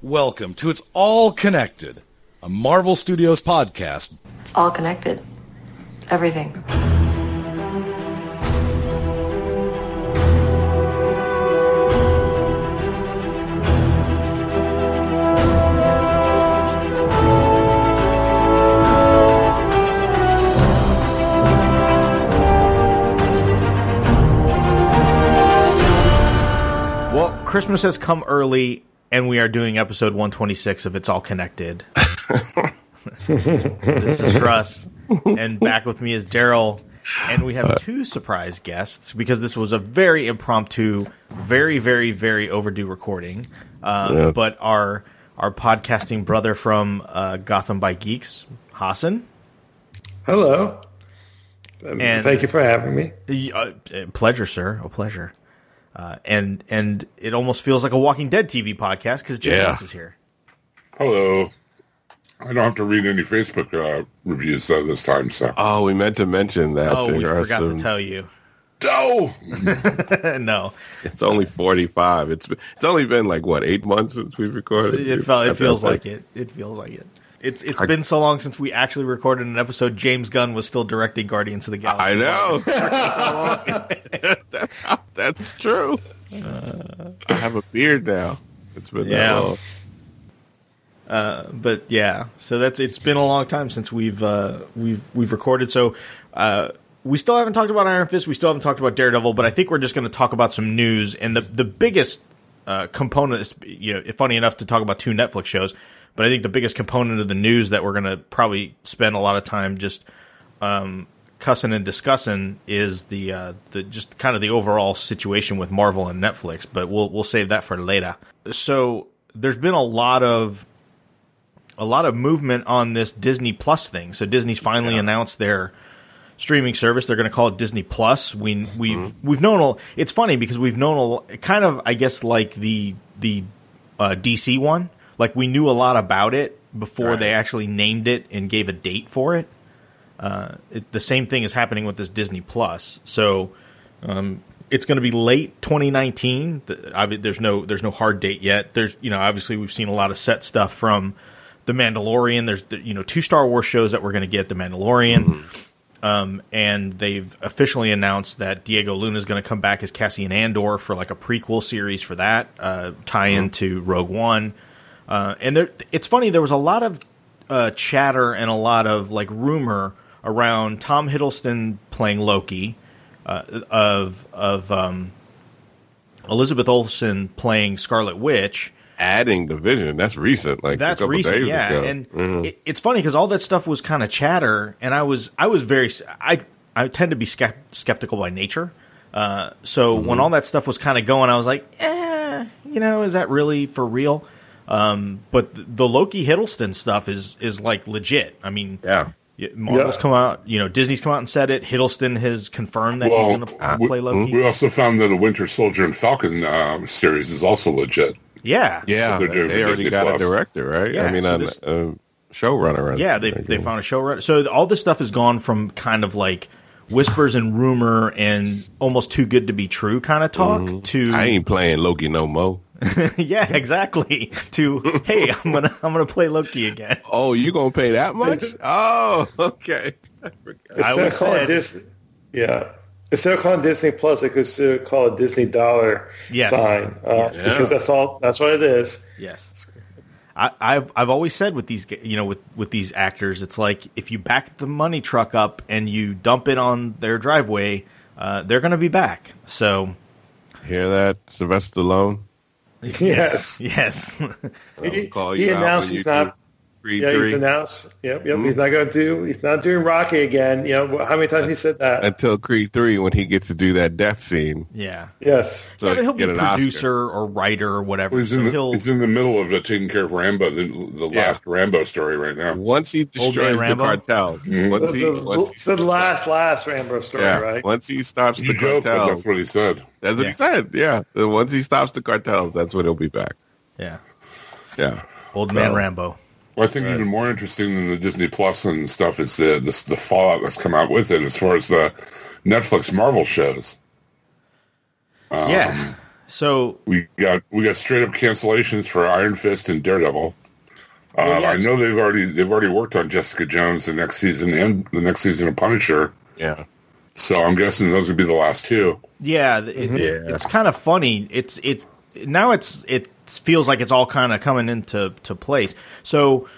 [0.00, 2.02] Welcome to It's All Connected,
[2.40, 4.14] a Marvel Studios podcast.
[4.42, 5.20] It's all connected.
[6.08, 6.52] Everything.
[27.12, 31.84] Well, Christmas has come early, and we are doing episode 126 of It's All Connected.
[33.26, 34.88] this is Russ,
[35.24, 36.84] and back with me is Daryl,
[37.28, 42.50] and we have two surprise guests because this was a very impromptu, very, very, very
[42.50, 43.46] overdue recording.
[43.82, 44.34] Uh, Yes.
[44.34, 45.04] But our
[45.36, 49.26] our podcasting brother from uh, Gotham by Geeks, Hassan,
[50.26, 50.80] Hello.
[51.86, 53.12] Um, And- Thank you for having me.
[53.52, 54.80] Uh, uh, pleasure, sir.
[54.82, 55.32] A pleasure.
[55.98, 59.76] Uh, and and it almost feels like a Walking Dead TV podcast because Jim Yeah.
[59.82, 60.14] Is here.
[60.96, 61.50] Hello.
[62.40, 65.52] I don't have to read any Facebook uh, reviews uh, this time, so.
[65.56, 66.94] Oh, we meant to mention that.
[66.96, 68.28] Oh, we there are forgot to tell you.
[68.84, 69.34] Oh!
[70.40, 70.72] no,
[71.02, 72.30] It's only forty-five.
[72.30, 75.04] It's it's only been like what eight months since we've recorded.
[75.04, 75.90] it felt it feels okay.
[75.90, 76.22] like it.
[76.36, 77.08] It feels like it.
[77.40, 79.96] It's it's been so long since we actually recorded an episode.
[79.96, 82.04] James Gunn was still directing Guardians of the Galaxy.
[82.04, 82.62] I know.
[85.18, 85.98] that's, true.
[86.32, 88.38] I have a beard now.
[88.76, 89.40] It's been Yeah.
[89.40, 89.58] that
[91.08, 91.60] long.
[91.60, 95.70] but yeah, so that's it's been a long time since we've uh, we've we've recorded.
[95.70, 95.94] So
[96.34, 96.68] uh,
[97.04, 98.26] we still haven't talked about Iron Fist.
[98.26, 99.34] We still haven't talked about Daredevil.
[99.34, 101.14] But I think we're just going to talk about some news.
[101.14, 102.22] And the the biggest
[102.66, 105.74] uh, component is you know funny enough to talk about two Netflix shows.
[106.16, 109.14] But I think the biggest component of the news that we're going to probably spend
[109.14, 110.04] a lot of time just
[110.60, 111.06] um,
[111.38, 116.08] cussing and discussing is the uh, the just kind of the overall situation with Marvel
[116.08, 116.66] and Netflix.
[116.70, 118.16] But we'll we'll save that for later.
[118.50, 120.66] So there's been a lot of
[121.76, 124.12] a lot of movement on this Disney Plus thing.
[124.12, 125.72] So Disney's finally announced their
[126.36, 127.06] streaming service.
[127.06, 128.34] They're going to call it Disney Plus.
[128.34, 132.54] We we've we've known it's funny because we've known a, kind of I guess like
[132.54, 133.44] the the
[133.98, 134.90] uh, DC one.
[135.18, 138.72] Like we knew a lot about it before they actually named it and gave a
[138.72, 139.48] date for it.
[140.18, 142.98] Uh, it the same thing is happening with this Disney Plus.
[143.04, 143.52] So
[144.02, 146.62] um, it's going to be late 2019.
[146.66, 148.74] The- obvi- There's no there's no hard date yet.
[148.74, 151.14] There's you know obviously we've seen a lot of set stuff from
[151.66, 152.46] the Mandalorian.
[152.46, 154.48] There's the, you know two Star Wars shows that we're going to get.
[154.48, 155.44] The Mandalorian,
[156.02, 160.32] um, and they've officially announced that Diego Luna is going to come back as Cassian
[160.32, 164.54] Andor for like a prequel series for that uh, tie in to Rogue One.
[165.08, 166.30] Uh, and there, it's funny.
[166.30, 167.00] There was a lot of
[167.48, 172.76] uh, chatter and a lot of like rumor around Tom Hiddleston playing Loki,
[173.26, 175.12] uh, of of um,
[176.28, 178.72] Elizabeth Olsen playing Scarlet Witch.
[178.98, 179.96] Adding the vision.
[179.96, 180.64] That's recent.
[180.64, 181.68] Like That's a couple recent, days yeah.
[181.70, 181.84] ago.
[181.86, 182.46] And Mhm.
[182.46, 185.46] it, it's funny because all that stuff was kind of chatter, and I was I
[185.46, 185.90] was very
[186.20, 186.40] I
[186.74, 188.72] I tend to be skept- skeptical by nature.
[189.14, 190.06] Uh, so Mm-hmm.
[190.06, 193.12] when all that stuff was kind of going, I was like, eh, you know, is
[193.14, 194.24] that really for real?
[194.66, 198.36] Um, but the, the Loki Hiddleston stuff is is like legit.
[198.42, 199.12] I mean, yeah.
[199.38, 200.00] Yeah, Marvel's Yeah.
[200.02, 201.62] come out, you know, Disney's come out and said it.
[201.64, 204.32] Hiddleston has confirmed that Well, he's going to we, play Loki.
[204.32, 208.16] we also found that a Winter Soldier and Falcon uh, series is also legit.
[208.42, 210.92] yeah, Yeah, What they're they already Disney got a director, right?
[210.92, 211.92] Yeah, I mean, so on this- uh,
[212.32, 212.92] showrunner.
[212.92, 214.22] on- Yeah, they they found a showrunner.
[214.22, 216.48] So all this stuff has gone from kind of like
[216.90, 221.14] whispers and rumor and almost too good to be true kind of talk to Mm-hmm.
[221.14, 222.60] I ain't playing Loki no more.
[223.16, 224.32] yeah, exactly.
[224.52, 227.00] To hey, I'm gonna I'm gonna play Loki again.
[227.10, 228.44] Oh, you gonna pay that much?
[228.62, 229.94] oh, okay.
[230.22, 230.60] I forgot.
[230.70, 231.82] I Instead of calling said- Disney,
[232.32, 232.72] yeah.
[233.10, 236.50] Instead of calling Disney Plus, they could still call it Disney Dollar Yes.
[236.50, 237.42] sign uh, Yes.
[237.42, 238.18] because that's all.
[238.20, 239.02] That's what it is.
[239.18, 239.66] Yes.
[240.36, 243.88] I, I've I've always said with these you know with with these actors, it's like
[243.96, 247.86] if you back the money truck up and you dump it on their driveway,
[248.16, 249.32] uh, they're going to be back.
[249.46, 249.94] So
[250.66, 252.20] Hear that, Sylvester Stallone?
[252.82, 253.60] Yes.
[253.60, 254.22] yes,
[254.82, 256.37] He, call he you out announced he's you not.
[256.88, 257.94] Do Creed Yeah, he's three announced.
[258.02, 258.38] Yep, yep.
[258.38, 259.22] He's not going to do.
[259.24, 260.64] He's not doing Rocky again.
[260.66, 262.04] You know how many times he said that?
[262.04, 264.66] until Creed three when he gets to do that death scene.
[264.74, 265.08] yeah.
[265.20, 265.70] yes.
[265.76, 266.56] So yeah, he'll get be an Oscar.
[266.56, 268.18] producer or writer or whatever.
[268.18, 270.50] He's so in, the, he'll he's in the middle of uh, taking care of Rambo,
[270.50, 271.26] the, the Yeah.
[271.26, 272.54] last Rambo story right now.
[272.54, 273.84] Once he destroys the Rambo?
[273.84, 274.70] cartels, Mhm.
[274.70, 277.64] once The, he, the, once he, the last last Rambo story, yeah, right?
[277.64, 279.82] once he stops You the joke, cartels, that's what he said.
[280.00, 280.28] that's what Yeah.
[280.30, 280.70] he said.
[280.74, 283.34] Yeah, Then once he stops the cartels, that's when he'll be back.
[283.78, 283.98] yeah,
[284.76, 285.02] Yeah,
[285.34, 286.16] old man So- Rambo.
[286.58, 289.84] Well, I think even more interesting than the Disney Plus and stuff is the, the
[289.88, 291.92] the fallout that's come out with it as far as the
[292.44, 293.78] Netflix Marvel shows.
[295.30, 295.94] Um, yeah,
[296.26, 300.34] So We got we got straight up cancellations for Iron Fist and Daredevil.
[300.34, 304.16] Uh, Well, yeah, I know they've already they've already worked on Jessica Jones the next
[304.16, 306.12] season and the next season of Punisher.
[306.36, 306.64] Yeah.
[307.14, 309.00] So I'm guessing those would be the last two.
[309.20, 310.34] yeah, it, it- Yeah.
[310.34, 311.26] it's kind of funny.
[311.30, 311.84] It's it
[312.26, 315.74] now it's it feels like it's all kind of coming into to place.
[316.02, 316.48] So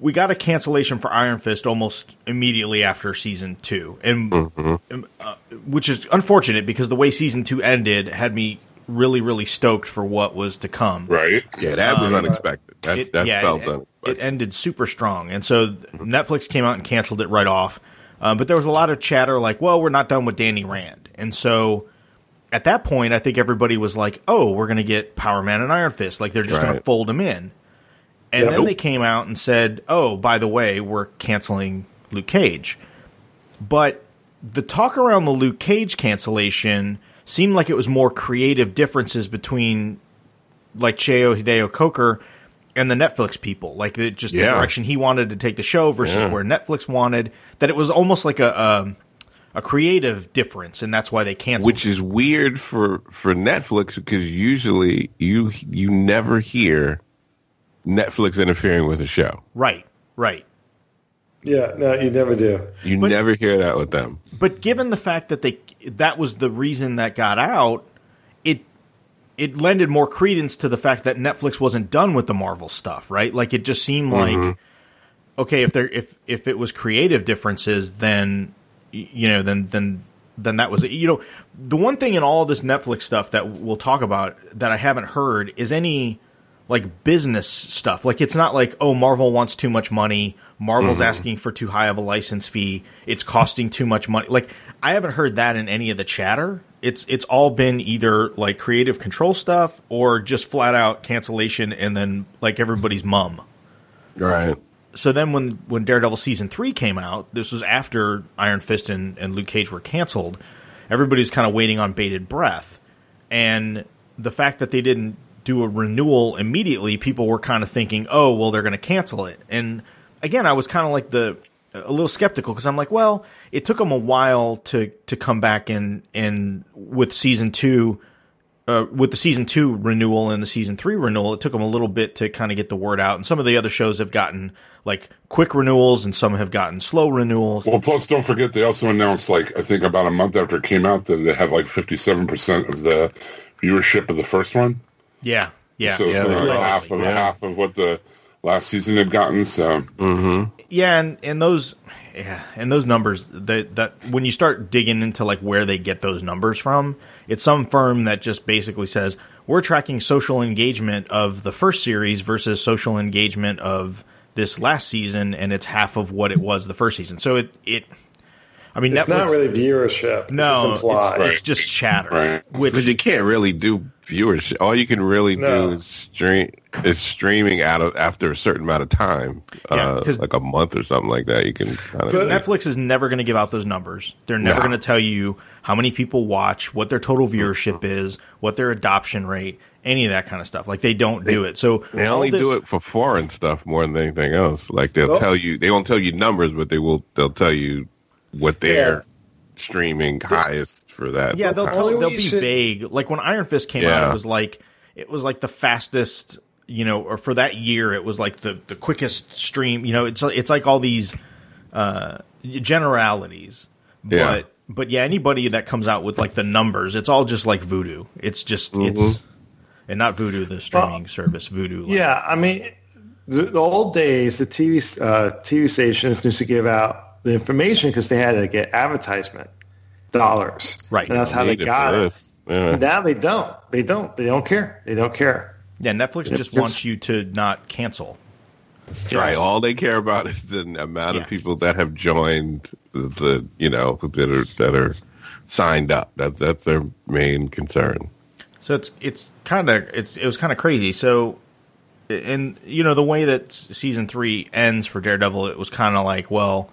[0.00, 5.34] we got a cancellation for Iron Fist almost immediately after season two, and um, uh,
[5.66, 10.04] which is unfortunate because the way season two ended had me really really stoked for
[10.04, 11.06] what was to come.
[11.06, 11.44] Right?
[11.58, 12.74] Yeah, that was unexpected.
[12.82, 14.18] That, Um, It, that yeah, felt it, unexpected.
[14.18, 17.78] it ended super strong, and so Netflix came out and canceled it right off.
[18.20, 20.64] Uh, but there was a lot of chatter like, "Well, we're not done with Danny
[20.64, 21.86] Rand," and so
[22.52, 25.62] at that point, I think everybody was like, "Oh, we're going to get Power Man
[25.62, 26.20] and Iron Fist.
[26.20, 27.50] Like they're just going to fold him in."
[28.32, 28.50] And Yeah.
[28.52, 32.78] then they came out and said, "Oh, by the way, we're canceling Luke Cage."
[33.60, 34.04] But
[34.42, 39.98] the talk around the Luke Cage cancellation seemed like it was more creative differences between
[40.74, 42.20] like Cheo Hodari Coker
[42.74, 45.92] and the Netflix people, like the, just the direction he wanted to take the show
[45.92, 46.28] versus Yeah.
[46.30, 47.30] where Netflix wanted.
[47.60, 48.96] That it was almost like a um,
[49.54, 51.66] a creative difference, and that's why they canceled.
[51.66, 57.00] which is weird for for Netflix because usually you you never hear
[57.86, 59.42] Netflix interfering with a show.
[59.54, 59.84] right,
[60.16, 60.44] right.
[61.44, 62.60] Yeah, no, you never do.
[62.84, 64.20] You But- never hear that with them.
[64.38, 67.84] But given the fact that they that was the reason that got out,
[68.44, 68.60] it
[69.36, 73.10] it lended more credence to the fact that Netflix wasn't done with the Marvel stuff,
[73.10, 73.34] right?
[73.34, 75.40] Like it just seemed like mm-hmm.
[75.40, 78.61] okay, if there if if it was creative differences, then y-
[78.92, 80.02] you know, then then
[80.38, 80.90] then that was it.
[80.90, 81.22] You know,
[81.58, 85.04] the one thing in all this Netflix stuff that we'll talk about that I haven't
[85.04, 86.20] heard is any
[86.68, 88.04] like business stuff.
[88.04, 91.04] Like it's not like oh Marvel wants too much money, Marvel's mm-hmm.
[91.04, 94.26] asking for too high of a license fee, it's costing too much money.
[94.28, 94.50] Like
[94.82, 96.62] I haven't heard that in any of the chatter.
[96.80, 101.96] It's it's all been either like creative control stuff or just flat out cancellation and
[101.96, 103.42] then like everybody's mum.
[104.16, 104.56] Right.
[104.94, 109.16] So then when when Daredevil season 3 came out, this was after Iron Fist and,
[109.18, 110.38] and Luke Cage were canceled.
[110.90, 112.78] Everybody's kind of waiting on bated breath.
[113.30, 113.84] And
[114.18, 118.34] the fact that they didn't do a renewal immediately, people were kind of thinking, "Oh,
[118.34, 119.82] well they're going to cancel it." And
[120.22, 121.36] again, I was kind of like the
[121.74, 125.40] a little skeptical because I'm like, well, it took them a while to to come
[125.40, 127.98] back and and with season 2
[128.68, 131.66] uh, with the season two renewal and the season three renewal, it took them a
[131.66, 133.16] little bit to kind of get the word out.
[133.16, 134.52] And some of the other shows have gotten
[134.84, 137.66] like quick renewals, and some have gotten slow renewals.
[137.66, 140.62] Well, plus don't forget they also announced like I think about a month after it
[140.62, 143.12] came out that it had like 57 percent of the
[143.60, 144.80] viewership of the first one.
[145.22, 146.22] Yeah, yeah, so yeah.
[146.22, 147.10] something like half of yeah.
[147.10, 148.00] half of what the
[148.42, 149.44] last season had gotten.
[149.44, 149.84] So
[150.68, 151.74] Yeah, and, and those,
[152.14, 156.00] yeah, and those numbers that that when you start digging into like where they get
[156.00, 156.96] those numbers from,
[157.28, 159.16] it's some firm that just basically says
[159.46, 164.04] we're tracking social engagement of the first series versus social engagement of
[164.34, 167.18] this last season, and it's half of what it was the first season.
[167.18, 167.84] So it it,
[168.74, 169.08] I mean, It's Netflix.
[169.18, 170.30] not really viewership.
[170.30, 171.20] no, it's implied.
[171.20, 172.52] it's, it's just chatter, Right.
[172.52, 174.54] which But you can't really do viewers.
[174.54, 175.68] All you can really No.
[175.68, 176.50] do is stream
[176.82, 180.40] is streaming out of after a certain amount of time, Yeah, uh, 'cause- like a
[180.40, 181.44] month or something like that.
[181.44, 184.14] You can kind of Netflix is never going to give out those numbers.
[184.26, 184.66] They're never No.
[184.66, 188.70] going to tell you how many people watch, what their total viewership is, what their
[188.70, 190.68] adoption rate, any of that kind of stuff.
[190.68, 191.56] Like they don't do it.
[191.58, 194.70] So They only this- do it for foreign stuff more than anything else.
[194.70, 195.18] Like they'll Oh.
[195.18, 197.04] tell you, they won't tell you numbers, but they will.
[197.14, 197.88] They'll tell you
[198.32, 199.04] what they're
[199.56, 201.36] streaming highest for that.
[201.38, 202.82] Yeah, they'll tell, they'll be should- vague.
[202.90, 204.60] Like when Iron Fist came out, it was like
[204.96, 208.58] it was like the fastest, you know, or for that year, it was like the
[208.66, 209.84] the quickest stream.
[209.84, 211.14] You know, it's it's like all these
[211.72, 213.68] uh, generalities,
[214.08, 214.24] Yeah.
[214.42, 217.62] but but yeah, anybody that comes out with like the numbers, it's all just like
[217.62, 218.04] voodoo.
[218.16, 218.96] It's just Mm-hmm.
[218.96, 219.20] it's
[219.88, 221.82] and not voodoo, the streaming service voodoo.
[221.82, 222.64] Like, Yeah, I mean,
[223.26, 227.90] the, the old days, the TV uh, TV stations used to give out the information
[227.90, 229.50] because they had to get advertisement
[230.12, 231.08] dollars, Right.
[231.08, 232.02] And that's how they Need it got for it.
[232.04, 232.32] this.
[232.48, 232.76] Yeah.
[232.76, 233.54] Now they don't.
[233.70, 234.14] They don't.
[234.16, 234.82] They don't care.
[234.84, 235.56] They don't care.
[235.80, 235.92] yeah.
[235.92, 238.18] Netflix just it's- wants you to not cancel.
[239.12, 239.36] Right.
[239.36, 241.22] All they care about is the amount Yeah.
[241.22, 244.94] of people that have joined the, the you know, that are that are
[245.46, 246.12] signed up.
[246.16, 248.10] That's that's their main concern.
[248.60, 250.92] So it's it's kind of it's it was kind of crazy.
[250.92, 251.38] So,
[252.08, 256.04] and you know the way that season three ends for Daredevil, it was kind of
[256.04, 256.70] like well,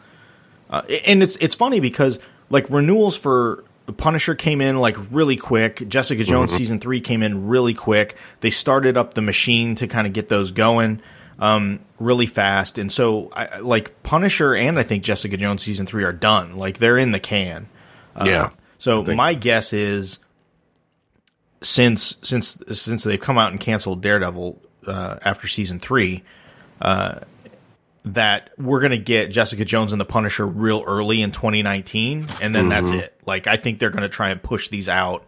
[0.70, 3.63] uh, and it's it's funny because like renewals for
[3.98, 5.88] Punisher came in like really quick.
[5.89, 8.16] Jessica Jones season three came in really quick.
[8.42, 11.01] They started up the machine to kind of get those going
[11.39, 16.03] um, really fast, and so I, like Punisher and I think Jessica Jones season three
[16.03, 16.58] are done.
[16.58, 17.69] Like they're in the can.
[18.24, 18.50] yeah.
[18.77, 20.19] So my guess is
[21.62, 26.24] since since since they've come out and canceled Daredevil uh, after season three,
[26.81, 27.19] uh,
[28.05, 32.69] that we're gonna get Jessica Jones and the Punisher real early in 2019, and then
[32.69, 33.13] that's it.
[33.25, 35.25] Like I think they're gonna try and push these out,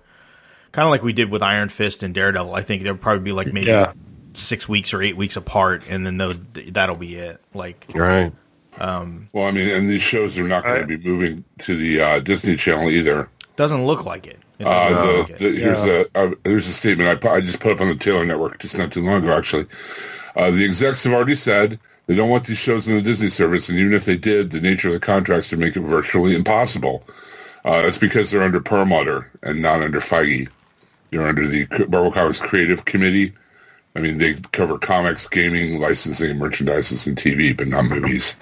[0.72, 2.54] kind of like we did with Iron Fist and Daredevil.
[2.54, 3.94] I think there'll probably be like maybe Yeah.
[4.34, 6.40] Six weeks or eight weeks apart, and then they'll-
[6.72, 7.40] that'll be it.
[7.54, 8.32] Like Right.
[8.80, 12.20] Well, I mean, and these shows are not going to be moving to the uh,
[12.20, 13.30] Disney Channel either.
[13.58, 14.40] doesn't look like it.
[14.60, 15.58] It Uh, the, like the, it.
[15.58, 18.60] here's a uh, there's a statement I, I just put up on the Taylor Network
[18.60, 19.36] just not too long ago.
[19.38, 19.66] Actually,
[20.36, 23.70] uh, the execs have already said they don't want these shows in the Disney service,
[23.70, 27.04] and even if they did, the nature of the contracts would make it virtually impossible.
[27.66, 30.48] Uh, it's because they're under Perlmutter and not under Feige.
[31.12, 33.34] You're under the Marvel Comics Creative Committee.
[33.96, 38.38] I mean, they cover comics, gaming, licensing, merchandises, and TV, but not movies.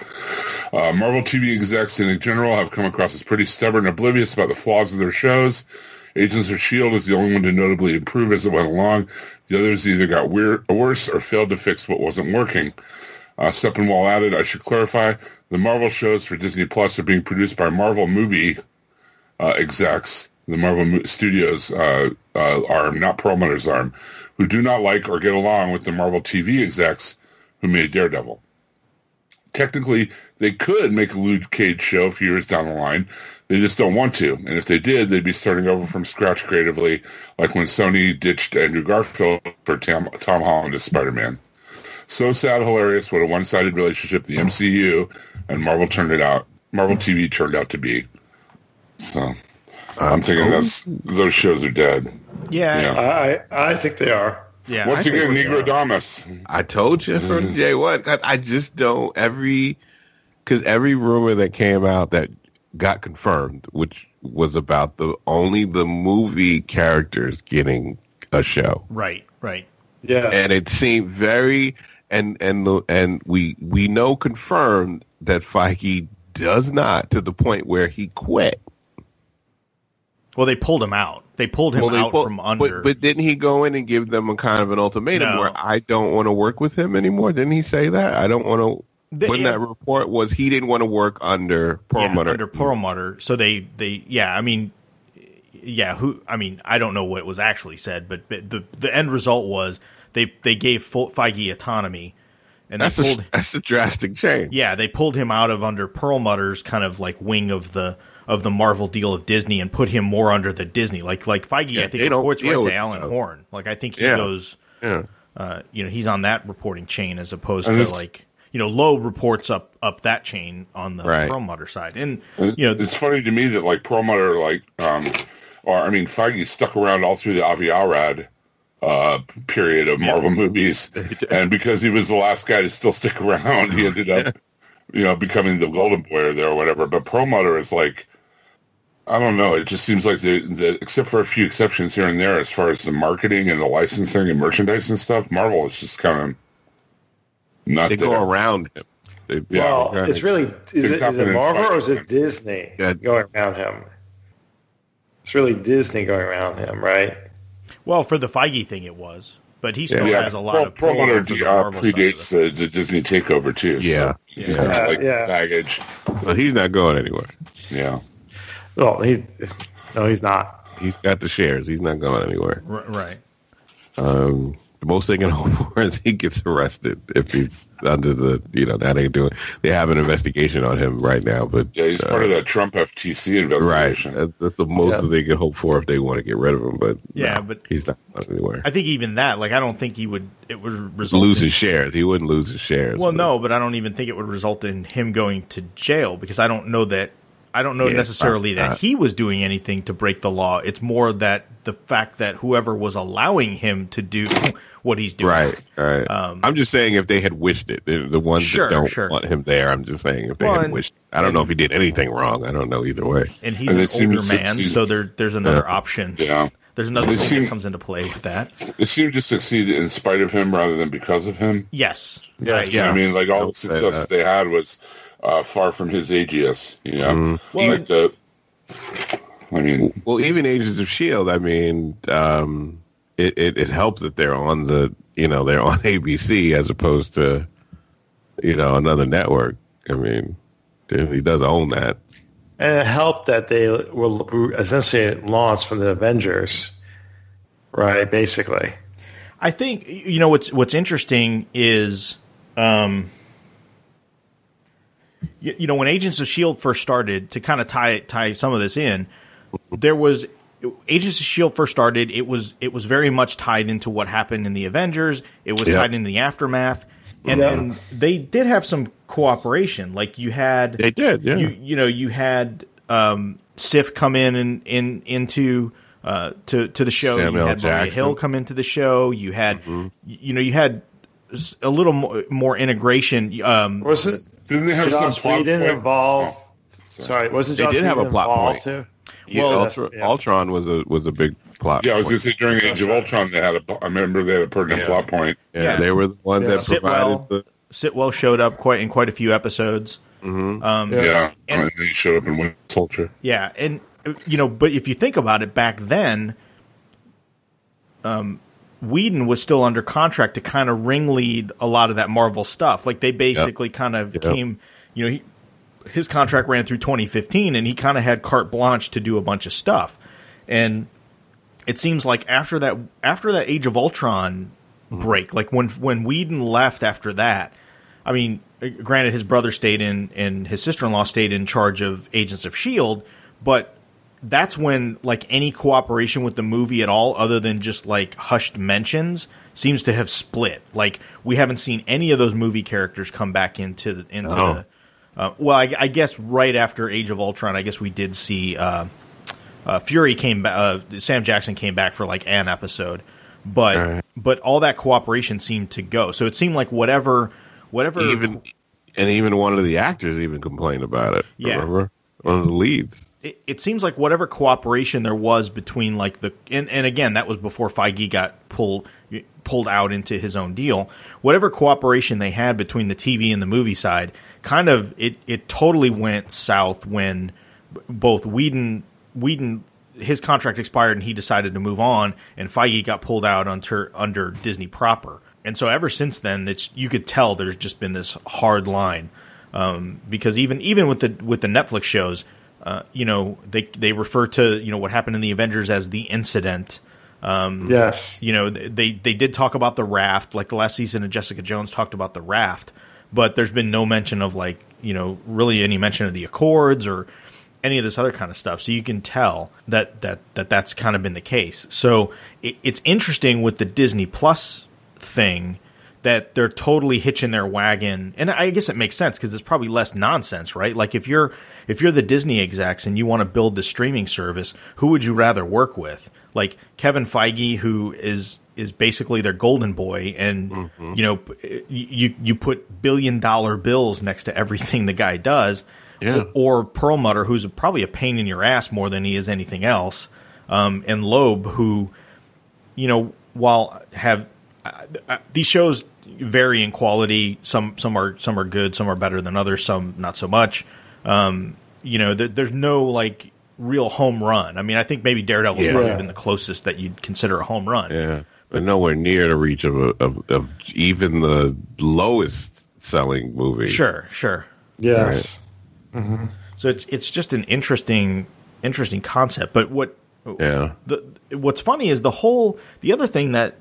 [0.72, 4.48] Uh, Marvel TV execs in general have come across as pretty stubborn and oblivious about
[4.48, 5.64] the flaws of their shows.
[6.14, 6.96] Agents of S.H.I.E.L.D.
[6.96, 9.08] is the only one to notably improve as it went along.
[9.48, 12.72] The others either got worse or failed to fix what wasn't working.
[13.38, 15.14] Uh, at it, I should clarify,
[15.48, 18.58] the Marvel shows for Disney Plus are being produced by Marvel movie
[19.40, 23.94] uh, execs, the Marvel Mo- Studios uh, uh, arm, not Perlmutter's arm,
[24.40, 27.18] who do not like or get along with the Marvel TV execs
[27.60, 28.40] who made Daredevil
[29.52, 33.08] technically they could make a Luke Cage show a few years down the line.
[33.48, 34.34] They just don't want to.
[34.34, 37.02] And if they did, they'd be starting over from scratch creatively,
[37.38, 41.38] like when Sony ditched Andrew Garfield for Tom, Tom Holland as Spider-Man.
[42.06, 43.12] So sad, hilarious.
[43.12, 45.10] What a one-sided relationship the MCU
[45.48, 46.46] and Marvel turned it out.
[46.72, 48.06] Marvel TV turned out to be.
[48.98, 49.34] So
[50.00, 50.50] I'm thinking oh.
[50.50, 52.12] that's those shows are dead.
[52.50, 53.40] yeah, Yeah.
[53.50, 54.44] I I think they are.
[54.66, 54.88] yeah.
[54.88, 56.26] Once I- again, Negro Damas.
[56.46, 57.52] I told you from mm-hmm.
[57.54, 58.02] day one.
[58.06, 59.78] I, I just don't every
[60.44, 62.30] because every rumor that came out that
[62.76, 67.98] got confirmed, which was about the only the movie characters getting
[68.32, 69.66] a show, right, right.
[70.02, 70.30] Yeah.
[70.32, 71.74] and it seemed very
[72.10, 77.66] and and the- and we we know confirmed that Feige does not to the point
[77.66, 78.60] where he quit.
[80.36, 81.24] Well, they pulled him out.
[81.36, 82.82] They pulled him Well, out pull- from under.
[82.82, 85.40] But, but didn't he go in and give them a kind of an ultimatum No.
[85.40, 87.32] where I don't want to work with him anymore?
[87.32, 88.14] Didn't he say that?
[88.14, 88.84] I don't want to.
[89.12, 89.52] The- when yeah.
[89.52, 92.30] that report was, he didn't want to work under yeah, Perlmutter.
[92.30, 93.18] under Perlmutter.
[93.18, 94.32] So they, they, yeah.
[94.32, 94.70] I mean,
[95.52, 95.96] yeah.
[95.96, 96.22] Who?
[96.28, 99.46] I mean, I don't know what was actually said, but, but the the end result
[99.46, 99.80] was
[100.12, 102.14] they they gave Feige autonomy,
[102.70, 104.52] and that's they a that's a drastic change.
[104.54, 107.96] yeah, they pulled him out of under Perlmutter's kind of like wing of the
[108.30, 111.02] of the Marvel deal of Disney and put him more under the Disney.
[111.02, 113.08] Like like Feige, Yeah, I think they don't reports right to Alan that.
[113.08, 113.44] Horn.
[113.50, 114.16] Like I think he Yeah.
[114.16, 114.56] goes.
[114.82, 115.02] Yeah.
[115.36, 118.68] uh, you know, he's on that reporting chain as opposed And to like, you know,
[118.68, 121.28] Loeb reports up up that chain on the Right.
[121.28, 125.06] Perlmutter side, and And you know, it's funny to me that like Perlmutter, like, um,
[125.64, 128.28] or I mean, Feige stuck around all through the Avi Arad
[128.82, 129.18] uh,
[129.48, 130.90] period of Marvel movies,
[131.30, 134.38] and because he was the last guy to still stick around, he ended up,
[134.92, 136.86] you know, becoming the golden boy there or whatever.
[136.86, 138.06] But Perlmutter is like,
[139.10, 139.54] I don't know.
[139.54, 142.50] It just seems like the, the except for a few exceptions here and there, as
[142.50, 146.30] far as the marketing and the licensing and merchandise and stuff, Marvel is just kind
[146.30, 146.36] of
[147.66, 148.08] not They there.
[148.08, 148.84] go around him.
[149.26, 150.10] They, well, okay.
[150.10, 152.94] it's really is it, is it Marvel or is it Disney Yeah.
[152.94, 153.84] going around him?
[155.22, 157.16] It's really Disney going around him, right?
[157.84, 160.66] well, for the Feige thing, it was, but he still Yeah, has a lot Pearl-
[160.66, 163.78] of pull Perlmutter over the uh, Marvel side of predates the, the Disney takeover too.
[163.80, 164.12] Yeah.
[164.12, 164.56] so he's Yeah.
[164.66, 165.26] got, like Yeah.
[165.26, 165.80] baggage.
[166.24, 167.26] But he's not going anywhere.
[167.70, 168.00] Yeah,
[168.80, 169.22] Well, he
[169.94, 170.66] no, he's not.
[170.80, 171.66] He's got the shares.
[171.68, 172.62] He's not going anywhere.
[172.68, 173.18] R- right.
[173.98, 178.42] Um, the most they can hope for is he gets arrested if he's under the,
[178.54, 179.30] you know, that ain't doing.
[179.60, 182.46] They have an investigation on him right now, but yeah, he's uh, part of that
[182.46, 183.42] Trump FTC Right,
[183.90, 184.14] investigation.
[184.14, 185.00] that's, that's the most Yeah.
[185.02, 186.78] that they can hope for if they want to get rid of him.
[186.78, 188.62] But Yeah, no, but- he's not going anywhere.
[188.64, 190.26] I think even that, like, I don't think he would.
[190.48, 191.92] It would result lose in- his shares.
[191.92, 192.98] He wouldn't lose his shares.
[192.98, 195.60] Well, but- no, but I don't even think it would result in him going to
[195.74, 197.10] jail because I don't know that.
[197.52, 198.78] I don't know Yeah, necessarily probably that not.
[198.78, 200.58] he was doing anything to break the law.
[200.58, 204.26] It's more that the fact that whoever was allowing him to do
[204.82, 205.30] what he's doing.
[205.30, 206.06] Right, right.
[206.08, 208.86] I'm just saying if they had wished it, the, the ones Um, Sure, that don't
[208.88, 209.08] sure.
[209.10, 209.68] want him there.
[209.70, 210.94] I'm just saying if they Well, had and- wished.
[211.12, 212.46] I don't know if he did anything wrong.
[212.46, 213.24] I don't know either way.
[213.42, 214.68] And he's And an seem to older man, succeed.
[214.72, 215.74] so there, there's another Yeah.
[215.74, 216.14] option.
[216.18, 216.48] Yeah.
[216.76, 218.52] There's another They thing seem- that comes into play with that.
[218.78, 221.66] It seemed to succeed in spite of him rather than because of him.
[221.72, 222.20] Yes.
[222.40, 222.72] Yes.
[222.72, 223.90] Yeah, I mean, like all I the success that.
[223.92, 224.78] that they had was
[225.22, 226.78] uh, far from his aegis.
[226.84, 227.56] You know, Mm-hmm.
[227.56, 228.14] Well, like the.
[229.52, 231.28] I mean, Well, even Agents of Shield.
[231.28, 232.80] I mean, um,
[233.16, 237.14] it, it it helps that they're on the you know they're on ABC as opposed
[237.14, 237.46] to
[238.42, 239.56] you know another network.
[239.88, 240.36] I mean,
[240.88, 241.98] he does own that.
[242.58, 246.70] And it helped that they were essentially launched from the Avengers.
[247.72, 248.72] Right, basically.
[249.40, 252.18] I think you know what's what's interesting is,
[252.56, 253.10] um,
[255.40, 258.52] you, you know, when Agents of Shield first started, to kind of tie tie some
[258.52, 259.06] of this in,
[259.70, 260.26] there was
[260.88, 262.10] Agents of Shield first started.
[262.10, 265.22] It was it was very much tied into what happened in the Avengers.
[265.44, 265.76] It was Yeah.
[265.76, 266.84] tied into the aftermath,
[267.24, 267.50] and, Yeah.
[267.52, 269.94] and they did have some cooperation.
[269.94, 271.36] Like you had They did, yeah.
[271.36, 275.72] you you know you had um, Sif come in and in into
[276.04, 277.16] uh, to to the show.
[277.16, 279.10] Samuel you had Maria Hill come into the show.
[279.10, 279.88] You had Mm-hmm.
[280.06, 280.82] you know you had
[281.62, 283.40] a little more, more integration.
[283.42, 285.72] Um, Was it Didn't they have some Joss plot Whedon point?
[285.72, 286.36] involved?
[286.38, 288.62] Oh, Sorry, wasn't They Joss did have a plot point.
[288.62, 288.86] too?
[289.26, 290.06] Yeah, Well, Ultra, yeah.
[290.06, 291.82] Ultron was a was a big plot.
[291.82, 291.86] Point.
[291.86, 292.10] Yeah, I was point.
[292.10, 293.62] going to say during Age of Ultron, they had a.
[293.82, 294.86] I remember they had a pertinent Yeah.
[294.86, 295.38] plot point.
[295.54, 295.76] yeah, yeah.
[295.76, 296.56] they were the ones Yeah.
[296.56, 297.44] that provided Sitwell, the.
[297.72, 299.98] Sitwell showed up quite in quite a few episodes.
[300.22, 300.88] Um, Yeah.
[301.02, 303.10] Yeah, And- and, then he showed up in Winter Soldier.
[303.22, 306.34] Yeah, and uh, you know, but if you think about it, back then,
[308.04, 308.40] um,
[308.82, 312.86] Whedon was still under contract to kind of ringlead a lot of that Marvel stuff.
[312.86, 314.22] Like they basically kind of Yep.
[314.22, 314.58] came,
[314.94, 315.22] you know, he,
[315.90, 319.22] his contract ran through 2015, and he kind of had carte blanche to do a
[319.22, 319.98] bunch of stuff.
[320.48, 320.86] And
[321.66, 324.50] it seems like after that, after that Age of Ultron
[324.90, 327.52] break, like when when Whedon left after that,
[328.04, 331.46] I mean, uh, granted, his brother stayed in, and his sister in law stayed in
[331.46, 333.02] charge of Agents of Shield,
[333.42, 333.74] but
[334.22, 338.58] that's when like any cooperation with the movie at all, other than just like hushed
[338.58, 340.62] mentions, seems to have split.
[340.74, 344.54] Like we haven't seen any of those movie characters come back into the, into Oh.
[344.54, 344.66] the.
[345.16, 348.56] Uh, well, I, I guess right after Age of Ultron, I guess we did see
[348.56, 348.86] uh,
[349.66, 350.54] uh, Fury came back.
[350.92, 353.02] Uh, Sam Jackson came back for like an episode,
[353.44, 354.04] but Alright.
[354.16, 356.12] but all that cooperation seemed to go.
[356.12, 357.32] So it seemed like whatever
[357.70, 358.40] whatever even
[358.96, 361.26] and even one of the actors even complained about it.
[361.36, 361.54] Yeah.
[361.54, 361.90] Remember
[362.22, 363.04] one of the leads.
[363.22, 367.36] It, seems like whatever cooperation there was between like the and, and again that was
[367.36, 368.88] before Feige got pulled
[369.44, 370.88] pulled out into his own deal.
[371.20, 374.12] Whatever cooperation they had between the TV and the movie side,
[374.42, 377.32] kind of it it totally went south when
[377.88, 379.64] both Whedon Whedon
[379.94, 383.92] his contract expired and he decided to move on, and Feige got pulled out under
[383.94, 385.20] under Disney proper.
[385.44, 389.10] And so ever since then, it's you could tell there's just been this hard line
[389.52, 392.24] um, because even even with the with the Netflix shows,
[392.62, 395.90] uh, you know they they refer to you know what happened in the Avengers as
[395.90, 396.80] the incident.
[397.68, 398.20] Yes.
[398.22, 401.42] You know they they did talk about the raft, like the last season of Jessica
[401.42, 402.72] Jones talked about the raft,
[403.12, 406.86] but there's been no mention of like you know really any mention of the Accords
[406.86, 407.06] or
[407.62, 408.60] any of this other kind of stuff.
[408.60, 411.66] So you can tell that that that that's kind of been the case.
[411.70, 415.58] So it, it's interesting with the Disney Plus thing
[416.02, 419.68] that they're totally hitching their wagon, and I guess it makes sense because it's probably
[419.68, 420.74] less nonsense, right?
[420.74, 421.32] Like if you're
[421.68, 425.04] if you're the Disney execs and you want to build the streaming service, who would
[425.04, 426.10] you rather work with?
[426.34, 431.18] Like Kevin Feige, who is is basically their golden boy, and you know
[431.68, 435.64] you you put billion dollar bills next to everything the guy does,
[436.00, 436.24] Yeah.
[436.34, 440.08] or Perlmutter, who's probably a pain in your ass more than he is anything else,
[440.48, 441.90] um, and Loeb, who,
[442.76, 444.26] you know, while have
[444.64, 447.38] uh, uh, these shows vary in quality.
[447.42, 450.64] Some some are some are good, some are better than others, some not so much.
[451.04, 454.56] Um, you know, th- there's no like real home run.
[454.58, 455.72] I mean, I think maybe Daredevil's Yeah.
[455.72, 457.90] probably been the closest that you'd consider a home run.
[457.90, 463.68] Yeah, but nowhere near the reach of a, of, of even the lowest selling movie.
[463.68, 464.46] Sure, sure.
[464.78, 465.38] Yes.
[466.56, 468.26] So it's it's just an interesting
[468.62, 469.52] interesting concept.
[469.52, 469.96] But what
[470.38, 470.72] Yeah.
[470.86, 473.56] the what's funny is the whole the other thing that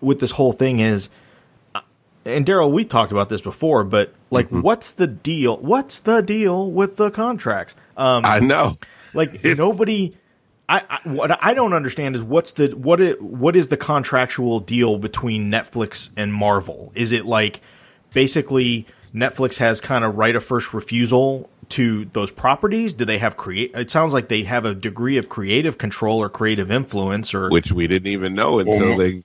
[0.00, 1.08] with this whole thing is
[2.26, 6.70] and Daryl we've talked about this before but like what's the deal what's the deal
[6.70, 7.76] with the contracts?
[7.96, 8.76] Um I know.
[9.14, 10.16] like nobody
[10.68, 14.60] I, I what I don't understand is what's the what it, what is the contractual
[14.60, 16.92] deal between Netflix and Marvel?
[16.94, 17.60] Is it like
[18.12, 22.92] basically Netflix has kind of right of first refusal to those properties?
[22.92, 26.28] Do they have create it sounds like they have a degree of creative control or
[26.28, 29.22] creative influence or Which we didn't even know until Well, they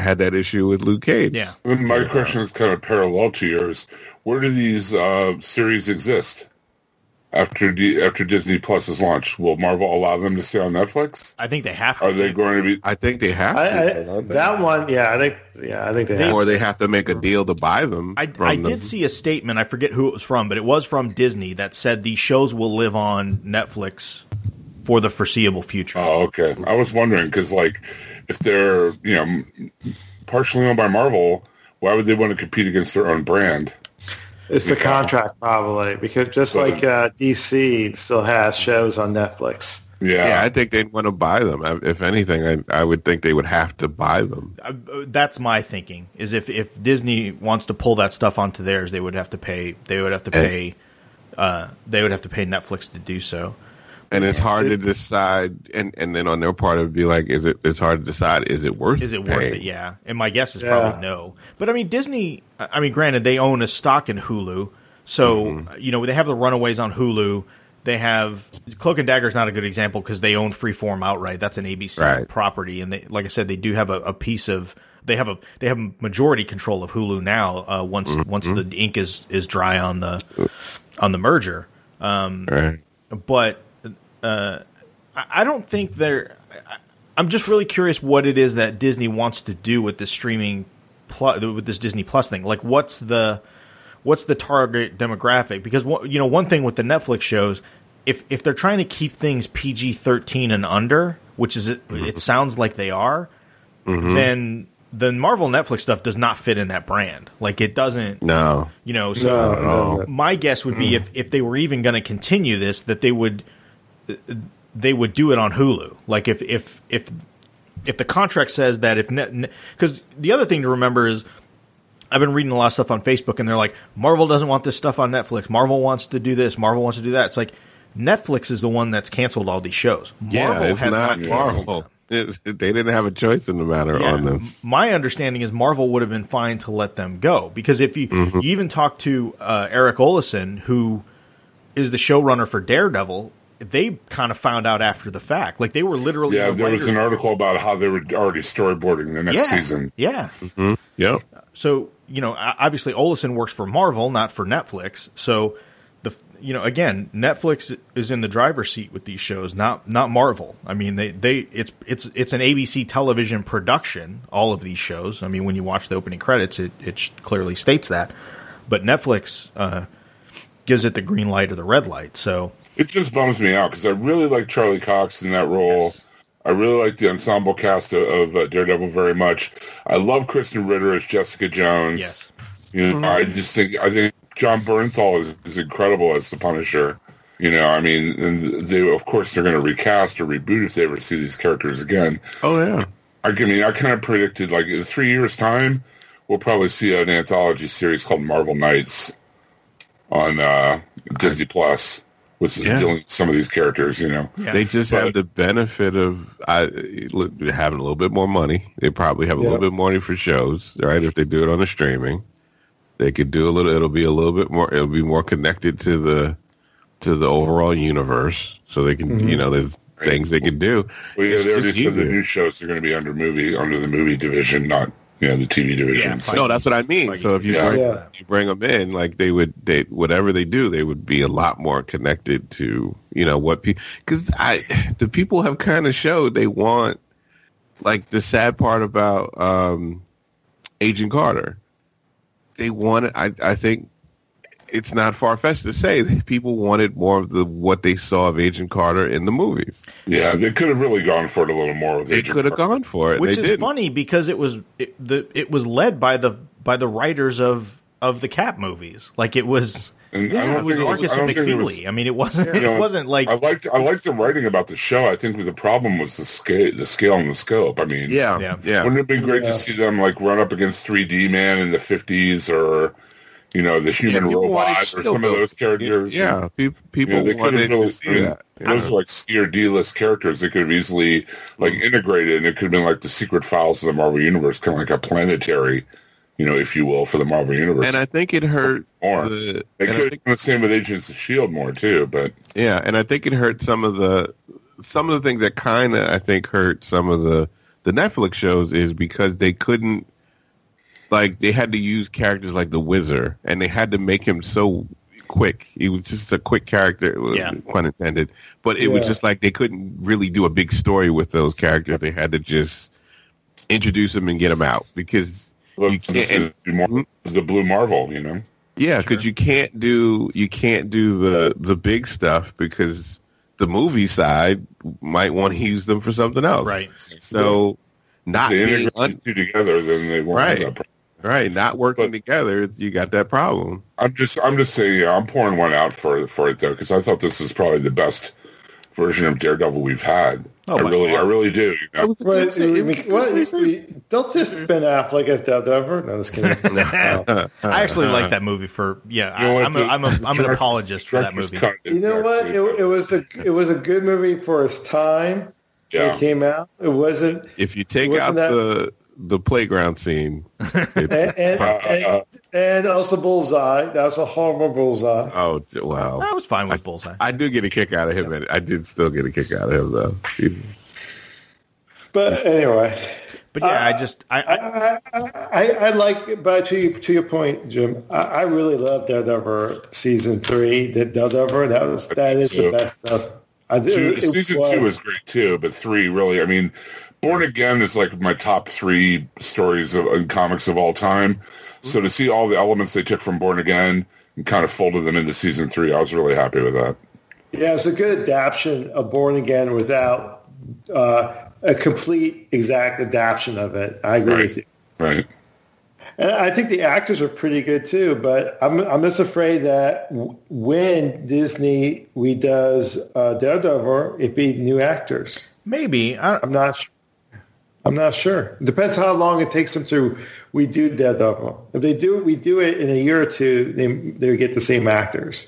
[0.00, 1.34] had that issue with Luke Cage.
[1.34, 3.86] yeah And my question is kind of parallel to yours.
[4.24, 6.46] Where do these uh, series exist
[7.32, 9.38] after D- after Disney Plus is launched?
[9.38, 11.34] Will Marvel allow them to stay on Netflix?
[11.38, 12.80] I think they have to Are they going to be?
[12.82, 14.00] I think they have I, to.
[14.00, 14.34] I, don't they?
[14.34, 16.34] that one, yeah, I think, yeah, I think they, have.
[16.34, 18.14] or they have to make a deal to buy them.
[18.16, 18.62] I, I them.
[18.64, 19.58] did see a statement.
[19.58, 22.52] I forget who it was from, but it was from Disney that said these shows
[22.54, 24.22] will live on Netflix
[24.84, 25.98] for the foreseeable future.
[25.98, 26.56] Oh, okay.
[26.66, 27.80] I was wondering because, like,
[28.28, 29.44] if they're you know
[30.26, 31.44] partially owned by Marvel,
[31.80, 33.72] why would they want to compete against their own brand?
[34.48, 39.84] It's the contract probably because just like uh, DC still has shows on Netflix.
[40.00, 40.28] Yeah.
[40.28, 41.80] Yeah, I think they'd want to buy them.
[41.82, 44.56] If anything, I, I would think they would have to buy them.
[44.62, 44.72] Uh,
[45.06, 46.08] That's my thinking.
[46.14, 49.38] Is if if Disney wants to pull that stuff onto theirs, they would have to
[49.38, 49.72] pay.
[49.84, 50.76] They would have to pay.
[51.36, 53.54] Uh, they would have to pay Netflix to do so.
[54.10, 55.68] And it's hard to decide.
[55.74, 57.58] And, and then on their part, it would be like, is it?
[57.62, 58.48] It's hard to decide.
[58.48, 59.02] Is it worth?
[59.02, 59.62] Is it worth it?
[59.62, 59.96] Yeah.
[60.06, 60.70] And my guess is Yeah.
[60.80, 61.34] probably no.
[61.58, 62.42] But I mean, Disney.
[62.58, 64.70] I mean, granted, they own a stock in Hulu,
[65.04, 65.80] so Mm-hmm.
[65.80, 67.44] you know they have the Runaways on Hulu.
[67.84, 71.38] They have Cloak and Dagger is not a good example because they own Freeform outright.
[71.40, 72.28] That's an ABC Right.
[72.28, 74.74] property, and they, like I said, they do have a, a piece of.
[75.04, 77.64] They have a they have majority control of Hulu now.
[77.68, 78.28] Uh, once Mm-hmm.
[78.28, 80.22] once the ink is is dry on the
[80.98, 81.66] on the merger,
[82.00, 82.78] Right.
[83.26, 83.60] but
[84.22, 84.60] uh,
[85.14, 86.36] I I don't think they're.
[86.66, 86.78] I-
[87.16, 90.66] I'm just really curious what it is that Disney wants to do with this streaming,
[91.08, 92.44] plu- with this Disney Plus thing.
[92.44, 93.42] Like, what's the
[94.04, 95.64] what's the target demographic?
[95.64, 97.60] Because one- you know, one thing with the Netflix shows,
[98.06, 102.16] if if they're trying to keep things PG-13 and under, which is it, it mm-hmm.
[102.18, 103.28] sounds like they are,
[103.84, 104.14] mm-hmm.
[104.14, 107.30] then the Marvel Netflix stuff does not fit in that brand.
[107.40, 108.22] Like, it doesn't.
[108.22, 108.70] No.
[108.84, 110.06] You know, so No, no, no.
[110.06, 110.96] my guess would be mm.
[110.96, 113.42] if, if they were even going to continue this, that they would
[114.74, 115.96] they would do it on Hulu.
[116.06, 117.10] Like if if if
[117.86, 121.24] if the contract says that if because the other thing to remember is
[122.10, 124.64] I've been reading a lot of stuff on Facebook and they're like Marvel doesn't want
[124.64, 125.50] this stuff on Netflix.
[125.50, 126.56] Marvel wants to do this.
[126.58, 127.26] Marvel wants to do that.
[127.26, 127.52] It's like
[127.96, 130.12] Netflix is the one that's canceled all these shows.
[130.20, 130.34] Marvel
[130.66, 131.86] Yeah, it's has not not, Marvel.
[132.10, 134.14] It, they didn't have a choice in the matter Yeah.
[134.14, 134.64] on this.
[134.64, 138.08] My understanding is Marvel would have been fine to let them go because if you,
[138.10, 141.02] you even talk to uh, Erik Oleson, who
[141.76, 145.60] is the showrunner for Daredevil, they kind of found out after the fact.
[145.60, 148.40] Like they were literally Yeah, there was writers- an article about how they were already
[148.40, 149.92] storyboarding the next yeah, season.
[149.96, 150.30] Yeah.
[150.96, 151.22] Yep.
[151.54, 155.08] So you know, obviously Oleson works for Marvel, not for Netflix.
[155.14, 155.58] So
[156.02, 160.10] the you know again, Netflix is in the driver's seat with these shows, not not
[160.10, 160.56] Marvel.
[160.64, 164.20] I mean, they they it's it's it's an ABC television production.
[164.32, 165.22] All of these shows.
[165.22, 168.12] I mean, when you watch the opening credits, it it clearly states that.
[168.68, 169.86] But Netflix uh,
[170.66, 172.16] gives it the green light or the red light.
[172.16, 175.92] So It just bums me out because I really like Charlie Cox in that role.
[176.44, 179.52] I really like the ensemble cast of, of uh, Daredevil very much.
[179.86, 182.00] I love Krysten Ritter as Jessica Jones.
[182.00, 182.32] yes,
[182.72, 187.00] You know, I just think I think Jon Bernthal is, is incredible as the Punisher.
[187.40, 190.74] You know, I mean, and they of course they're going to recast or reboot if
[190.74, 192.20] they ever see these characters again.
[192.44, 192.84] Oh yeah.
[193.24, 195.82] I mean, I kind of predicted like in three years' time,
[196.28, 199.12] we'll probably see an anthology series called Marvel Knights
[200.10, 200.80] on uh,
[201.18, 202.02] Disney Plus
[202.40, 202.78] with Yeah.
[202.78, 204.00] dealing with some of these characters.
[204.00, 204.52] You know, yeah.
[204.52, 206.62] They just But- have the benefit of I,
[207.52, 208.64] having a little bit more money.
[208.78, 209.50] They probably have a Yeah.
[209.50, 211.02] little bit more money for shows, right?
[211.02, 212.22] If they do it on the streaming,
[212.98, 213.70] they could do a little.
[213.72, 214.72] It'll be a little bit more.
[214.72, 216.36] It'll be more connected to the
[217.00, 219.38] to the overall universe, so they can, you mm-hmm.
[219.38, 220.84] know, there's things they can do.
[221.16, 222.12] well, yeah, It's they already just said the easier.
[222.12, 225.36] new shows are going to be under movie under the movie division, not you know
[225.36, 226.18] the TV division.
[226.18, 227.08] Yeah, No, that's what I mean.
[227.08, 227.68] Like So if you Yeah.
[227.68, 228.02] bring, Yeah.
[228.18, 231.28] you bring them in, like they would, they whatever they do, they would be a
[231.28, 234.64] lot more connected to you know what people because I
[234.98, 237.00] the people have kind of showed they want
[237.82, 240.02] like the sad part about um,
[240.80, 241.58] Agent Carter.
[242.56, 243.12] They wanted.
[243.14, 243.88] I I think
[244.70, 248.28] it's not far fetched to say that people wanted more of the what they saw
[248.28, 249.82] of Agent Carter in the movies.
[250.06, 251.98] yeah, they could have really gone for it a little more.
[251.98, 252.74] With They Agent could have Carter.
[252.74, 253.20] gone for it.
[253.20, 253.60] which they is didn't.
[253.60, 257.82] funny because it was it, the it was led by the by the writers of
[258.02, 259.10] of the Cap movies.
[259.16, 259.92] Like it was.
[260.10, 261.76] And Yeah, I it don't was think it was, Markus I don't and think was,
[261.76, 261.86] McFeely.
[261.86, 262.54] I mean, it wasn't.
[262.54, 265.06] you know, it wasn't like I liked I liked the writing about the show.
[265.06, 267.78] I think the problem was the scale, the scale and the scope.
[267.78, 268.56] I mean, Yeah, Yeah.
[268.64, 268.84] yeah.
[268.84, 269.50] Wouldn't it be great Yeah.
[269.50, 272.94] to see them like run up against 3D Man in the 50s or,
[273.54, 276.14] you know, the human people wanted robot or some of those characters?
[276.14, 278.42] Yeah, pe- You people know, they could wanted have to see that.
[278.58, 280.40] those are like C or D list characters.
[280.40, 281.26] They could have easily
[281.58, 281.82] like mm.
[281.82, 284.74] integrated and it could have been like the secret files of the Marvel Universe, kind
[284.74, 285.86] of like a planetary,
[286.36, 287.86] you know, if you will, for the Marvel Universe.
[287.86, 289.28] and I think it hurt More.
[289.28, 292.06] the they and I could have think- the same with Agents of Shield more too,
[292.06, 294.34] but yeah, and I think it hurt some of the
[294.82, 297.48] some of the things that kind of I think hurt some of the
[297.84, 300.06] the Netflix shows is because they couldn't
[301.10, 304.42] like they had to use characters like the Wizard and they had to make him
[304.42, 304.86] so
[305.28, 305.62] quick.
[305.64, 307.52] He was just a quick character, uh, Yeah.
[307.68, 308.30] pun intended.
[308.62, 311.98] But it was just like they couldn't really do a big story with those characters.
[312.00, 312.92] They had to just
[313.68, 316.54] introduce them and get them out because look, you can't.
[316.64, 316.70] Hmm?
[316.70, 318.42] is more is the Blue Marvel, you know.
[318.76, 323.20] Yeah, because you can't do you can't do the the big stuff because
[323.56, 324.64] the movie side
[325.00, 326.66] might want to use them for something else.
[326.66, 326.88] right.
[327.18, 327.76] So
[328.24, 330.64] not They being integrate un, the two together, then they won't have Right.
[330.64, 330.94] that problem.
[331.22, 333.82] Right, not working But- together, you got that problem.
[333.98, 336.90] I'm just I'm just saying, yeah, I'm pouring one out for for it though because
[336.90, 338.32] I thought this is probably the best
[338.94, 340.44] version of Daredevil we've had.
[340.66, 341.24] Oh, I really, God.
[341.24, 341.70] I really do.
[341.70, 342.14] You know?
[342.18, 346.04] What, I mean, what, we- don't just spin Affleck as Daredevil.
[346.04, 346.74] No, just kidding.
[346.74, 347.48] No.
[347.62, 349.40] I actually like that movie for yeah.
[349.40, 351.56] You know I, what, I'm, the- I'm, a, the I'm an apologist for that movie.
[351.56, 352.46] cut You know what?
[352.46, 355.38] It, it was a it was a good movie for its time.
[355.38, 355.52] when
[355.92, 356.14] Yeah.
[356.14, 356.68] It came out.
[356.80, 357.48] It wasn't.
[357.56, 360.46] If you take out that- the the playground scene,
[360.94, 363.86] And, and, uh, and, and also Bullseye.
[363.92, 365.30] That was a horrible Bullseye.
[365.34, 366.20] oh wow.
[366.20, 367.16] I was fine with Bullseye.
[367.20, 369.50] I do get a kick out of him, and I did still get a kick
[369.52, 370.14] out of him though.
[372.12, 372.98] But anyway,
[373.52, 374.56] But yeah, I uh, just I, I
[375.12, 379.06] I, I, I like, but to you, to your point, Jim, I, I really love
[379.06, 380.90] Daredevil season three.
[380.90, 383.28] The Daredevil that was that is the best stuff.
[383.70, 383.94] I did.
[383.94, 386.40] Two, it- it season two was great too, but three really.
[386.40, 386.72] I mean,
[387.20, 391.40] Born Again is like my top three stories of in comics of all time.
[391.82, 394.04] So to see all the elements they took from Born Again
[394.36, 396.96] and kind of folded them into season three, I was really happy with that.
[397.52, 400.44] Yeah, it's a good adaptation of Born Again without
[400.94, 404.00] uh, a complete exact adaptation of it.
[404.04, 404.42] I agree Right.
[404.42, 404.64] with you.
[404.98, 405.26] Right.
[406.18, 410.08] And I think the actors are pretty good too, but I'm I'm just afraid that
[410.10, 415.38] when Disney redoes uh, Daredevil, it be new actors.
[415.64, 416.76] maybe I, I'm not.
[417.88, 418.56] Sh- I'm not sure.
[418.60, 420.16] It Depends how long it takes them to
[420.52, 421.68] we redo Daredevil.
[421.74, 424.54] If they do it we do it in a year or two, they they get
[424.54, 425.46] the same actors.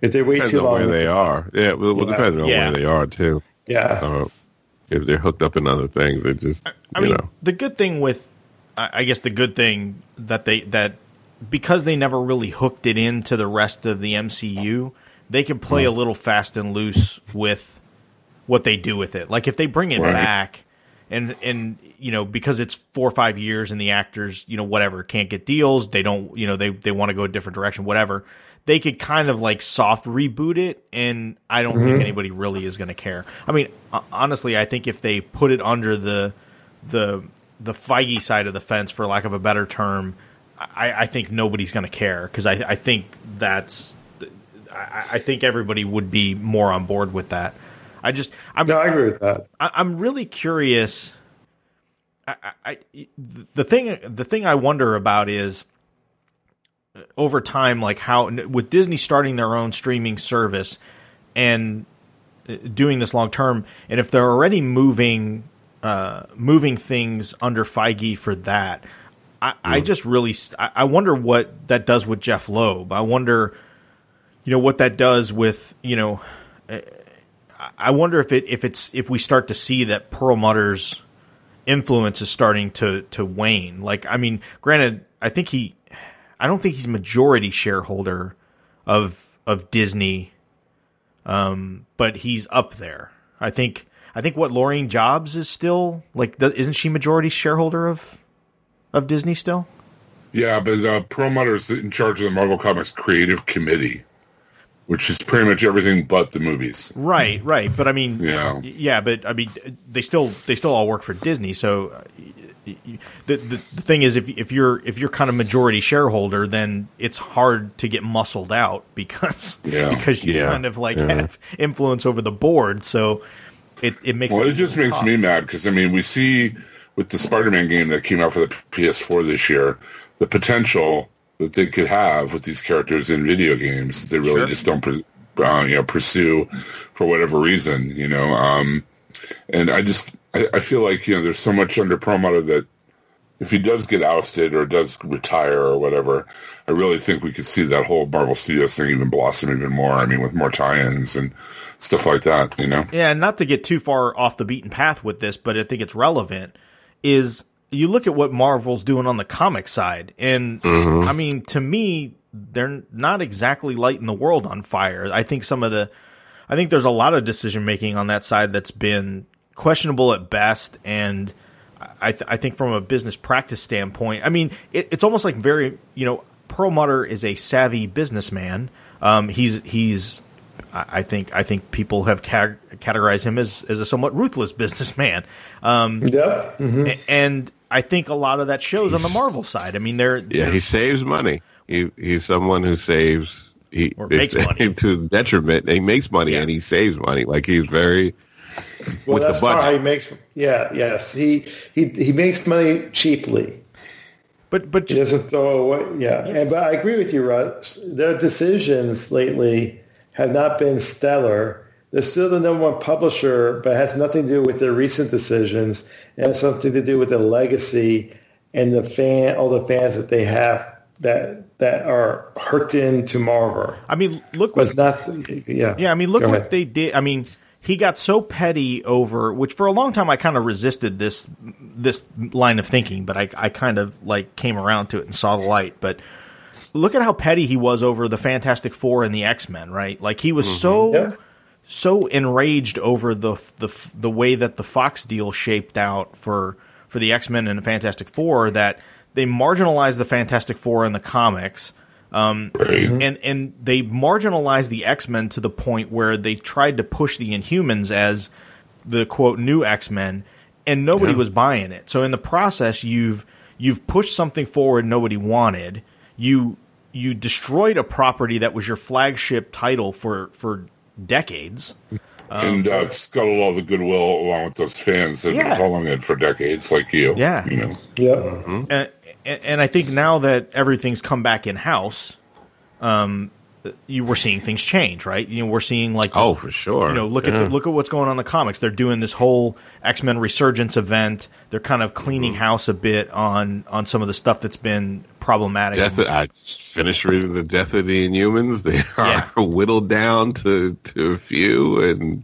[0.00, 1.48] If they wait Depends too on long, where they are.
[1.52, 2.16] Yeah, well, well Yeah.
[2.16, 2.70] depends on Yeah.
[2.70, 3.42] where they are too.
[3.66, 3.98] yeah.
[4.02, 4.26] Uh,
[4.90, 7.28] if they're hooked up in other things, they just I you mean, know.
[7.42, 8.30] the good thing with,
[8.76, 10.94] I I guess the good thing that they that
[11.50, 14.92] because they never really hooked it into the rest of the MCU,
[15.30, 15.88] they can play Hmm.
[15.88, 17.78] a little fast and loose with
[18.46, 19.28] what they do with it.
[19.30, 20.12] Like if they bring it Right.
[20.12, 20.64] back,
[21.10, 24.64] and and you know because it's four or five years and the actors you know
[24.64, 27.54] whatever can't get deals, they don't you know they they want to go a different
[27.54, 28.24] direction, whatever.
[28.66, 32.00] They could kind of like soft reboot it, and I don't think mm-hmm.
[32.02, 33.24] anybody really is going to care.
[33.46, 33.68] I mean,
[34.12, 36.34] honestly, I think if they put it under the
[36.86, 37.24] the
[37.60, 40.16] the Feige side of the fence, for lack of a better term,
[40.58, 43.94] I, I think nobody's going to care because I, I think that's
[44.70, 47.54] I, I think everybody would be more on board with that.
[48.02, 49.46] I just I'm No, I agree with that.
[49.58, 51.12] I, I'm really curious.
[52.26, 52.78] I, I,
[53.54, 55.64] the thing the thing I wonder about is
[56.94, 60.78] uh, over time, like how with Disney starting their own streaming service
[61.34, 61.86] and
[62.48, 65.44] uh, doing this long term, and if they're already moving
[65.82, 68.84] uh, moving things under Feige for that,
[69.40, 72.92] I, I just really I, I wonder what that does with Jeph Loeb.
[72.92, 73.56] I wonder,
[74.44, 76.20] you know, what that does with you know.
[77.76, 81.02] I wonder if it if it's if we start to see that Perlmutter's
[81.66, 83.80] influence is starting to to wane.
[83.82, 85.74] Like, I mean, granted, I think he,
[86.38, 88.36] I don't think he's majority shareholder
[88.86, 90.32] of of Disney,
[91.26, 93.10] um, but he's up there.
[93.40, 98.18] I think I think what Laurene Jobs is still like, isn't she majority shareholder of
[98.92, 99.66] of Disney still?
[100.32, 104.04] Yeah, but uh, is in charge of the Marvel Comics Creative Committee,
[104.88, 106.92] which is pretty much everything but the movies.
[106.96, 107.74] Right, right.
[107.74, 108.58] But I mean, Yeah.
[108.62, 109.00] yeah.
[109.02, 109.50] But I mean,
[109.88, 111.52] they still they still all work for Disney.
[111.52, 112.02] So uh,
[112.66, 115.80] y- y- the, the the thing is, if if you're if you're kind of majority
[115.80, 119.90] shareholder, then it's hard to get muscled out because Yeah.
[119.94, 120.46] because you Yeah.
[120.48, 121.12] kind of like Yeah.
[121.12, 122.82] have influence over the board.
[122.84, 123.22] So
[123.82, 125.06] it it makes Well, it it just makes tough.
[125.06, 126.54] me mad because I mean, we see
[126.96, 129.78] with the Spider-Man game that came out for the PS4 this year,
[130.18, 134.02] the potential that they could have with these characters in video games.
[134.02, 134.46] that They really Sure.
[134.46, 136.48] just don't, uh, you know, pursue
[136.94, 137.94] for whatever reason.
[137.96, 138.84] You know, um,
[139.48, 142.66] and I just I, I feel like you know there's so much under Perlmutter that
[143.40, 146.26] if he does get ousted or does retire or whatever,
[146.66, 149.92] I really think we could see that whole Marvel Studios thing even blossom even more.
[149.92, 151.32] I mean, with more tie-ins and
[151.78, 152.58] stuff like that.
[152.58, 152.84] You know.
[152.92, 155.62] Yeah, and not to get too far off the beaten path with this, but I
[155.62, 156.56] think it's relevant.
[157.04, 161.60] Is you look at what Marvel's doing on the comic side, and I mean, to
[161.60, 165.08] me, they're not exactly lighting the world on fire.
[165.12, 165.90] I think some of the,
[166.48, 170.30] I think there's a lot of decision making on that side that's been questionable at
[170.30, 171.32] best, and
[172.00, 175.36] I, th- I think from a business practice standpoint, I mean, it, it's almost like
[175.36, 178.70] very, you know, Perlmutter is a savvy businessman.
[179.02, 180.20] Um, he's he's
[180.72, 185.24] I think I think people have categorized him as, as a somewhat ruthless businessman,
[185.62, 186.60] um, Yep.
[186.60, 189.76] a- and I think a lot of that shows on the Marvel side.
[189.76, 191.42] I mean, they're, Yeah, they're- he saves money.
[191.66, 194.72] He he's someone who saves he Or makes money.
[194.82, 195.68] to detriment.
[195.68, 196.40] He makes money Yeah.
[196.40, 197.24] and he saves money.
[197.26, 198.14] Like he's very
[199.06, 200.10] Well, with that's part how he makes.
[200.34, 200.70] Yeah.
[200.72, 201.12] Yes.
[201.12, 203.60] He he he makes money cheaply.
[204.48, 205.98] but but He just, doesn't throw away.
[205.98, 206.24] Yeah.
[206.26, 207.78] And but I agree with you, Russ.
[207.86, 209.78] Their decisions lately
[210.12, 211.62] have not been stellar.
[211.90, 215.10] They're still the number one publisher, but it has nothing to do with their recent
[215.10, 215.88] decisions.
[216.16, 218.14] It has something to do with the legacy
[218.52, 223.74] and the fan, all the fans that they have that that are hooked into Marvel.
[223.88, 226.50] I mean, look Was what not, yeah, Yeah, I mean, look Go what ahead.
[226.50, 226.94] they did.
[226.94, 227.26] I mean,
[227.60, 231.26] he got so petty over, which for a long time I kind of resisted this
[231.60, 235.14] this line of thinking, but I I kind of like came around to it and
[235.14, 235.76] saw the light.
[235.80, 236.00] But
[236.74, 240.00] look at how petty he was over the Fantastic Four and the X Men, right?
[240.00, 240.56] Like he was mm-hmm.
[240.56, 241.12] so Yeah.
[241.70, 246.56] So enraged over the the the way that the Fox deal shaped out for
[246.88, 248.80] for the X Men and the Fantastic Four that
[249.12, 251.74] they marginalized the Fantastic Four in the comics.
[252.10, 256.84] Um, and and they marginalized the X Men to the point where they tried to
[256.84, 258.30] push the Inhumans as
[258.86, 260.24] the quote new X Men,
[260.66, 261.90] and nobody was buying it.
[261.90, 263.26] So in the process, you've
[263.58, 265.82] you've pushed something forward nobody wanted.
[266.16, 266.56] You
[266.92, 270.64] you destroyed a property that was your flagship title for for
[271.06, 271.74] decades.
[272.30, 275.48] and uh, scuttled all the goodwill along with those fans that have Yeah.
[275.50, 277.14] been following it for decades, like you.
[277.16, 277.46] Yeah.
[277.46, 277.70] you know.
[277.96, 278.46] Yep.
[278.46, 278.90] and, and-
[279.44, 282.16] and I think now that everything's come back in house,
[282.80, 283.30] um,
[283.86, 285.26] you were seeing things change, right?
[285.26, 286.88] You know, we're seeing like Oh, for sure.
[286.88, 288.58] You know, look at the, look at what's going on in the comics.
[288.58, 291.28] They're doing this whole X Men Resurgence event.
[291.50, 292.40] They're kind of cleaning Mm-hmm.
[292.42, 295.78] house a bit on on some of the stuff that's been problematic.
[295.78, 298.62] Death, I finished reading the Death of the Inhumans.
[298.62, 299.28] They are Yeah.
[299.36, 302.22] whittled down to, to a few, and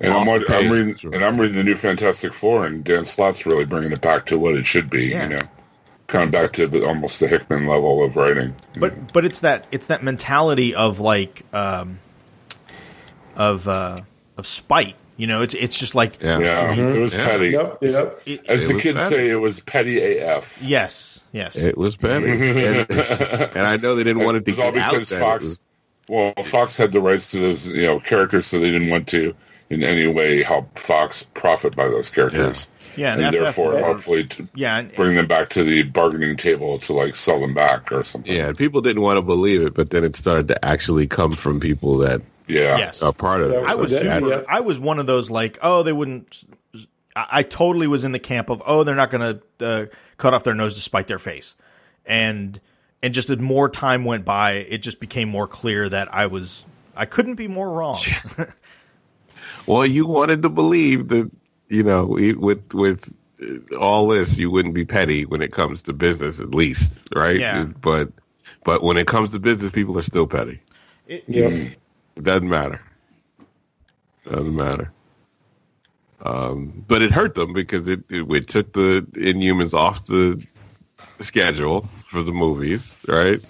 [0.00, 3.64] And I'm, I'm reading, and I'm reading the new Fantastic Four, and Dan Slott's really
[3.64, 5.06] bringing it back to what it should be.
[5.06, 5.22] Yeah.
[5.22, 5.42] You know,
[6.06, 8.54] kind of back to the- almost the Hickman level of writing.
[8.76, 11.98] but but it's that it's that mentality of like um,
[13.34, 14.00] of uh,
[14.36, 14.96] of spite.
[15.18, 17.26] You know, it's it's just like yeah, yeah, it was Yeah.
[17.26, 17.48] petty.
[17.50, 17.78] Yep.
[17.80, 18.22] Yep.
[18.26, 19.14] it- As It the kids petty.
[19.14, 20.60] say, it was petty AF.
[20.62, 21.56] yes, yes.
[21.56, 22.30] it was petty.
[22.30, 25.08] and, and I know they didn't want it to It was all get out because
[25.10, 25.44] that Fox.
[25.44, 25.60] was-
[26.08, 29.34] well, Fox had the rights to those, you know, characters, so they didn't want to
[29.70, 32.68] in any way help Fox profit by those characters.
[32.75, 33.82] Yeah, and and, therefore, yeah.
[33.82, 37.54] hopefully, to yeah, and, bring them back to the bargaining table to like sell them
[37.54, 38.32] back or something.
[38.32, 41.60] yeah, people didn't want to believe it, but then it started to actually come from
[41.60, 42.76] people that yeah.
[42.78, 43.02] yes.
[43.02, 43.64] are part of it.
[43.64, 44.42] I was super, yeah.
[44.48, 46.44] I was one of those like, oh, they wouldn't.
[47.14, 50.34] I, I totally was in the camp of, oh, they're not going to uh, cut
[50.34, 51.54] off their nose to spite their face,
[52.04, 52.60] and
[53.02, 56.64] and just as more time went by, it just became more clear that I was
[56.96, 58.00] I couldn't be more wrong.
[59.66, 61.30] Well, you wanted to believe that
[61.68, 65.92] you know with with uh, all this, you wouldn't be petty when it comes to
[65.92, 67.38] business, at least, right?
[67.38, 67.64] Yeah.
[67.64, 68.12] But
[68.64, 70.60] but when it comes to business, people are still petty.
[71.06, 71.52] It- Yep.
[72.16, 72.80] It doesn't matter.
[74.24, 74.90] Doesn't matter.
[76.22, 80.44] Um, but it hurt them because it, it it took the Inhumans off the
[81.20, 83.40] schedule for the movies, right?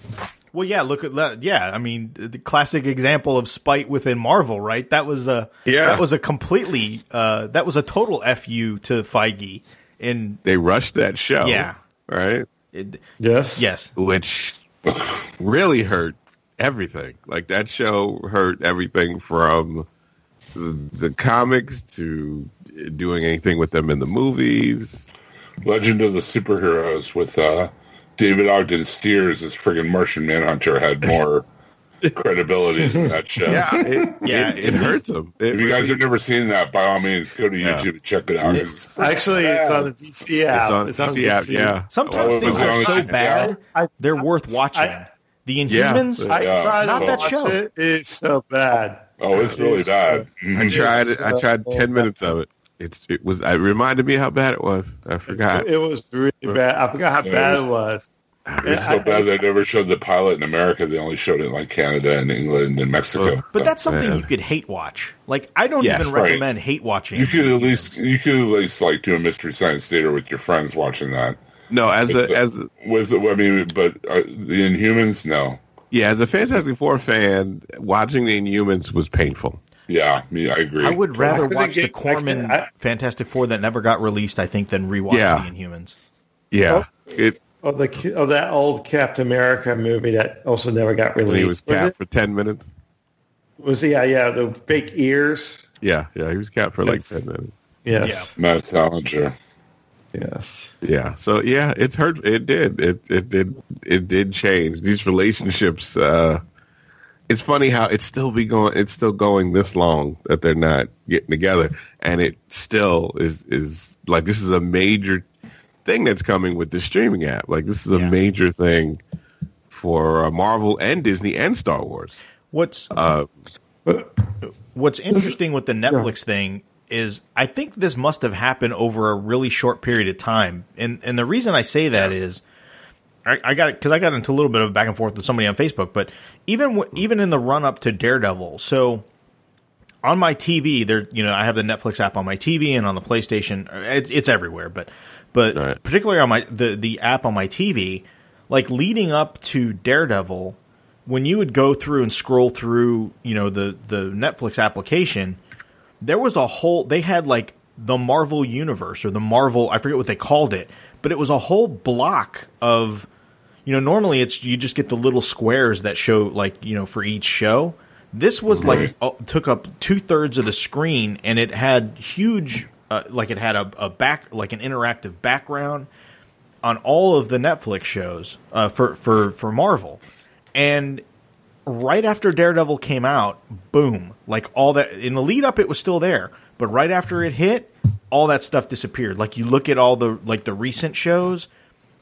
[0.57, 1.43] Well, yeah, look at that.
[1.43, 4.89] Yeah, I mean, the, the classic example of spite within Marvel, right?
[4.91, 5.87] That was a Yeah.
[5.87, 9.63] that was a completely uh, that was a total fu to Feige.
[10.01, 11.75] And They rushed that show, Yeah.
[12.09, 12.47] right?
[12.73, 13.61] it, Yes.
[13.61, 14.67] yes, which
[15.39, 16.15] really hurt
[16.59, 17.15] everything.
[17.27, 19.87] Like that show hurt everything from
[20.55, 22.49] the, the comics to
[22.97, 25.07] doing anything with them in the movies.
[25.65, 27.69] Legend of the Superheroes with uh,
[28.17, 31.45] David Ogden Stiers as friggin' Martian Manhunter had more
[32.15, 33.45] credibility than that show.
[33.47, 35.33] it, Yeah, it, it at hurts them.
[35.39, 37.79] It If you guys have never seen that, by all means, go to Yeah.
[37.79, 38.55] YouTube and check it out.
[38.55, 40.89] It's- Actually, it's on the DC app.
[40.89, 41.85] it's on DC app, yeah.
[41.89, 44.83] sometimes oh, things are so the- bad I- they're worth watching.
[44.83, 45.09] I-
[45.47, 45.93] the Yeah.
[45.95, 46.63] Inhumans, I Yeah.
[46.65, 47.47] tried Not to that watch show.
[47.47, 47.73] it.
[47.77, 48.99] It's so bad.
[49.21, 50.27] oh, it's really It's, bad.
[50.45, 51.21] I tried it.
[51.21, 52.51] I so tried ten minutes of it.
[52.79, 53.41] It's it was.
[53.41, 54.93] It reminded me how bad it was.
[55.07, 55.67] I forgot.
[55.67, 56.75] It was really bad.
[56.77, 58.11] I forgot how It bad was- it was.
[58.65, 60.87] It's so bad they never showed the pilot in America.
[60.87, 63.43] They only showed it in like Canada and England and Mexico.
[63.53, 64.15] but that's something Yeah.
[64.15, 65.13] you could hate watch.
[65.27, 66.23] Like I don't Yes, even right.
[66.31, 67.19] recommend hate watching.
[67.19, 70.31] you could at least you could at least like do a mystery science theater with
[70.31, 71.37] your friends watching that.
[71.71, 75.59] No, as It's a a- as a, Was I mean, but uh, the Inhumans, no.
[75.91, 79.61] yeah, as a Fantastic Four fan, watching the Inhumans was painful.
[79.89, 80.85] Yeah, me, I agree.
[80.85, 84.39] I would rather couldn't watch the Corman I- Fantastic Four that never got released.
[84.39, 85.43] I think than rewatch Yeah.
[85.43, 85.95] the Inhumans.
[86.51, 91.39] Yeah, it Oh, the oh that old Captain America movie that also never got released.
[91.39, 92.65] he was was, capped for ten minutes.
[93.59, 93.91] was he?
[93.93, 95.63] Yeah, yeah, the fake ears.
[95.81, 97.53] Yeah, yeah, he was capped for like ten minutes.
[97.85, 99.37] Yes, Matt Salinger.
[100.13, 100.77] yes.
[100.81, 101.15] Yeah.
[101.15, 102.25] So yeah, it's hurt.
[102.25, 102.81] It did.
[102.81, 103.61] It it did.
[103.85, 105.97] It did change these relationships.
[105.97, 106.41] Uh,
[107.29, 108.77] it's funny how it's still be going.
[108.77, 111.71] It's still going this long that they're not getting together,
[112.01, 115.25] and it still is is like this is a major
[115.85, 117.49] thing that's coming with the streaming app.
[117.49, 118.11] Like this is a Yeah.
[118.11, 119.01] major thing
[119.69, 122.15] for uh, Marvel and Disney and Star Wars.
[122.51, 123.27] What's Uh,
[124.75, 129.15] what's interesting with the Netflix thing is I think this must have happened over a
[129.15, 132.43] really short period of time, and and the reason I say that is.
[133.27, 135.17] I, I got it because I got into a little bit of back and forth
[135.17, 136.11] with somebody on Facebook, but
[136.47, 139.05] even w- even in the run up to Daredevil, so
[140.05, 142.87] on my TV, there, you know, I have the Netflix app on my TV and
[142.87, 143.69] on the PlayStation.
[143.73, 144.89] It's, it's everywhere, but
[145.33, 145.83] but Right.
[145.83, 148.05] particularly on my the the app on my TV,
[148.49, 150.57] like leading up to Daredevil,
[151.07, 155.39] when you would go through and scroll through, you know, the the Netflix application,
[156.01, 156.85] there was a whole.
[156.85, 159.69] They had like the Marvel universe or the Marvel.
[159.71, 160.71] I forget what they called it,
[161.03, 163.09] but it was a whole block of.
[163.67, 166.87] You know, normally it's you just get the little squares that show like you know
[166.87, 167.75] for each show.
[168.13, 172.69] This was like uh, took up two thirds of the screen, and it had huge,
[172.89, 175.89] uh, like it had a, a back, like an interactive background
[176.63, 180.01] on all of the Netflix shows uh, for for for Marvel,
[180.55, 181.03] and
[181.67, 183.41] right after Daredevil came out,
[183.73, 187.25] boom, like all that in the lead up, it was still there, but right after
[187.25, 187.75] it hit,
[188.11, 189.19] all that stuff disappeared.
[189.19, 191.49] Like you look at all the like the recent shows,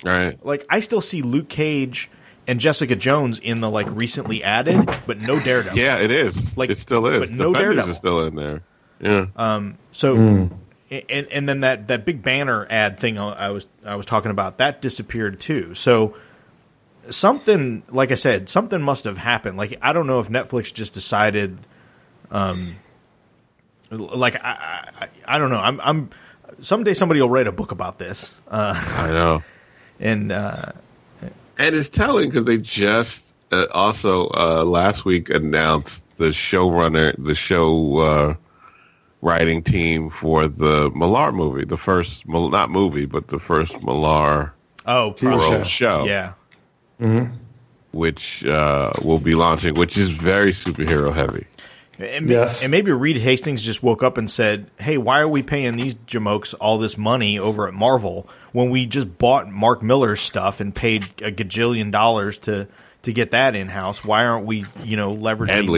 [0.02, 0.44] Right.
[0.44, 2.10] like I still see Luke Cage
[2.46, 5.78] and Jessica Jones in the like recently added, but no Daredevil.
[5.78, 6.56] Yeah, it is.
[6.56, 7.20] Like, it still is.
[7.20, 7.90] but no Defenders Daredevil.
[7.92, 8.62] is still in there.
[9.00, 9.26] Yeah.
[9.36, 9.78] Um.
[9.92, 10.52] So, and
[11.10, 14.82] and then that that big banner ad thing I was I was talking about that
[14.82, 15.74] disappeared too.
[15.74, 16.16] So
[17.10, 19.56] something like I said, something must have happened.
[19.56, 21.58] Like I don't know if Netflix just decided,
[22.30, 22.76] um,
[23.90, 25.60] like I I, I don't know.
[25.60, 26.10] I'm I'm
[26.60, 29.42] someday somebody will write a book about this, uh, I know.
[30.00, 30.72] And uh,
[31.58, 37.34] And it's telling because they just uh, also uh, last week announced the showrunner, the
[37.34, 38.34] show uh,
[39.22, 44.52] writing team for the Millar movie, the first not movie, but the first Millar
[44.86, 45.64] oh show.
[45.64, 46.32] show, yeah.
[47.92, 51.46] which uh, will be launching, which is very superhero heavy.
[51.98, 52.62] And, Yes.
[52.62, 55.94] and maybe Reed Hastings just woke up and said, "Hey, why are we paying these
[55.94, 60.74] jamokes all this money over at Marvel when we just bought Mark Millar's stuff and
[60.74, 62.66] paid a gajillion dollars to
[63.02, 64.02] to get that in house?
[64.04, 65.68] Why aren't we, you know, leveraging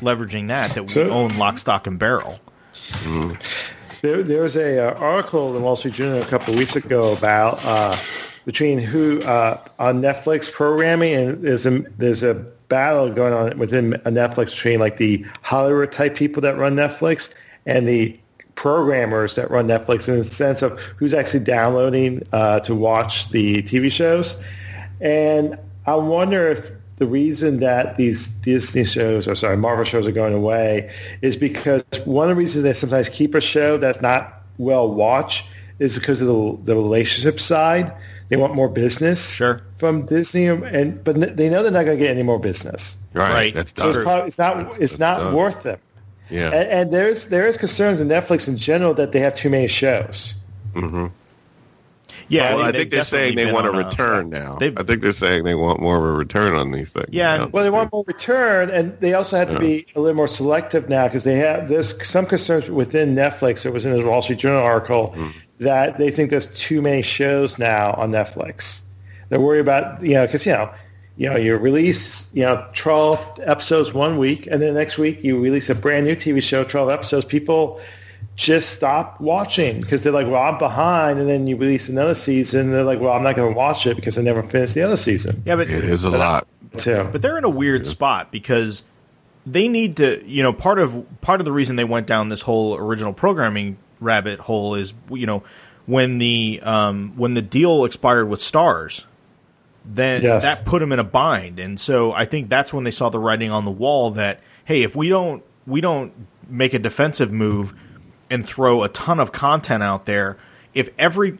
[0.00, 2.38] leveraging that that we So- own lock, stock, and barrel?"
[4.02, 7.12] There, there was a uh, article in Wall Street Journal a couple of weeks ago
[7.12, 7.94] about uh,
[8.46, 13.94] between who uh, on Netflix programming and there's a there's a battle going on within
[13.94, 17.34] a Netflix between like the Hollywood type people that run Netflix
[17.66, 18.18] and the
[18.54, 23.62] programmers that run Netflix in the sense of who's actually downloading uh, to watch the
[23.62, 24.38] TV shows.
[25.02, 30.12] And I wonder if the reason that these Disney shows, or sorry, Marvel shows are
[30.12, 34.42] going away is because one of the reasons they sometimes keep a show that's not
[34.58, 35.46] well watched
[35.78, 37.92] is because of the, the relationship side.
[38.30, 39.60] They want more business Sure.
[39.76, 42.96] from Disney, and but they know they're not going to get any more business.
[43.12, 43.32] Right.
[43.32, 43.54] Right.
[43.54, 45.34] That's So it's, probably, it's not it's not done.
[45.34, 45.78] worth them.
[46.30, 46.46] Yeah.
[46.46, 49.66] And, and there's there is concerns in Netflix in general that they have too many
[49.66, 50.34] shows.
[50.74, 51.08] Mm-hmm.
[52.28, 54.56] Yeah, well, I they've think they're saying they want a on return now.
[54.60, 57.08] I think they're saying they want more of a return on these things.
[57.10, 57.44] Yeah, you know?
[57.46, 60.28] and- Well, they want more return, and they also have to be a little more
[60.28, 63.66] selective now because they have there's some concerns within Netflix.
[63.66, 65.38] It was in the Wall Street Journal article mm-hmm.
[65.60, 68.80] That they think there's too many shows now on Netflix.
[69.28, 70.72] They're worried about you know because you know
[71.16, 75.40] you know you release you know 12 episodes one week, and then next week you
[75.40, 77.24] release a brand new TV show, 12 episodes.
[77.26, 77.80] People
[78.36, 82.60] just stop watching because they're like, well, I'm behind, and then you release another season,
[82.60, 84.82] and they're like, well, I'm not going to watch it because I never finished the
[84.82, 85.42] other season.
[85.44, 86.46] yeah, but it is a lot.
[86.78, 87.08] Too.
[87.10, 88.82] But they're in a weird spot because
[89.44, 92.42] they need to, you know, part of part of the reason they went down this
[92.42, 95.42] whole original programming rabbit hole is, you know,
[95.86, 99.04] when the um, when the deal expired with Starz,
[99.84, 100.42] then Yes.
[100.42, 103.18] that put them in a bind, and so I think that's when they saw the
[103.18, 106.12] writing on the wall that hey, if we don't we don't
[106.48, 107.74] make a defensive move
[108.28, 110.36] and throw a ton of content out there,
[110.74, 111.36] if every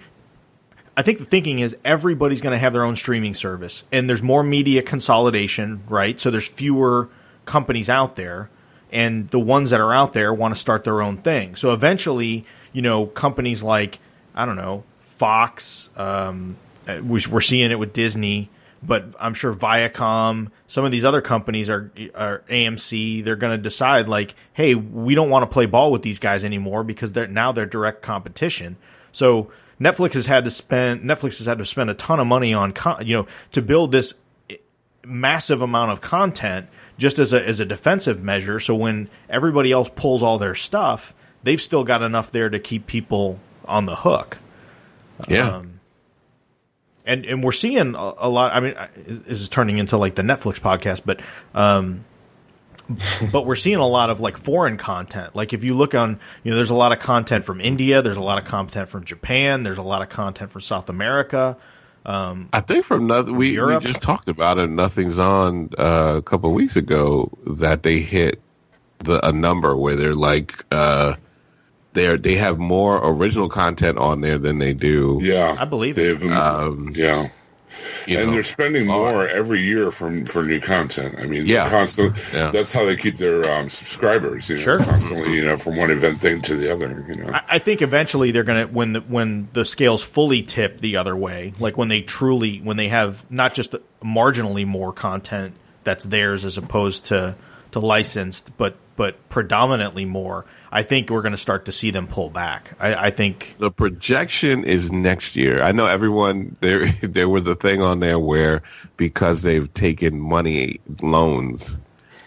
[0.97, 4.23] I think the thinking is everybody's going to have their own streaming service, and there's
[4.23, 6.19] more media consolidation, right?
[6.19, 7.09] So there's fewer
[7.47, 8.51] companies out there,
[8.93, 11.55] and the ones that are out there want to start their own thing.
[11.55, 13.99] So eventually, you know, companies like
[14.35, 16.57] I don't know Fox, um,
[16.89, 18.49] uh, we- we're seeing it with Disney,
[18.83, 23.23] but I'm sure Viacom, some of these other companies are, are AMC.
[23.23, 26.43] They're going to decide like, hey, we don't want to play ball with these guys
[26.45, 28.77] anymore because they're now they're direct competition.
[29.13, 32.55] So Netflix has had to spend Netflix has had to spend a ton of money
[32.55, 34.15] on con- you know to build this
[35.05, 36.69] massive amount of content
[37.01, 38.61] just as a as a defensive measure.
[38.61, 42.87] So when everybody else pulls all their stuff, they've still got enough there to keep
[42.87, 44.39] people on the hook.
[45.27, 45.57] Yeah.
[45.57, 45.81] Um,
[47.07, 48.53] and and we're seeing a, a lot.
[48.55, 48.75] I mean,
[49.27, 51.23] this is turning into like the Netflix podcast, but
[51.55, 52.05] um,
[53.33, 55.35] but we're seeing a lot of like foreign content.
[55.35, 58.19] Like if you look on, you know, there's a lot of content from India, there's
[58.19, 61.57] a lot of content from Japan, there's a lot of content from South America.
[62.07, 64.69] I think from nothing we, we just talked about it.
[64.71, 68.41] Nothing's on uh, a couple of weeks ago that they hit
[68.99, 71.15] the a number where they're like uh,
[71.93, 75.19] they're they have more original content on there than they do.
[75.23, 76.21] Yeah, I believe they it.
[76.23, 77.29] have, Um, yeah,
[78.11, 78.33] you and know.
[78.35, 81.15] they're spending more every year for for new content.
[81.19, 81.63] I mean, Yeah.
[81.63, 82.17] they're constant.
[82.33, 82.51] Yeah.
[82.51, 84.49] That's how they keep their um, subscribers.
[84.51, 84.79] You know, Sure.
[84.79, 85.35] constantly.
[85.35, 87.05] You know, from one event thing to the other.
[87.09, 90.81] You know, I, I think eventually they're gonna when the when the scales fully tip
[90.81, 95.55] the other way, like when they truly when they have not just marginally more content
[95.85, 97.37] that's theirs as opposed to
[97.73, 100.45] to licensed, but but predominantly more.
[100.73, 102.73] I think we're going to start to see them pull back.
[102.79, 105.63] I, I think the projection is next year.
[105.63, 106.87] I know everyone there.
[107.03, 108.63] There was a thing on there where
[108.97, 111.79] because they've taken money loans.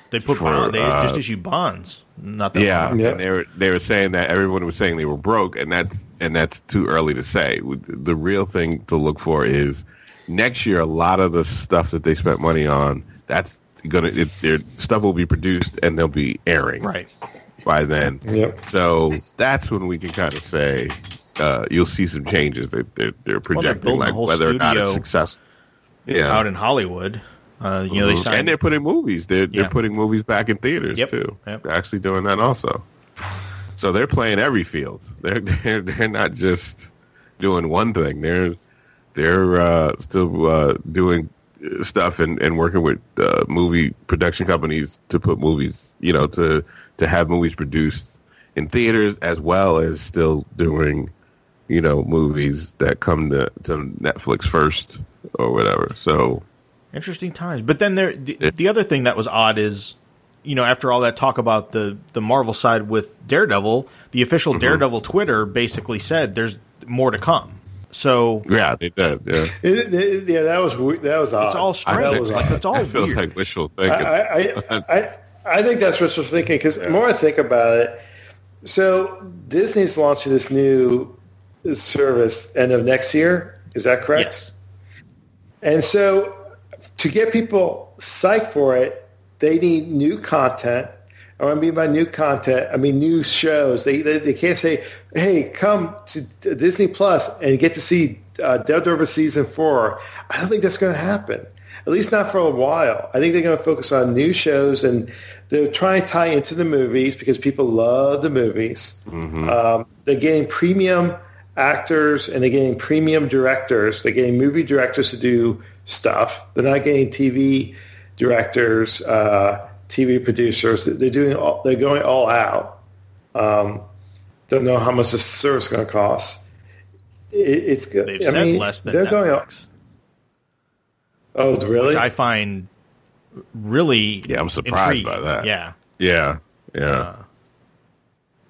[0.09, 2.01] they put For, bond, they uh, just issue bonds.
[2.17, 5.17] Not that Yeah, and they were they were saying that everyone was saying they were
[5.17, 7.61] broke, and that and that's too early to say.
[7.63, 9.85] The real thing to look for is
[10.27, 10.79] next year.
[10.79, 15.01] A lot of the stuff that they spent money on, that's gonna it, their stuff
[15.01, 17.07] will be produced and they'll be airing right.
[17.63, 18.19] By then.
[18.25, 18.65] Yep.
[18.65, 20.89] So that's when we can kind of say
[21.39, 22.69] uh, you'll see some changes.
[22.69, 25.47] They, they're, they're projecting building a like whole whether or not it's studio successful.
[26.05, 27.21] Yeah, Out in Hollywood,
[27.61, 28.23] uh, you know they Mhm.
[28.23, 29.25] signed and they're putting movies.
[29.27, 29.61] They're Yeah.
[29.61, 31.09] they're putting movies back in theaters Yep.
[31.09, 31.37] too.
[31.47, 31.63] Yep.
[31.63, 32.83] They're actually doing that also.
[33.77, 35.01] So they're playing every field.
[35.21, 36.89] They're they're they're not just
[37.39, 38.21] doing one thing.
[38.21, 38.55] They're
[39.13, 41.29] they're uh, still uh, doing
[41.81, 46.63] stuff and, and working with uh, movie production companies to put movies, you know, to
[46.97, 48.05] to have movies produced
[48.55, 51.09] in theaters as well as still doing,
[51.67, 54.99] you know, movies that come to, to Netflix first
[55.39, 55.91] or whatever.
[55.95, 56.43] So
[56.93, 57.63] Interesting times.
[57.63, 59.95] But then there, the, the other thing that was odd is,
[60.43, 64.53] you know, after all that talk about the the Marvel side with Daredevil, the official
[64.53, 64.59] mm-hmm.
[64.59, 67.59] Daredevil Twitter basically said there's more to come.
[67.89, 69.21] So yeah, they did.
[69.25, 69.45] Yeah.
[69.63, 71.47] It, it- yeah, that was that was odd.
[71.47, 72.19] it's all That strange.
[72.19, 73.17] was Like it's all That feels weird.
[73.17, 73.91] like wishful thinking.
[74.05, 77.77] I, I, I, I think that's what we're thinking because the more I think about
[77.77, 78.01] it,
[78.65, 81.13] so Disney's launching this new
[81.73, 83.61] service end of next year.
[83.75, 84.25] Is that correct?
[84.25, 84.51] yes.
[85.61, 86.35] And so
[86.97, 89.07] to get people psyched for it,
[89.39, 90.89] they need new content.
[91.39, 93.83] And what I mean by new content, I mean new shows.
[93.83, 94.83] They they, they can't say,
[95.13, 96.21] "Hey, come to
[96.55, 99.99] Disney Plus and get to see uh, Daredevil season four.
[100.29, 101.45] I don't think that's going to happen.
[101.85, 103.09] At least not for a while.
[103.13, 105.11] I think they're going to focus on new shows and
[105.49, 108.93] they're trying to tie into the movies because people love the movies.
[109.49, 111.15] Um, they're getting premium
[111.57, 114.01] actors and they're getting premium directors.
[114.01, 116.45] They're getting movie directors to do stuff.
[116.53, 117.75] They're not getting TV
[118.17, 120.85] directors, uh, TV producers.
[120.85, 121.35] They're doing.
[121.35, 122.79] All, they're going all out.
[123.35, 123.81] Um,
[124.47, 126.45] don't know how much the service is going to cost.
[127.31, 128.07] It, it's good.
[128.07, 129.45] They've I said mean, less than they're going.
[131.35, 131.87] All, Netflix, oh, really?
[131.87, 132.67] which I find
[133.55, 135.05] really Yeah, I'm surprised intriguing.
[135.05, 135.45] by that.
[135.45, 136.37] Yeah, yeah,
[136.75, 136.81] yeah.
[136.83, 137.15] Uh,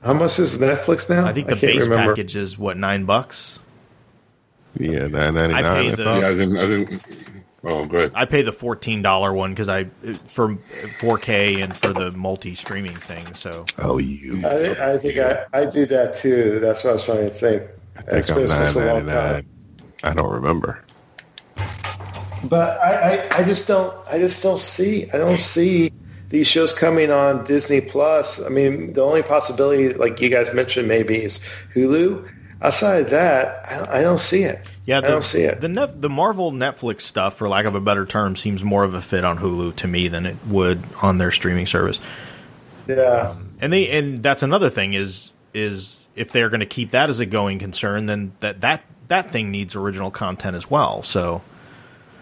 [0.04, 1.26] how much is Netflix now?
[1.26, 2.12] I think the can't base remember.
[2.14, 3.58] package is what nine bucks.
[4.78, 5.84] yeah, nine ninety I nine.
[5.90, 7.24] paid the- yeah, I think I think.
[7.66, 8.12] Oh, good.
[8.14, 9.86] I pay the fourteen dollar one because I
[10.26, 10.58] for
[11.00, 13.24] 4K and for the multi streaming thing.
[13.36, 14.46] So Oh, you.
[14.46, 16.60] I, I think I, I do that too.
[16.60, 17.64] That's what I was trying to think.
[17.96, 19.46] I think It's I'm been nine since a long time.
[20.04, 20.83] I don't remember.
[22.44, 25.92] But I, I, I just don't I just don't see I don't see
[26.30, 28.44] these shows coming on Disney Plus.
[28.44, 31.40] I mean, the only possibility, like you guys mentioned, maybe is
[31.76, 32.30] Hulu.
[32.62, 34.66] Outside of that, I, I don't see it.
[34.86, 35.62] yeah, I the, don't see it.
[35.62, 38.94] The Nef- the Marvel Netflix stuff, for lack of a better term, seems more of
[38.94, 42.00] a fit on Hulu to me than it would on their streaming service.
[42.88, 47.10] yeah, And they and that's another thing is is if they're going to keep that
[47.10, 51.04] as a going concern, then that that that thing needs original content as well.
[51.04, 51.42] So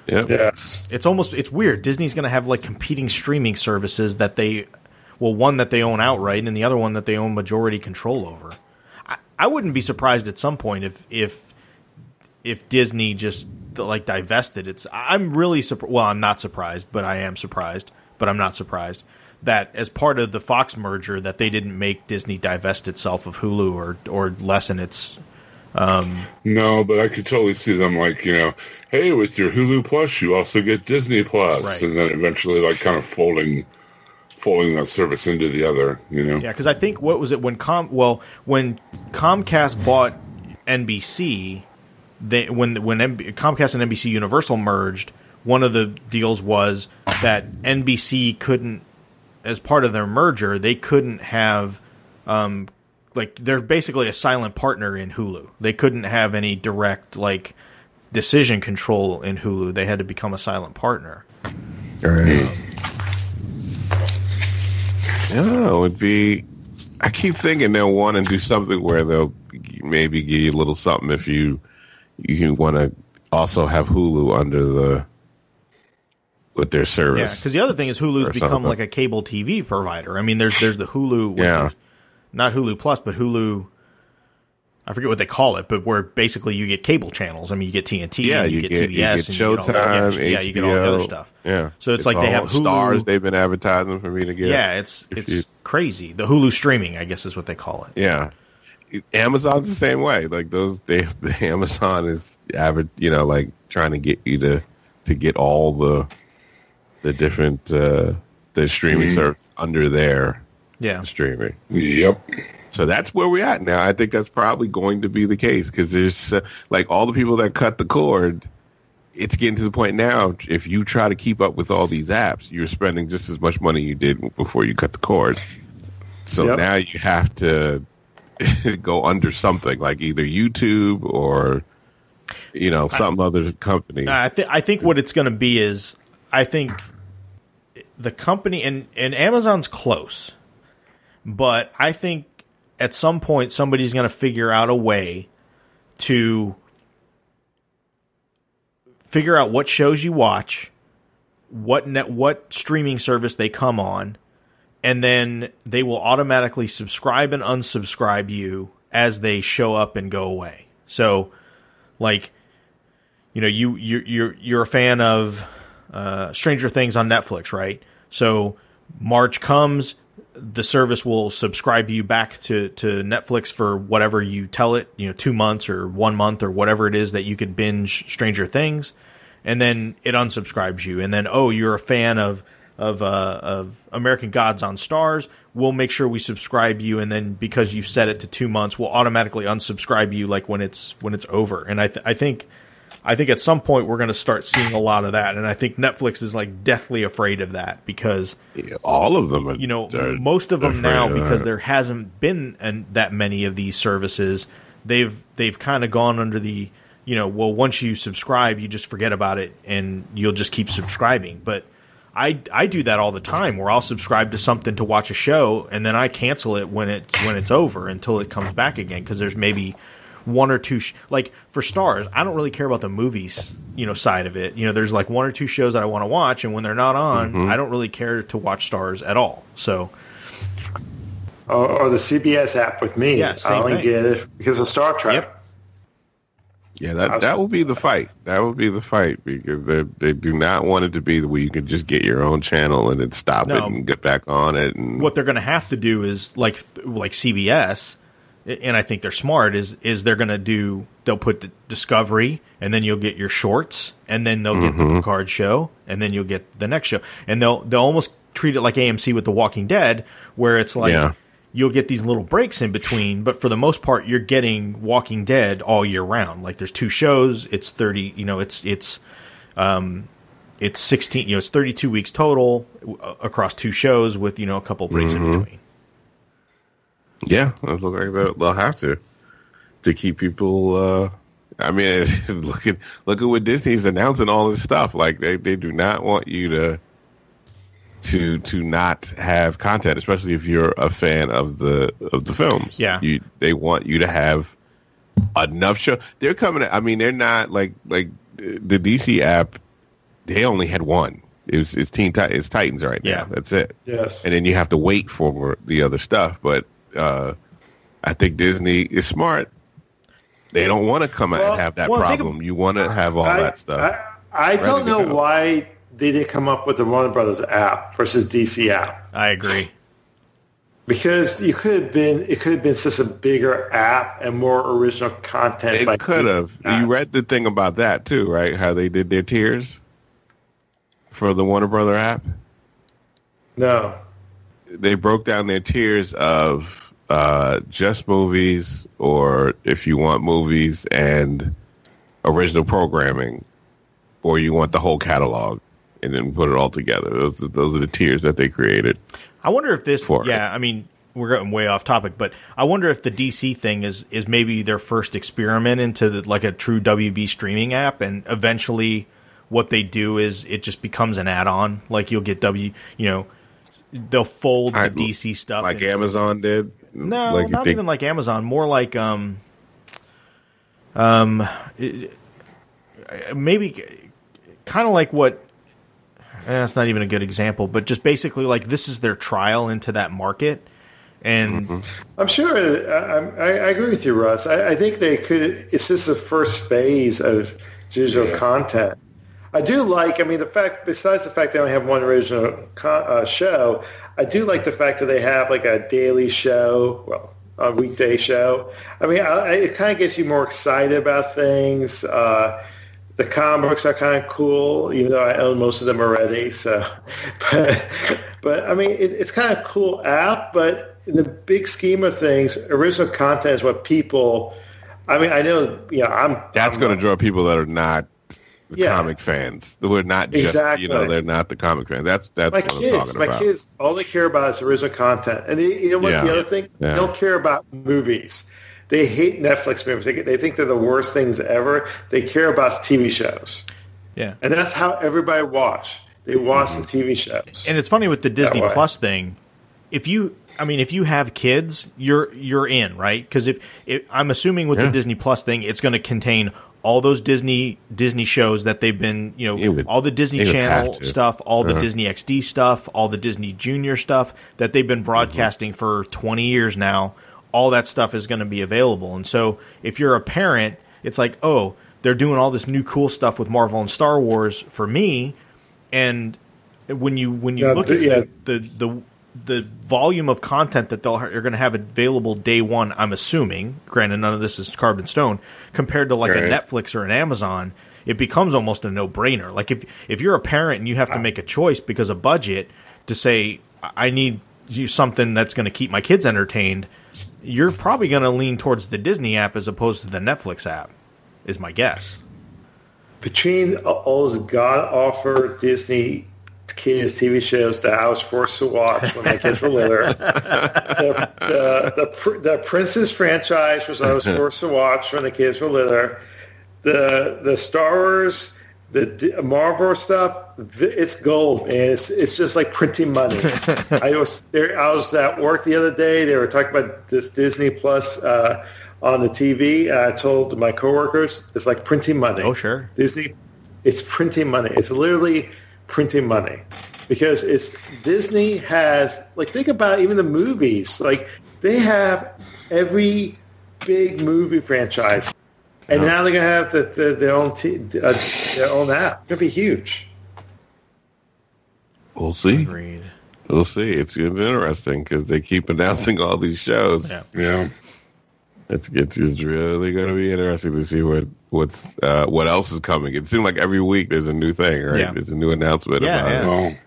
[0.08, 0.30] Yep.
[0.30, 1.82] yes, it's almost it's weird.
[1.82, 4.68] Disney's going to have like competing streaming services that they
[5.20, 8.28] well one that they own outright and the other one that they own majority control
[8.28, 8.49] over.
[9.06, 11.54] I, I wouldn't be surprised at some point if if
[12.43, 13.47] if Disney just
[13.78, 14.68] like divested.
[14.68, 15.93] It's I'm really surprised.
[15.93, 17.91] Well, I'm not surprised, but I am surprised.
[18.18, 19.04] But I'm not surprised
[19.43, 23.38] that as part of the Fox merger that they didn't make Disney divest itself of
[23.38, 25.18] Hulu or or lessen its
[25.76, 28.53] No, but I could totally see them like, you know,
[28.89, 31.82] hey, with your Hulu Plus, you also get Disney Plus, Right.
[31.82, 33.65] and then eventually like kind of folding,
[34.38, 36.38] folding that service into the other, you know.
[36.38, 38.80] Yeah, because I think what was it when Com well when
[39.11, 40.13] Comcast bought
[40.67, 41.63] NBC,
[42.19, 45.11] they when when MB, Comcast and NBC Universal merged,
[45.43, 46.88] one of the deals was
[47.22, 48.82] that NBC couldn't
[49.43, 51.82] as part of their merger, they couldn't have,
[52.28, 52.67] um,
[53.16, 55.49] like they're basically a silent partner in Hulu.
[55.59, 57.55] They couldn't have any direct like
[58.12, 59.74] decision control in Hulu.
[59.74, 61.26] They had to become a silent partner.
[62.01, 62.49] Right.
[62.49, 62.68] Hmm.
[65.34, 66.43] Yeah, it would be.
[66.99, 69.34] I keep thinking they'll want to do something where they'll
[69.82, 71.59] maybe give you a little something if you
[72.18, 72.93] you want to
[73.32, 75.05] also have Hulu under the
[76.53, 77.32] with their service.
[77.32, 78.70] Yeah, because the other thing is Hulu's become something.
[78.70, 80.18] like a cable TV provider.
[80.18, 81.70] I mean, there's there's the Hulu, what's Yeah.
[82.32, 82.36] It?
[82.36, 83.67] not Hulu Plus, but Hulu.
[84.88, 87.51] I forget what they call it, but where basically you get cable channels.
[87.51, 89.38] I mean, you get TNT, yeah, you, you get, get, TBS, you get and you
[89.38, 91.34] get all the- Showtime, yeah, yeah, you get all the other stuff.
[91.45, 93.03] Yeah, So it's like they have Hulu- stars.
[93.03, 94.49] They've been advertising for me to get.
[94.49, 96.13] Yeah, it's it's you- crazy.
[96.13, 97.99] The Hulu streaming, I guess, is what they call it.
[97.99, 98.32] Yeah.
[99.13, 100.27] Amazon's the same way.
[100.27, 104.63] Like those, they the Amazon is avid, you know, like trying to get you to
[105.05, 106.07] to get all the
[107.03, 108.13] the different uh
[108.55, 110.41] the streaming service under their
[110.82, 111.55] Yeah, streaming.
[111.69, 112.19] Yep.
[112.71, 113.84] So that's where we're at now.
[113.84, 117.13] I think that's probably going to be the case because there's uh, like all the
[117.13, 118.47] people that cut the cord.
[119.13, 120.36] It's getting to the point now.
[120.47, 123.59] If you try to keep up with all these apps, you're spending just as much
[123.59, 125.38] money you did before you cut the cord.
[126.25, 126.57] So Yep.
[126.57, 127.86] now you have to
[128.82, 131.63] go under something like either YouTube or
[132.53, 134.07] you know some other company.
[134.07, 135.95] I think I think what it's going to be is
[136.32, 136.71] I think
[137.97, 140.32] the company and and Amazon's close,
[141.26, 142.26] but I think
[142.80, 145.30] at some point somebody's going to figure out a way
[145.99, 146.55] to
[149.05, 150.72] figure out what shows you watch,
[151.49, 154.17] what net what streaming service they come on,
[154.84, 160.24] and then they will automatically subscribe and unsubscribe you as they show up and go
[160.24, 160.65] away.
[160.88, 161.32] So
[161.99, 162.32] like
[163.34, 165.45] you know you you you're you're a fan of
[165.93, 167.84] uh, Stranger Things on Netflix, right?
[168.09, 168.57] So
[168.99, 169.95] March comes,
[170.41, 175.07] the service will subscribe you back to to Netflix for whatever you tell it, you
[175.07, 178.45] know, two months or one month or whatever it is that you could binge Stranger
[178.45, 178.93] Things,
[179.45, 182.43] and then it unsubscribes you, and then oh, you're a fan of
[182.77, 187.33] of uh, of American Gods on Starz, we'll make sure we subscribe you, and then
[187.33, 191.13] because you set it to two months, we'll automatically unsubscribe you like when it's when
[191.13, 191.63] it's over.
[191.63, 192.47] And I th- I think
[193.03, 195.47] I think at some point we're going to start seeing a lot of that, and
[195.47, 198.35] I think Netflix is like deathly afraid of that because
[198.83, 202.19] all of them, are, you know are most of them now of because there hasn't
[202.19, 204.47] been an, that many of these services.
[204.85, 206.69] They've they've kind of gone under the
[207.05, 210.69] you know well once you subscribe you just forget about it and you'll just keep
[210.69, 211.41] subscribing.
[211.43, 211.65] But
[212.15, 215.15] I I do that all the time where I'll subscribe to something to watch a
[215.15, 218.77] show and then I cancel it when it when it's over until it comes back
[218.77, 219.75] again because there's maybe
[220.26, 223.86] one or two sh- like for Starz i don't really care about the movies you
[223.86, 226.01] know side of it you know there's like one or two shows that i want
[226.03, 227.49] to watch and when they're not on Mm-hmm.
[227.49, 229.89] i don't really care to watch Starz at all so
[231.47, 233.15] Or, or the CBS app with me.
[233.17, 233.84] Yeah, I same only thing.
[233.84, 235.15] get it because of Star Trek.
[235.26, 235.38] Yep.
[236.76, 238.09] Yeah, that that will be the fight.
[238.24, 241.41] That will be the fight because they they do not want it to be where
[241.41, 243.55] you can just get your own channel and then stop No.
[243.57, 244.76] it and get back on it.
[244.76, 247.97] And what they're going to have to do is like like cbs
[248.45, 252.41] and i think they're smart is is they're going to do they'll put the discovery
[252.59, 254.97] and then you'll get your shorts and then they'll get the Mm-hmm.
[254.97, 258.61] picard show and then you'll get the next show and they'll they'll almost treat it
[258.61, 261.13] like amc with the walking dead where it's like Yeah.
[261.53, 265.25] you'll get these little breaks in between, but for the most part, you're getting Walking
[265.25, 266.43] Dead all year round.
[266.43, 268.99] Like there's two shows, it's thirty, you know, it's it's
[269.57, 270.07] um,
[270.61, 272.65] it's sixteen, you know, it's thirty two weeks total
[273.01, 275.25] uh, across two shows with you know a couple breaks Mm-hmm.
[275.33, 275.59] in between.
[277.28, 278.97] Yeah, it looks like they'll, they'll have to
[279.84, 280.76] to keep people.
[280.76, 281.09] Uh,
[281.59, 284.93] I mean, look at look at what Disney's announcing all this stuff.
[284.93, 286.80] Like they, they do not want you to
[288.03, 292.80] to to not have content, especially if you're a fan of the of the films.
[292.80, 292.99] Yeah.
[293.01, 294.55] you they want you to have
[295.38, 295.97] enough show.
[296.19, 296.67] They're coming.
[296.69, 299.59] I mean, they're not like like the DC app.
[300.26, 301.22] They only had one.
[301.47, 303.09] It was it's Teen Tit- it's Titans right now.
[303.09, 303.26] Yeah.
[303.30, 303.76] That's it.
[303.86, 304.24] Yes.
[304.24, 306.39] And then you have to wait for the other stuff.
[306.41, 306.65] But
[306.95, 307.33] uh,
[308.03, 309.51] I think Disney is smart.
[310.51, 312.41] They don't want to come out Well- and have that well, think of- problem.
[312.41, 313.95] you want to have all I, that stuff.
[314.33, 315.15] I, I don't know go.
[315.15, 319.07] why they didn't come up with the Warner Brothers app versus DC app.
[319.13, 319.71] I agree.
[320.87, 324.67] Because you could have been, it could have been just a bigger app and more
[324.77, 325.85] original content.
[325.85, 326.57] They could have.
[326.65, 326.81] app.
[326.81, 328.55] You read the thing about that too, right?
[328.55, 329.79] How they did their tiers
[331.11, 332.25] for the Warner Brother app.
[333.57, 333.93] No.
[334.69, 336.80] They broke down their tiers of
[337.12, 341.53] uh, just movies, or if you want movies and
[342.24, 343.43] original programming,
[344.24, 345.59] or you want the whole catalog,
[346.01, 347.09] and then put it all together.
[347.09, 348.97] Those those are the tiers that they created.
[349.43, 350.05] I wonder if this.
[350.05, 350.30] for it.
[350.30, 353.84] yeah, I mean, we're getting way off topic, but I wonder if the DC thing
[353.84, 358.24] is is maybe their first experiment into the, like a true WB streaming app, and
[358.28, 359.05] eventually,
[359.49, 361.82] what they do is it just becomes an add-on.
[361.89, 363.28] Like you'll get W, you know,
[363.91, 366.72] they'll fold I- the DC stuff like Amazon did.
[366.93, 368.43] No, like not they- even like Amazon.
[368.43, 369.37] More like um,
[370.95, 372.17] um, it-
[373.35, 374.09] maybe
[374.65, 375.33] kind of like what.
[376.19, 379.69] eh, That's not even a good example, but just basically like this is their trial
[379.69, 380.65] into that market,
[381.21, 382.19] and Mm-hmm.
[382.19, 382.55] I'm sure.
[382.91, 384.45] I, I, I agree with you, Russ.
[384.45, 385.41] I, I think they could.
[385.71, 387.55] It's just the first phase of
[387.89, 388.37] digital Yeah.
[388.37, 388.97] content.
[389.53, 390.19] I do like.
[390.21, 390.85] I mean, the fact.
[390.85, 393.83] Besides the fact they only have one original con, uh, show,
[394.22, 397.03] I do like the fact that they have like a daily show.
[397.07, 398.72] Well, a weekday show.
[398.99, 402.03] I mean, I, it kind of gets you more excited about things.
[402.03, 402.63] Uh,
[403.17, 406.51] the comic books are kind of cool, even though I own most of them already.
[406.51, 406.84] So,
[407.51, 407.89] but,
[408.41, 410.53] but I mean, it, it's kind of cool app.
[410.53, 414.53] But in the big scheme of things, original content is what people.
[415.07, 416.41] I mean, I know, you know, I'm.
[416.53, 418.07] That's going to draw people that are not
[418.72, 418.95] the Yeah.
[418.95, 419.78] comic fans.
[419.82, 422.05] Who are not just you know they're not the comic fans.
[422.05, 423.39] That's that's my what I'm kids, talking my about.
[423.41, 425.43] kids, all they care about is original content.
[425.47, 426.24] And they, you know what's Yeah.
[426.24, 426.67] the other thing?
[426.80, 426.89] Yeah.
[426.93, 428.43] They don't care about movies.
[428.89, 430.03] They hate Netflix movies.
[430.05, 431.88] They, they think they're the worst things ever.
[432.09, 433.65] They care about TV shows.
[434.15, 434.34] yeah.
[434.41, 435.99] And that's how everybody watch.
[436.26, 436.82] They watch Mm-hmm.
[436.99, 437.65] the TV shows.
[437.67, 438.61] And it's funny with the Disney.
[438.61, 439.38] Plus thing.
[439.91, 444.03] If you, I mean, if you have kids, you're you're in right because if, if
[444.11, 444.86] I'm assuming with Yeah.
[444.88, 446.51] the Disney Plus thing, it's going to contain
[446.84, 450.93] all those Disney Disney shows that they've been, you know, would- all the Disney Channel
[451.03, 451.82] stuff, all the Uh-huh.
[451.82, 456.75] Disney XD stuff, all the Disney Junior stuff that they've been broadcasting for 20 years
[456.75, 457.13] now.
[457.51, 461.17] All that stuff is going to be available, and so if you're a parent, it's
[461.17, 464.88] like, oh, they're doing all this new cool stuff with Marvel and Star Wars for
[464.88, 465.36] me,
[465.91, 466.38] and
[466.88, 468.21] when you when you Yeah, look the- at yeah.
[468.45, 469.01] the, the the
[469.34, 473.79] the volume of content that they'll are going to have available day one, I'm assuming.
[473.86, 475.39] Granted, none of this is carved in stone.
[475.73, 477.73] Compared to like a Netflix or an Amazon,
[478.05, 479.53] it becomes almost a no brainer.
[479.53, 482.21] Like if if you're a parent and you have to make a choice because of
[482.21, 482.69] budget
[483.07, 486.88] to say I need you something that's going to keep my kids entertained,
[487.43, 490.91] you're probably going to lean towards the Disney app as opposed to the Netflix app.
[491.45, 492.17] Is my guess.
[493.21, 496.27] Between all god offer Disney
[496.72, 500.07] kids TV shows that I was forced to watch when my kids were little.
[500.07, 505.59] the, the, the, the Princess franchise was I was forced to watch when the kids
[505.61, 506.15] were little.
[506.84, 508.53] the the Star Wars,
[508.91, 510.38] the Marvel stuff,
[510.80, 513.38] it's gold, and it's it's just like printing money.
[514.01, 514.80] I was there.
[514.80, 516.26] I was at work the other day.
[516.26, 518.65] They were talking about this Disney Plus uh,
[519.01, 519.95] on the TV.
[519.95, 522.43] I told my coworkers it's like printing money.
[522.43, 522.89] Oh, sure.
[522.95, 523.34] Disney,
[523.84, 524.69] it's printing money.
[524.76, 525.49] It's literally
[525.91, 526.59] printing money
[527.07, 530.99] because it's Disney has like think about even the movies.
[531.01, 531.27] Like
[531.59, 533.37] they have every
[533.85, 535.33] big movie franchise,
[535.89, 538.13] and now they're gonna have the, the, their own t- uh,
[538.55, 539.21] their own app.
[539.21, 540.07] It's gonna be huge.
[542.15, 542.61] We'll see.
[542.61, 543.03] Agreed.
[543.47, 543.91] We'll see.
[543.91, 547.09] It's gonna be interesting because they keep announcing all these shows.
[547.09, 547.23] Yeah.
[547.35, 547.69] Yeah.
[548.71, 552.72] It's, it's it's really going to be interesting to see what what's uh, what else
[552.72, 553.14] is coming.
[553.14, 554.99] It seems like every week there's a new thing, right?
[554.99, 555.12] Yeah.
[555.14, 556.41] There's a new announcement Yeah, about yeah.
[556.41, 556.47] it.
[556.47, 556.78] Well,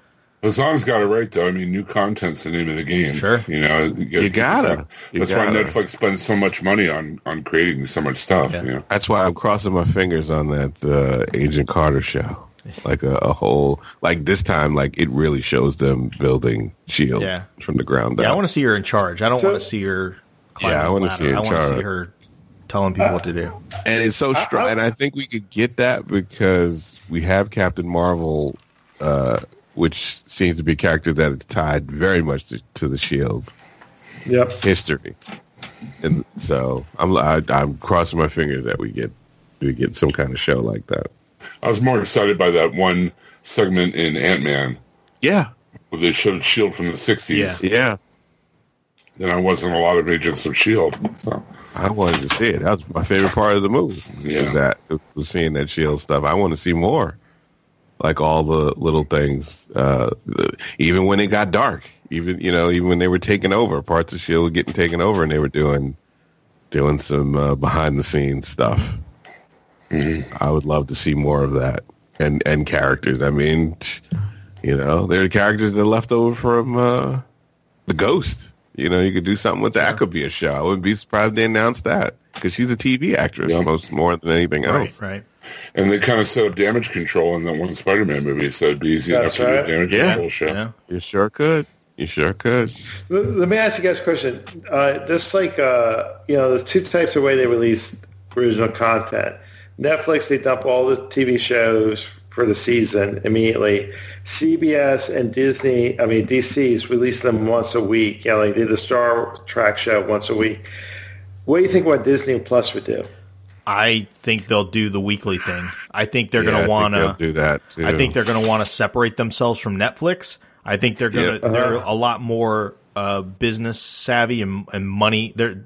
[0.43, 1.49] Hassan's got it right, though.
[1.49, 3.15] I mean, new content's the name of the game.
[3.15, 3.41] Sure.
[3.49, 4.87] You know, You gotta.
[5.13, 5.51] You That's gotta.
[5.53, 8.53] why Netflix spends so much money on on creating so much stuff.
[8.53, 8.63] Yeah.
[8.63, 8.85] You know?
[8.91, 12.37] That's why I'm crossing my fingers on that uh, Agent Carter show.
[12.87, 17.45] Like a, a whole, like this time, like it really shows them building Shield Yeah.
[17.61, 18.25] from the ground up.
[18.25, 19.21] Yeah, I want to see her in charge.
[19.21, 20.17] I don't So- want to see her.
[20.63, 22.14] Yeah, I want wanna see her in I want to see her
[22.75, 23.53] telling people what to do.
[23.87, 24.69] and it's so strong.
[24.69, 28.59] And I think we could get that because we have Captain Marvel,
[29.01, 29.39] uh,
[29.75, 33.53] which seems to be a character that is tied very much to, to the Shield
[34.27, 34.53] Yep.
[34.53, 35.15] history,
[36.03, 39.13] and so I'm I, I'm crossing my fingers that we get
[39.61, 41.09] we get some kind of show like that.
[41.63, 43.13] I was more excited by that one
[43.43, 44.79] segment in Ant Man
[45.21, 45.51] Yeah,
[45.91, 47.71] where they showed Shield from the '60s Yeah.
[47.71, 47.97] yeah.
[49.19, 50.99] Than I was in a lot of Agents of Shield.
[51.19, 51.45] So,
[51.75, 52.61] I wanted to see it.
[52.63, 54.03] That was my favorite part of the movie.
[54.21, 54.53] Yeah.
[54.53, 54.79] That
[55.15, 56.25] was seeing that Shield stuff.
[56.25, 57.17] I want to see more,
[58.03, 59.71] like all the little things.
[59.75, 63.53] Uh, the- even when it got dark, even you know, even when they were taking
[63.53, 65.97] over, parts of Shield were getting taken over, and they were doing
[66.71, 68.99] doing some uh, behind the scenes stuff.
[69.91, 71.85] I would love to see more of that,
[72.19, 73.23] and and characters.
[73.23, 73.77] I mean,
[74.63, 77.21] you know, they're the characters that are left over from uh,
[77.87, 78.51] the Ghost.
[78.77, 79.91] You know, you could do something with that.
[79.91, 80.53] That could be a show.
[80.53, 83.61] I wouldn't be surprised if they announced that because she's a TV actress Yeah.
[83.61, 85.01] most more than anything else.
[85.01, 85.25] Right, right.
[85.77, 88.81] and they kind of set up damage control in that one Spider-Man movie, so it'd
[88.81, 90.09] be easy That's enough to do a damage Yeah.
[90.11, 90.47] control show.
[90.47, 90.69] Yeah.
[90.89, 91.67] You sure could.
[91.97, 92.73] You sure could.
[93.09, 94.43] Let let me ask you guys a question.
[94.69, 98.01] Uh, just like uh, you know, there's two types of way they release
[98.37, 99.37] original content.
[99.81, 103.93] Netflix, they dump all the TV shows for the season immediately.
[104.25, 108.25] CBS and Disney, I mean DC's release them once a week.
[108.25, 110.65] You know, like they did the Star Trek show once a week.
[111.45, 113.05] What do you think what Disney Plus would do?
[113.67, 115.69] I think they'll do the weekly thing.
[115.91, 117.17] I think they're Yeah, going to want to.
[117.19, 117.63] do that.
[117.71, 117.87] Too.
[117.87, 120.39] I think they're going to want to separate themselves from Netflix.
[120.65, 121.47] I think they're going to.
[121.47, 121.53] Yeah.
[121.53, 125.33] They're a lot more uh, business savvy and, and money.
[125.37, 125.63] They're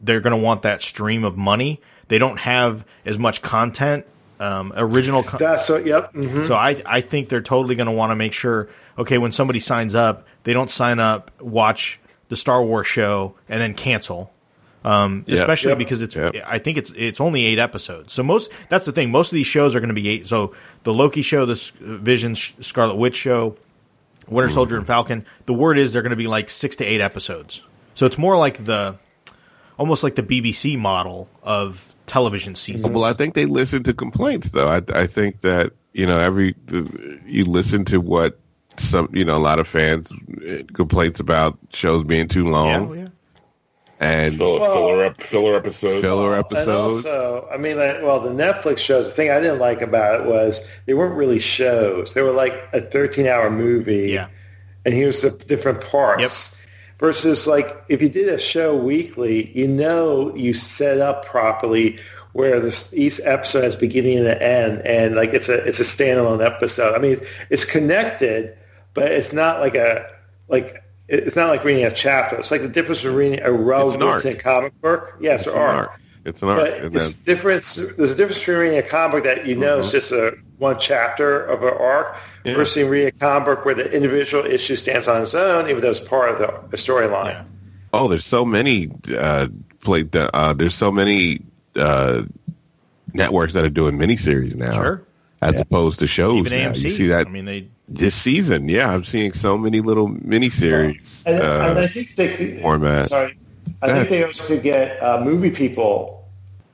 [0.00, 1.80] they're going to want that stream of money.
[2.08, 4.06] They don't have as much content,
[4.40, 5.22] um, original.
[5.22, 5.84] Con- That's what.
[5.86, 6.12] Yep.
[6.12, 8.68] hmm so I I think they're totally going to want to make sure.
[8.98, 13.60] Okay, when somebody signs up, they don't sign up, watch the Star Wars show, and
[13.60, 14.32] then cancel.
[14.84, 15.38] Um, Yep.
[15.40, 15.78] especially Yep.
[15.78, 16.36] because it's Yep.
[16.46, 18.12] I think it's it's only eight episodes.
[18.12, 19.10] So most that's the thing.
[19.10, 20.26] Most of these shows are going to be eight.
[20.28, 23.56] So the Loki show, the S- Vision, Scarlet Witch show,
[24.28, 25.24] Winter Soldier and Falcon.
[25.46, 27.62] The word is they're going to be like six to eight episodes.
[27.96, 28.96] So it's more like the
[29.78, 32.92] almost like the BBC model of television seasons.
[32.94, 34.68] Well, I think they listen to complaints, though.
[34.68, 36.54] I, I think that you know every
[37.26, 38.38] you listen to what
[38.76, 43.06] some you know a lot of fans uh, complaints about shows being too long yeah.
[43.98, 46.00] and Filler, Well- filler, ep- filler episodes.
[46.02, 47.06] filler And episodes.
[47.06, 49.06] also, I mean, like, well, the Netflix shows.
[49.08, 52.14] The thing I didn't like about it was they weren't really shows.
[52.14, 54.10] They were like a 13-hour movie.
[54.12, 54.28] Yeah.
[54.84, 56.56] and here's the different parts.
[56.98, 61.98] Versus like if you did a show weekly, you know you set up properly
[62.32, 65.84] where this each episode has beginning and an end, and like it's a it's a
[65.84, 66.94] standalone episode.
[66.94, 68.56] I mean, it's, it's connected,
[68.94, 70.10] but it's not like a
[70.48, 72.36] like it's not like reading a chapter.
[72.36, 75.14] It's like the difference between reading a well written comic book.
[75.20, 75.88] Yes, it's or an arc.
[75.90, 76.00] art.
[76.24, 76.60] It's an art.
[76.60, 77.74] But it's difference.
[77.76, 79.92] There's a difference between reading a comic book that you know is mm-hmm.
[79.92, 82.54] just a one chapter of an arc Yeah.
[82.54, 85.90] versus reading a comic book where the individual issue stands on its own, even though
[85.90, 87.32] it's part of the, the storyline.
[87.32, 87.44] Yeah.
[87.92, 89.48] oh, there's so many uh,
[89.80, 90.04] play.
[90.14, 91.40] Uh, there's so many
[91.76, 92.22] uh,
[93.12, 95.02] networks that are doing miniseries now, Sure.
[95.42, 96.46] as opposed to shows.
[96.46, 96.70] Even now.
[96.70, 96.84] AMC.
[96.84, 98.68] You see that I mean, they this season.
[98.68, 101.26] Yeah, I'm seeing so many little miniseries.
[101.26, 103.08] And, uh, and I think they could, format.
[103.08, 103.36] Sorry,
[103.82, 106.17] I Go think they also could get uh, movie people,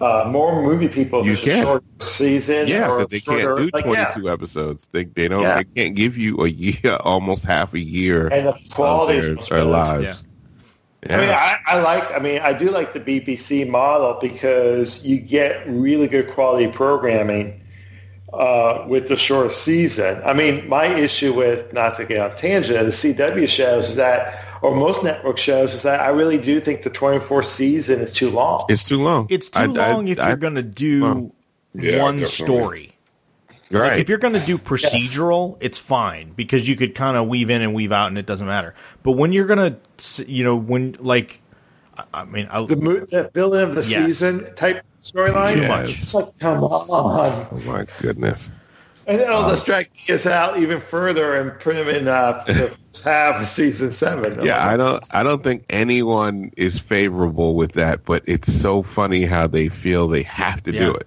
[0.00, 1.24] uh, more movie people.
[1.24, 1.62] You it's a can.
[1.64, 2.68] short season.
[2.68, 4.32] Yeah, or because they can't shorter- do like, 22 yeah.
[4.32, 4.88] episodes.
[4.92, 5.42] They they don't.
[5.42, 5.62] Yeah.
[5.62, 9.36] They can't give you a year, almost half a year And the quality is of
[9.36, 10.02] much their, their better.
[10.02, 10.24] lives.
[11.08, 12.10] I mean, I, I like.
[12.12, 17.60] I mean, I do like the BBC model because you get really good quality programming
[18.32, 20.22] uh, with the short season.
[20.24, 23.96] I mean, my issue with not to get on tangent of the CW shows is
[23.96, 28.12] that, or most network shows, is that I really do think the 24 season is
[28.14, 28.64] too long.
[28.70, 29.26] It's too long.
[29.28, 31.32] it's too I- I- long if I- you're going to do well,
[31.74, 32.24] yeah, one definitely.
[32.24, 32.90] story.
[33.70, 34.00] right.
[34.00, 37.60] If you're going to do procedural, it's fine because you could kind of weave in
[37.60, 38.74] and weave out, and it doesn't matter.
[39.02, 41.40] But when you're going to, you know, when like,
[41.98, 44.04] I- I mean, I, the, mo- the building of the Yes.
[44.06, 45.54] season type storyline.
[45.60, 45.90] Too much.
[45.90, 46.86] It's like, come on.
[46.90, 48.50] oh my goodness.
[49.06, 52.74] And then I'll just drag us out even further and put him in uh, the
[52.92, 54.44] first half of season seven.
[54.44, 55.04] Yeah, I don't.
[55.10, 58.04] I don't think anyone is favorable with that.
[58.04, 60.80] But it's so funny how they feel they have to Yeah.
[60.86, 61.06] do it.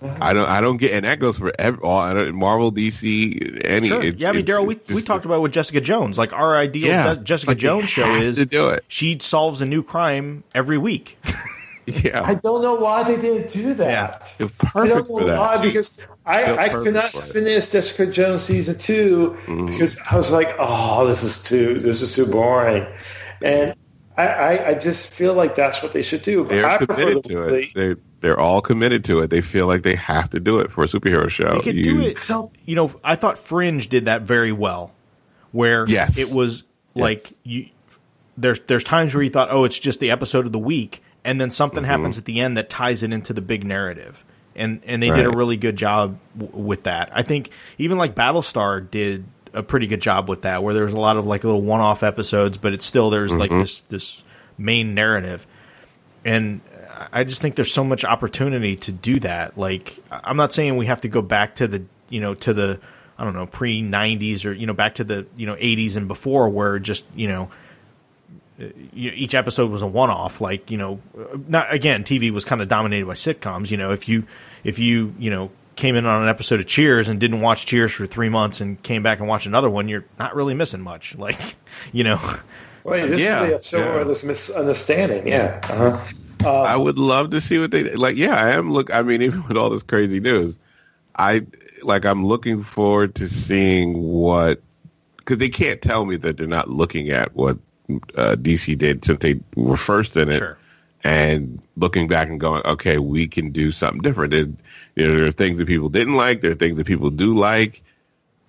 [0.00, 0.48] I don't.
[0.48, 3.88] I don't get, and that goes for every, all I don't, Marvel, DC, any.
[3.88, 4.00] Sure.
[4.00, 6.16] it- yeah, I mean, Daryl, we, we talked about with Jessica Jones.
[6.16, 7.14] Like our ideal Yeah.
[7.16, 8.84] Je- Jessica Like, Jones show is to do it.
[8.86, 11.18] she solves a new crime every week.
[11.88, 14.30] Yeah, I don't know why they didn't do that.
[14.36, 15.38] They're I don't know for that.
[15.38, 15.98] why because
[16.28, 19.66] I, They're I perfect could not finish Jessica Jones season 2 Mm-hmm.
[19.66, 22.86] because I was like, oh, this is too this is too boring,
[23.42, 23.74] and
[24.16, 26.44] I, I, I just feel like that's what they should do.
[26.44, 27.74] They're I committed the to weekly- it.
[27.74, 29.30] They're they're all committed to it.
[29.30, 31.52] They feel like they have to do it for a superhero show.
[31.54, 32.18] They could You- do it.
[32.66, 34.92] You know, I thought Fringe did that very well,
[35.52, 36.18] where Yes.
[36.18, 36.64] it was
[36.94, 37.66] like you.
[38.36, 41.40] There's there's times where you thought, oh, it's just the episode of the week, and
[41.40, 41.90] then something Mm-hmm.
[41.90, 44.24] happens at the end that ties it into the big narrative,
[44.58, 47.10] and and they did a really good job w- with that.
[47.12, 50.92] I think even like Battlestar did a pretty good job with that, where there was
[50.92, 53.60] a lot of like little one off episodes, but it's still there's like Mm-hmm.
[53.60, 54.22] this this
[54.58, 55.46] main narrative,
[56.24, 56.60] and
[57.12, 59.56] I just think there's so much opportunity to do that.
[59.56, 62.80] Like, I'm not saying we have to go back to the, you know, to the,
[63.16, 66.08] I don't know, pre 90s or, you know, back to the, you know, 80s and
[66.08, 67.50] before where just, you know,
[68.60, 70.40] uh, each episode was a one off.
[70.40, 73.70] Like, you know, uh, not, again, TV was kind of dominated by sitcoms.
[73.70, 74.24] You know, if you,
[74.64, 77.92] if you, you know, came in on an episode of Cheers and didn't watch Cheers
[77.92, 81.14] for three months and came back and watched another one, you're not really missing much.
[81.18, 81.38] Like,
[81.92, 82.18] you know,
[82.84, 83.94] Wait, this Yeah, is the episode yeah.
[83.94, 85.28] where this misunderstanding.
[85.28, 85.60] Yeah.
[85.64, 86.62] Uh-huh.
[86.62, 88.16] I would love to see what they like.
[88.16, 88.72] Yeah, I am.
[88.72, 90.58] Look, I mean, even with all this crazy news,
[91.16, 91.46] I
[91.82, 92.04] like.
[92.06, 94.62] I'm looking forward to seeing what
[95.18, 97.58] because they can't tell me that they're not looking at what
[98.16, 100.57] uh, DC did since they were first in it, Sure.
[101.04, 104.34] And looking back and going, okay, we can do something different.
[104.34, 104.56] And,
[104.96, 107.34] you know, there are things that people didn't like, there are things that people do
[107.34, 107.82] like,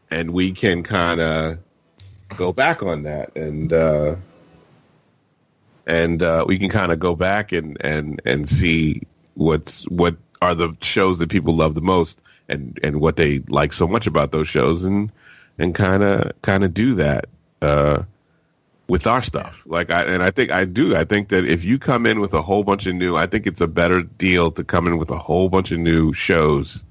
[0.10, 1.60] and we can kind of
[2.36, 3.74] go back on that and.
[3.74, 4.16] uh
[5.88, 9.02] and uh, we can kind of go back and, and, and see
[9.34, 13.74] what's what are the shows that people love the most and, and what they like
[13.74, 15.12] so much about those shows and
[15.58, 17.26] and kind of kind of do that
[17.62, 18.04] uh,
[18.90, 19.64] with our stuff.
[19.66, 20.96] Like I and I think I do.
[20.96, 23.48] I think that if you come in with a whole bunch of new, I think
[23.48, 26.84] it's a better deal to come in with a whole bunch of new shows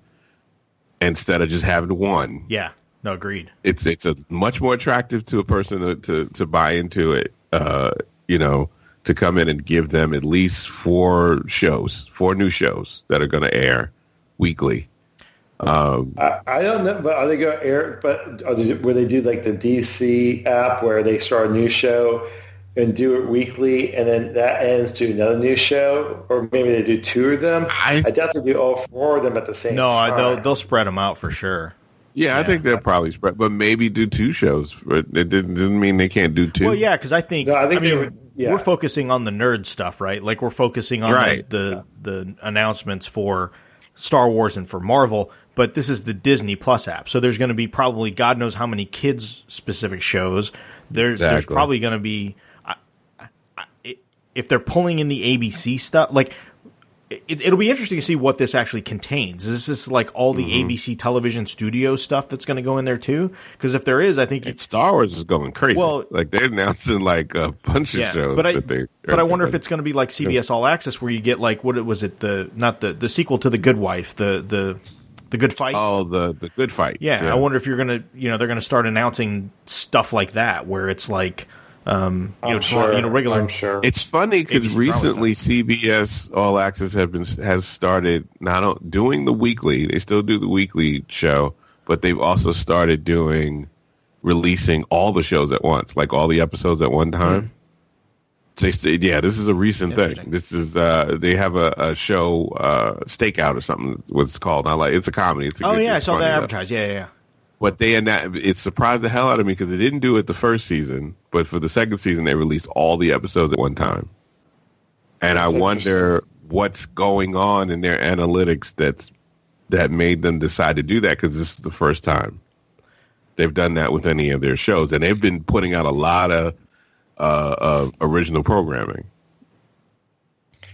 [1.00, 2.70] instead of just having one Yeah.
[3.04, 3.50] No, agreed.
[3.62, 7.32] it's it's a much more attractive to a person to to, to buy into it.
[7.52, 7.92] Uh,
[8.26, 8.70] you know,
[9.04, 13.26] to come in and give them at least four shows, four new shows that are
[13.26, 13.92] going to air
[14.36, 14.87] weekly.
[15.60, 17.98] Um, I, I don't know, but are they going to air?
[18.02, 21.68] But are they, where they do like the DC app where they start a new
[21.68, 22.28] show
[22.76, 26.84] and do it weekly, and then that ends to another new show, or maybe they
[26.84, 27.66] do two of them.
[27.70, 30.16] I- I doubt they do all four of them at the same No, time.
[30.16, 31.74] they'll they'll spread them out for sure.
[32.14, 34.74] Yeah, I think they'll probably spread, but maybe do two shows.
[34.74, 36.66] But it didn't, doesn't mean they can't do two.
[36.66, 38.50] Well, yeah, because I think No, I think mean, they would- yeah.
[38.52, 40.22] we're focusing on the nerd stuff, right?
[40.22, 41.48] Like we're focusing on Right.
[41.50, 43.50] the, the the announcements for
[43.96, 47.48] Star Wars and for Marvel, but this is the Disney Plus app, so there's going
[47.48, 50.52] to be probably God knows how many kids specific shows.
[50.88, 52.76] There's there's probably going to be I,
[53.18, 53.96] I,
[54.36, 56.32] if they're pulling in the ABC stuff, like.
[57.10, 59.46] It, it'll be interesting to see what this actually contains.
[59.46, 60.68] Is this like all the Mm-hmm.
[60.68, 63.32] ABC television studio stuff that's going to go in there too?
[63.52, 65.78] Because if there is, I think And Star Wars is going crazy.
[65.78, 68.36] Well- like they're announcing like a bunch of shows.
[68.36, 71.00] but I they, but I wonder if it's going to be like CBS All Access,
[71.00, 73.56] where you get like what it was it the not the the sequel to the
[73.56, 74.78] Good Wife, the the
[75.30, 75.74] the Good Fight.
[75.76, 76.98] oh the the good fight.
[77.00, 80.66] yeah, I wonder if you're gonna you know they're gonna start announcing stuff like that,
[80.66, 81.46] where it's like
[81.86, 82.92] um you know I'm dra- sure.
[82.94, 83.80] you know regular I'm sure.
[83.82, 89.86] It's funny because recently CBS All Access have been has started not doing the weekly.
[89.86, 91.54] They still do the weekly show,
[91.86, 93.68] but they've also started doing
[94.22, 97.52] releasing all the shows at once, like all the episodes at one time.
[98.58, 100.30] They st- yeah, this is a recent thing.
[100.30, 104.02] This is uh, they have a, a show uh, Stakeout or something.
[104.08, 104.66] What's called?
[104.66, 105.46] I like it's a comedy.
[105.46, 106.70] It's a Oh good- yeah, I saw that advertised.
[106.72, 107.06] Yeah, yeah, yeah.
[107.60, 110.16] but they and that it surprised the hell out of me because they didn't do
[110.16, 113.58] it the first season, but for the second season they released all the episodes at
[113.58, 114.08] one time.
[115.20, 119.12] And I wonder what's going on in their analytics that's
[119.68, 122.40] that made them decide to do that because this is the first time
[123.36, 126.32] they've done that with any of their shows, and they've been putting out a lot
[126.32, 126.54] of
[127.18, 129.04] uh, of original programming.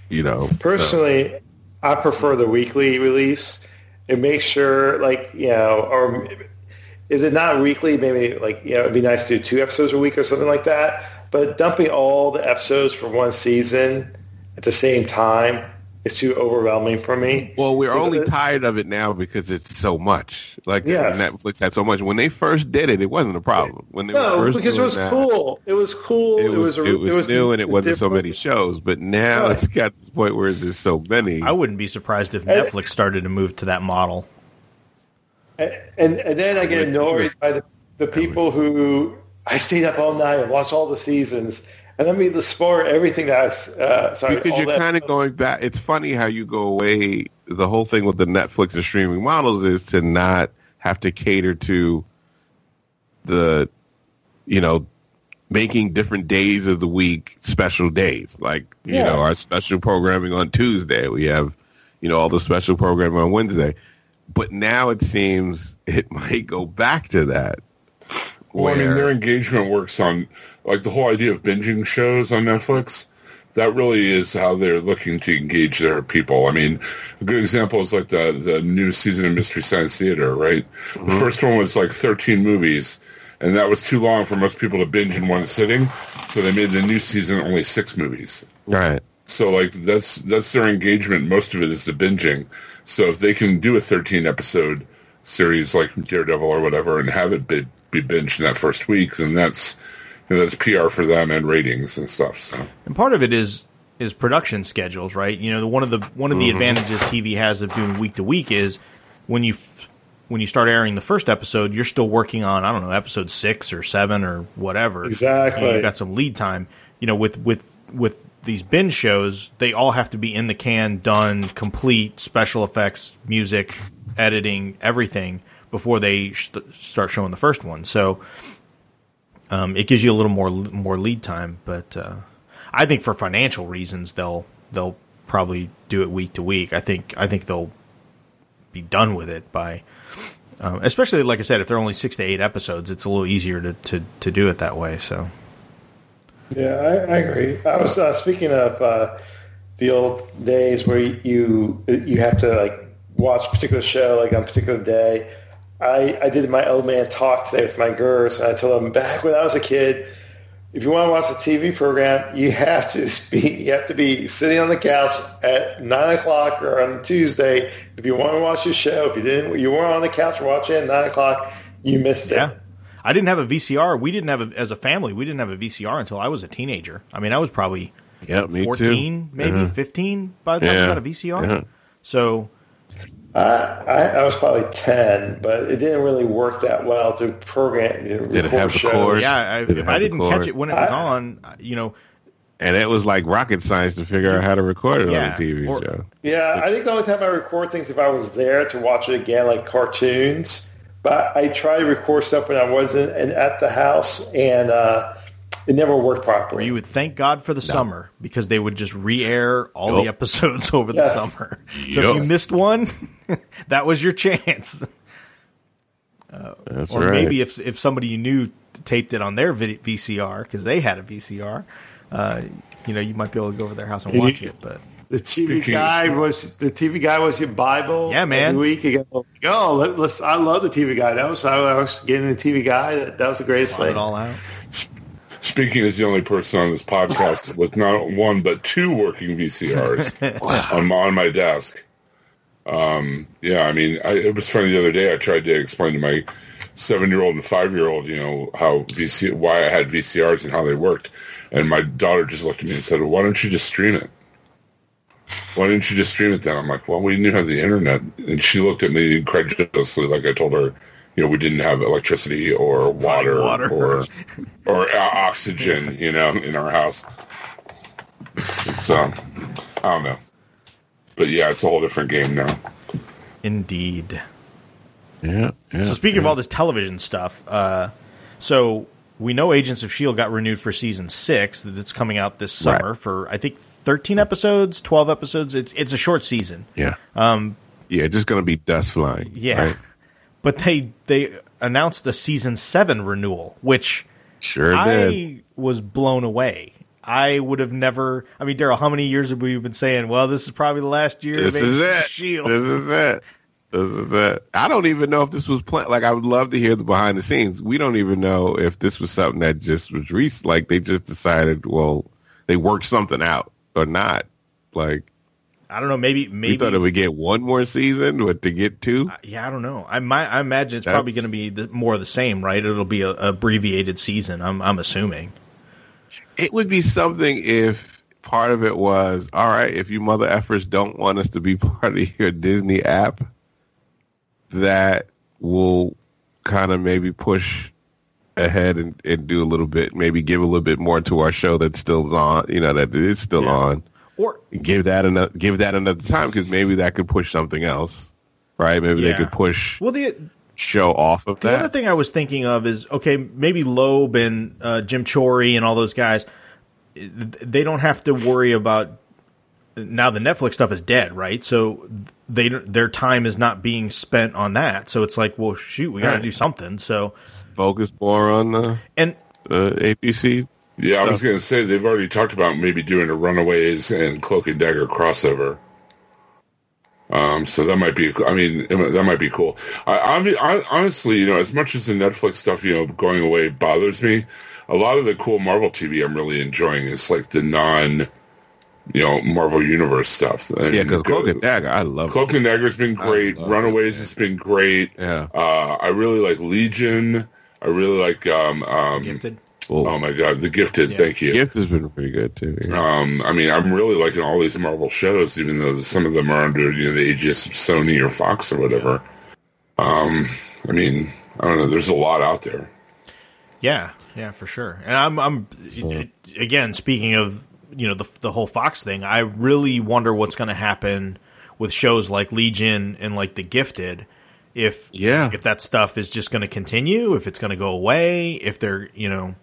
[0.08, 1.40] You know, Personally,
[1.82, 3.66] I prefer the weekly release.
[4.06, 8.80] It makes sure, like, you know, or if it's not weekly, maybe, like, you know,
[8.80, 11.10] it'd be nice to do two episodes a week or something like that.
[11.30, 14.14] But dumping all the episodes for one season
[14.56, 15.64] at the same time
[16.04, 17.54] is too overwhelming for me.
[17.56, 20.56] Well, we're only it- tired of it now because it's so much.
[20.66, 21.18] Like Yes.
[21.18, 22.02] Netflix had so much.
[22.02, 23.86] When they first did it, it wasn't a problem.
[23.90, 25.60] When they No, were first because it was that, cool.
[25.66, 26.38] It was cool.
[26.38, 28.80] It was, a- it was, new and it wasn't so many shows.
[28.80, 29.52] But now Right.
[29.52, 31.40] it's got to the point where there's so many.
[31.42, 34.26] I wouldn't be surprised if Uh, Netflix started to move to that model.
[35.58, 35.72] And,
[36.18, 37.64] and then I get annoyed by the,
[37.98, 39.14] the people who
[39.46, 41.66] I stayed up all night and watched all the seasons,
[41.98, 45.32] and let me spoil everything that I, s- uh, sorry, because you're kind of going
[45.32, 45.60] back.
[45.62, 47.26] It's funny how you go away.
[47.46, 51.54] The whole thing with the Netflix and streaming models is to not have to cater
[51.54, 52.04] to
[53.24, 53.68] the,
[54.46, 54.86] you know,
[55.50, 58.36] making different days of the week special days.
[58.40, 59.04] Like you Yeah.
[59.04, 61.08] know, our special programming on Tuesday.
[61.08, 61.54] We have,
[62.00, 63.74] you know, all the special programming on Wednesday.
[64.32, 67.60] But now it seems it might go back to that.
[68.52, 70.28] Well, I mean, their engagement works on
[70.64, 73.06] like the whole idea of binging shows on Netflix.
[73.54, 76.46] That really is how they're looking to engage their people.
[76.46, 76.80] I mean,
[77.20, 80.66] a good example is like the the new season of Mystery Science Theater, right?
[80.94, 81.18] The mm-hmm.
[81.20, 82.98] first one was like 13 movies,
[83.40, 85.88] and that was too long for most people to binge in one sitting.
[86.26, 88.44] So they made the new season only six movies.
[88.66, 89.00] right.
[89.26, 91.28] So like that's that's their engagement.
[91.28, 92.46] Most of it is the binging.
[92.84, 94.86] So if they can do a 13 episode
[95.22, 99.16] series like Daredevil or whatever and have it be, be binged in that first week,
[99.16, 99.78] then that's
[100.28, 102.38] you know, that's PR for them and ratings and stuff.
[102.38, 102.56] So
[102.86, 103.64] And part of it is
[103.98, 105.38] is production schedules, right?
[105.38, 106.60] You know, the, one of the one of the Mm-hmm.
[106.60, 108.78] advantages TV has of doing week to week is
[109.26, 109.88] when you f-
[110.28, 113.30] when you start airing the first episode, you're still working on I don't know episode
[113.30, 115.04] six or seven or whatever.
[115.04, 115.72] Exactly.
[115.72, 116.66] You've got some lead time.
[117.00, 120.54] You know, with with with these binge shows, they all have to be in the
[120.54, 123.74] can, done, complete, special effects, music,
[124.18, 127.84] editing, everything before they st- start showing the first one.
[127.84, 128.20] So
[129.54, 132.16] Um, it gives you a little more more lead time, but uh,
[132.72, 134.96] I think for financial reasons they'll they'll
[135.28, 136.72] probably do it week to week.
[136.72, 137.70] I think I think they'll
[138.72, 139.84] be done with it by,
[140.58, 143.26] um, especially like I said, if they're only six to eight episodes, it's a little
[143.26, 144.98] easier to to, to do it that way.
[144.98, 145.28] So
[146.56, 147.64] Yeah, I, I agree.
[147.64, 149.18] I was uh, speaking of uh,
[149.76, 154.42] the old days where you you have to like watch a particular show like on
[154.42, 155.32] a particular day.
[155.80, 158.92] I, I did my old man talk today with my girls, and I told them
[158.92, 160.06] back when I was a kid,
[160.72, 163.94] if you want to watch a TV program, you have to be you have to
[163.94, 165.12] be sitting on the couch
[165.42, 167.70] at nine o'clock or on Tuesday.
[167.96, 170.40] If you want to watch your show, if you didn't, you weren't on the couch
[170.40, 171.52] watching at nine o'clock,
[171.82, 172.36] you missed it.
[172.36, 172.54] yeah.
[173.06, 174.00] I didn't have a VCR.
[174.00, 175.12] We didn't have a, as a family.
[175.12, 177.02] We didn't have a VCR until I was a teenager.
[177.12, 177.92] I mean, I was probably
[178.26, 179.36] Yeah, fourteen, too.
[179.36, 179.68] maybe Yeah.
[179.68, 180.84] fifteen by the time Yeah.
[180.84, 181.46] I got a VCR.
[181.48, 181.60] Yeah.
[182.02, 182.48] So
[183.34, 188.06] I, I, I was probably ten, but it didn't really work that well to program.
[188.06, 188.92] You know, Did it record have the shows.
[188.92, 189.22] chorus?
[189.22, 190.32] yeah, I, Did if I didn't cord?
[190.32, 191.94] catch it when it was I- on, you know,
[192.60, 195.32] And it was like rocket science to figure out how to record it Yeah, on
[195.32, 196.04] a TV or- show.
[196.22, 199.08] Yeah, I think the only time I record things if I was there to watch
[199.08, 200.70] it again, like cartoons.
[201.02, 205.13] But I try to record stuff when I wasn't and at the house, and uh,
[205.66, 206.66] it never worked properly.
[206.66, 210.72] you would thank God for the summer because they would just re-air all the episodes
[210.74, 211.58] over the summer.
[211.92, 212.86] So if you missed one,
[213.68, 214.84] that was your chance.
[216.66, 217.10] That's or right.
[217.12, 218.48] maybe if if somebody you knew
[218.84, 221.64] taped it on their vid- VCR because they had a VCR,
[222.10, 222.42] uh,
[222.88, 224.48] you know, you might be able to go over their house and And watch you-
[224.48, 224.56] it.
[224.60, 224.80] But
[225.10, 228.10] the TV Guide was the TV Guide was your Bible.
[228.10, 228.48] Yeah, man.
[228.56, 230.20] Every week you go, oh, let, let's.
[230.20, 231.18] I love the TV Guide.
[231.18, 232.98] That was I was getting the TV Guide.
[232.98, 233.96] That, that was the greatest blot thing.
[233.96, 234.34] it all out.
[235.44, 240.72] Speaking as the only person on this podcast with not one but two working VCRs
[240.72, 241.84] on, my, on my desk.
[242.64, 245.12] Um, yeah, I mean, I, it was funny the other day.
[245.12, 246.24] I tried to explain to my
[246.76, 251.10] seven-year-old and five-year-old, you know, how VC, why I had VCRs and how they worked,
[251.52, 253.96] and my daughter just looked at me and said, well, "Why don't you just stream
[253.96, 254.08] it?
[255.56, 258.00] Why didn't you just stream it then?" I'm like, "Well, we didn't have the internet,"
[258.16, 260.74] and she looked at me incredulously, like I told her,
[261.16, 263.70] you know, we didn't have electricity or water, water.
[263.70, 264.04] or
[264.66, 267.04] or uh, oxygen, you know, in our house.
[268.36, 269.14] It's um,
[269.78, 270.18] I don't know,
[271.16, 272.58] but yeah, it's a whole different game now.
[273.42, 274.20] Indeed.
[275.22, 275.84] yeah, yeah.
[275.84, 277.90] So speaking of all this television stuff, uh,
[278.38, 278.86] so
[279.20, 281.62] we know Agents of Shield got renewed for season six.
[281.62, 282.98] That's coming out this summer Right.
[282.98, 285.54] for I think thirteen episodes, twelve episodes.
[285.54, 286.64] It's it's a short season.
[286.74, 287.56] yeah, um,
[287.88, 289.30] yeah, just gonna be dust flying.
[289.34, 289.76] Yeah, right?
[290.44, 294.06] But they they announced a season seven renewal, which
[294.38, 295.44] sure I did.
[295.56, 296.74] was blown away.
[297.02, 298.26] I would have never.
[298.38, 300.08] I mean, Daryl, how many years have we been saying?
[300.08, 301.36] Well, this is probably the last year.
[301.40, 302.04] This is it.
[302.04, 302.48] Shield.
[302.48, 303.22] This is it.
[303.70, 304.46] This is it.
[304.54, 305.88] I don't even know if this was planned.
[305.88, 307.60] Like, I would love to hear the behind the scenes.
[307.60, 310.46] We don't even know if this was something that just was recent.
[310.46, 312.04] Like, they just decided, well,
[312.46, 314.26] they worked something out or not.
[314.74, 315.10] Like,
[315.74, 315.96] I don't know.
[315.96, 319.16] Maybe maybe we thought it would get one more season, but to get two, uh,
[319.24, 319.84] yeah, I don't know.
[319.88, 320.26] I might.
[320.26, 322.64] I imagine it's probably going to be the, more of the same, right?
[322.64, 324.40] It'll be a, abbreviated season.
[324.40, 325.32] I'm I'm assuming.
[326.36, 330.68] it would be something if part of it was, all right, if you mother effers
[330.68, 333.20] don't want us to be part of your Disney app,
[334.50, 335.06] that
[335.40, 335.96] will
[336.44, 337.70] kind of maybe push
[338.36, 341.32] ahead and, and do a little bit, maybe give a little bit more to our
[341.32, 343.82] show that's still on, you know, that is still on.
[344.16, 348.12] Or Give that another, give that another time because maybe that could push something else,
[348.58, 348.80] right?
[348.82, 349.12] Maybe Yeah.
[349.12, 350.14] they could push well, the
[350.54, 351.52] show off of the that.
[351.56, 355.56] The other thing I was thinking of is okay, maybe Loeb and uh, Jim Chory
[355.56, 356.26] and all those guys.
[356.94, 358.98] They don't have to worry about
[359.76, 360.10] now.
[360.10, 361.42] The Netflix stuff is dead, right?
[361.42, 361.88] So
[362.28, 364.88] they don't- their time is not being spent on that.
[364.88, 366.22] So it's like, well, shoot, we got to Right.
[366.22, 366.78] do something.
[366.78, 367.14] So
[367.56, 369.16] Focus more on the and
[369.50, 370.46] uh, ABC.
[370.76, 374.20] Yeah, I was going to say they've already talked about maybe doing a Runaways and
[374.20, 375.58] Cloak and Dagger crossover.
[377.10, 378.12] Um, so that might be.
[378.26, 379.56] I mean, that might be cool.
[379.86, 382.86] I, I mean, I, honestly, you know, as much as the Netflix stuff, you know,
[382.86, 384.26] going away bothers me,
[384.68, 388.08] a lot of the cool Marvel TV I'm really enjoying is like the non,
[388.92, 390.50] you know, Marvel Universe stuff.
[390.50, 392.36] And, Yeah, because Cloak and Dagger, I love Cloak it.
[392.36, 393.36] and Dagger's been great.
[393.36, 394.90] Runaways it, has been great.
[394.98, 395.28] Yeah.
[395.32, 397.28] Uh, I really like Legion.
[397.62, 398.26] I really like.
[398.26, 399.38] Um, um, gifted.
[399.70, 400.96] Oh my god, The Gifted.
[400.96, 401.32] Thank you.
[401.32, 402.56] Gift has been pretty good too.
[402.68, 402.78] yeah.
[402.78, 406.30] Um, I mean, I'm really liking all these Marvel shows, even though some of them
[406.30, 409.02] are under you know the aegis of Sony or Fox or whatever.
[409.78, 410.26] Um,
[410.68, 411.66] I mean, I don't know.
[411.66, 412.68] There's a lot out there.
[413.60, 414.80] Yeah, yeah, for sure.
[414.84, 415.46] And I'm, I'm
[416.38, 419.02] again speaking of you know the the whole Fox thing.
[419.04, 421.18] I really wonder what's going to happen
[421.58, 424.06] with shows like Legion and like The Gifted.
[424.54, 425.30] If Yeah.
[425.32, 428.58] if that stuff is just going to continue, if it's going to go away, if
[428.60, 429.34] they're you know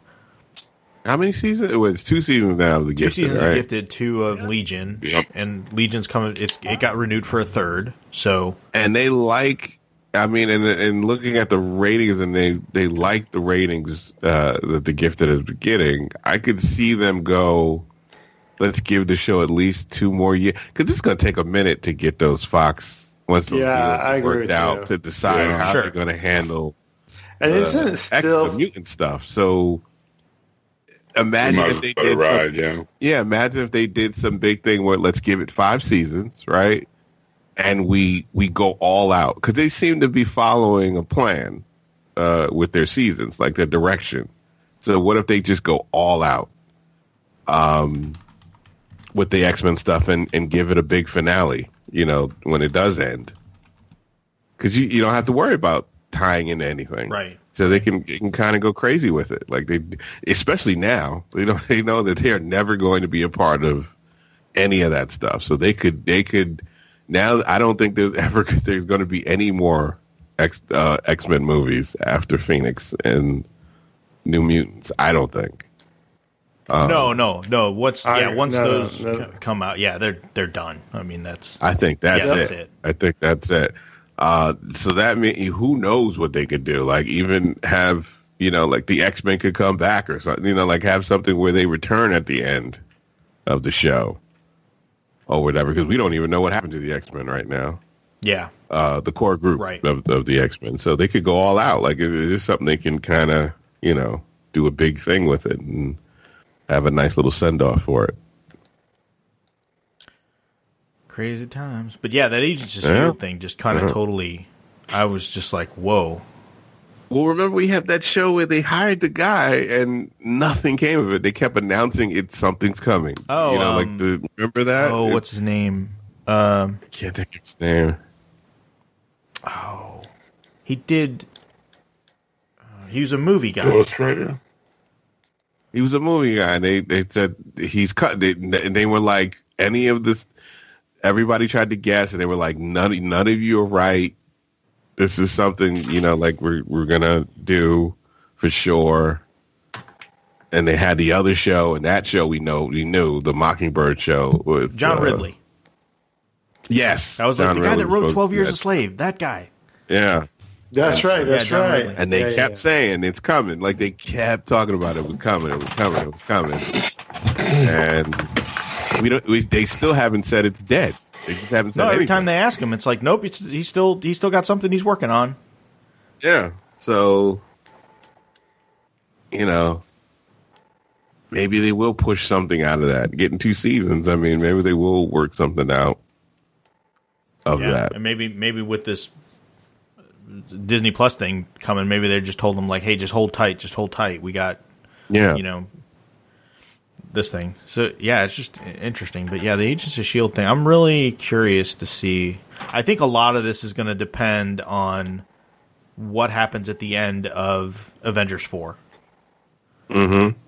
[1.06, 1.72] How many seasons?
[1.72, 3.48] It was two seasons now of the Two Gifted, seasons right?
[3.50, 5.26] of Gifted, two of Legion, Yep.
[5.34, 6.36] and Legion's coming.
[6.40, 7.94] It's it got renewed for a third.
[8.12, 9.80] So and they like
[10.14, 14.58] i mean and, and looking at the ratings and they they like the ratings uh
[14.62, 17.82] that the gifted is getting i could see them go
[18.60, 21.46] let's give the show at least two more years because it's going to take a
[21.46, 24.86] minute to get those fox once those Yeah, deals I agree worked out you.
[24.88, 25.58] to decide Yeah.
[25.58, 25.82] how Sure.
[25.84, 26.76] they're going to handle
[27.40, 29.82] And uh, isn't it X- still mutant stuff so We
[31.16, 33.12] imagine if they well let it did some- yeah.
[33.12, 36.88] yeah, imagine if they did some big thing where let's give it five seasons, right?
[37.58, 41.64] And we we go all out because they seem to be following a plan
[42.18, 44.30] uh, with their seasons, like their direction.
[44.80, 46.50] So what if they just go all out
[47.48, 48.14] um,
[49.14, 51.70] with the X Men stuff and, and give it a big finale?
[51.92, 53.34] You know, when it does end,
[54.58, 57.38] because you you don't have to worry about tying into anything, Right.
[57.54, 59.80] So they can they can kind of go crazy with it, like they,
[60.28, 63.64] especially now they know they know that they are never going to be a part
[63.64, 63.96] of
[64.56, 65.44] any of that stuff.
[65.44, 66.62] So they could they could
[67.08, 67.44] now.
[67.46, 69.98] I don't think there's ever there's going to be any more
[70.40, 73.44] X uh, X Men movies after Phoenix and
[74.24, 74.92] New Mutants.
[74.98, 75.66] I don't think.
[76.70, 77.72] no, no, no.
[77.72, 78.34] What's I- yeah?
[78.34, 79.18] Once no, no, those no.
[79.18, 80.82] co- come out, yeah, they're they're done.
[80.94, 82.60] I mean, that's I think that's, Yeah, that's it.
[82.60, 82.70] it.
[82.86, 83.74] I think that's it.
[84.22, 86.84] Uh, so that means who knows what they could do?
[86.84, 90.46] Like even have you know like the X Men could come back or something.
[90.46, 92.80] You know, like have something where they return at the end
[93.48, 94.20] of the show
[95.26, 95.72] or whatever.
[95.74, 97.80] Because we don't even know what happened to the X Men right now.
[98.22, 99.84] yeah, Uh, the core group Right.
[99.84, 100.78] of, of the X Men.
[100.78, 101.82] So they could go all out.
[101.82, 104.22] Like it, is something they can kind of you know
[104.54, 105.98] do a big thing with it and
[106.70, 108.16] have a nice little send off for it.
[111.12, 111.98] Crazy times.
[112.02, 112.96] But yeah, that Agents of Yeah.
[113.04, 114.48] Shield thing just kind of totally.
[114.90, 116.22] I was just like, whoa.
[117.10, 121.14] Well, remember we had that show where they hired the guy and nothing came of
[121.14, 121.24] it.
[121.24, 123.16] They kept announcing it something's coming.
[123.28, 124.92] Oh, you know, um, like the remember that?
[124.92, 125.90] Oh, It- what's his name?
[126.28, 127.98] Um, I can't think of his name.
[129.46, 130.02] Oh,
[130.64, 131.26] he did.
[132.60, 133.64] uh, he was a movie guy.
[133.64, 134.40] Ghost Rider?
[135.74, 136.56] He was a movie guy.
[136.56, 138.20] And they they said he's cut.
[138.20, 140.26] They and they were like any of this.
[141.04, 144.16] Everybody tried to guess, and they were like, none none of you are right.
[144.96, 147.96] This is something you know, like we're we're gonna do
[148.36, 149.22] for sure.
[150.52, 154.00] And they had the other show, and that show we know we knew the Mockingbird
[154.02, 155.38] show with John uh, Ridley.
[156.70, 158.56] Yes, That was John like the guy that wrote Twelve Years yes.
[158.56, 158.98] a Slave.
[158.98, 159.50] That guy.
[159.90, 160.26] Yeah,
[160.72, 161.24] That's right.
[161.26, 161.78] That's John right.
[161.80, 161.96] Ridley.
[161.98, 162.56] and they Yeah, kept yeah.
[162.58, 163.60] saying it's coming.
[163.60, 165.52] Like they kept talking about it was coming.
[165.52, 166.02] It was coming.
[166.02, 166.60] It was coming.
[167.38, 168.14] And
[169.02, 169.26] we don't.
[169.28, 170.94] We, they still haven't said it's dead.
[171.28, 172.08] They just haven't said No, every anything.
[172.08, 173.26] time they ask him, it's like, nope.
[173.26, 175.36] It's, he's still he's still got something he's working on.
[176.22, 176.52] yeah.
[176.78, 177.42] So
[179.32, 179.82] you know,
[181.30, 183.12] maybe they will push something out of that.
[183.16, 184.08] Getting two seasons.
[184.08, 186.00] I mean, maybe they will work something out
[187.46, 187.94] of Yeah, that.
[187.94, 189.10] and maybe maybe with this
[190.66, 193.74] Disney Plus thing coming, maybe they just told them like, hey, just hold tight, just
[193.74, 194.22] hold tight.
[194.22, 194.60] We got
[195.10, 195.36] Yeah.
[195.36, 195.68] you know
[197.14, 197.56] this thing.
[197.68, 199.26] So yeah, it's just interesting.
[199.26, 202.40] But yeah, the Agents of Shield thing, I'm really curious to see.
[202.74, 205.26] I think a lot of this is going to depend on
[205.96, 208.78] what happens at the end of Avengers 4
[209.90, 210.40] Mm-hmm.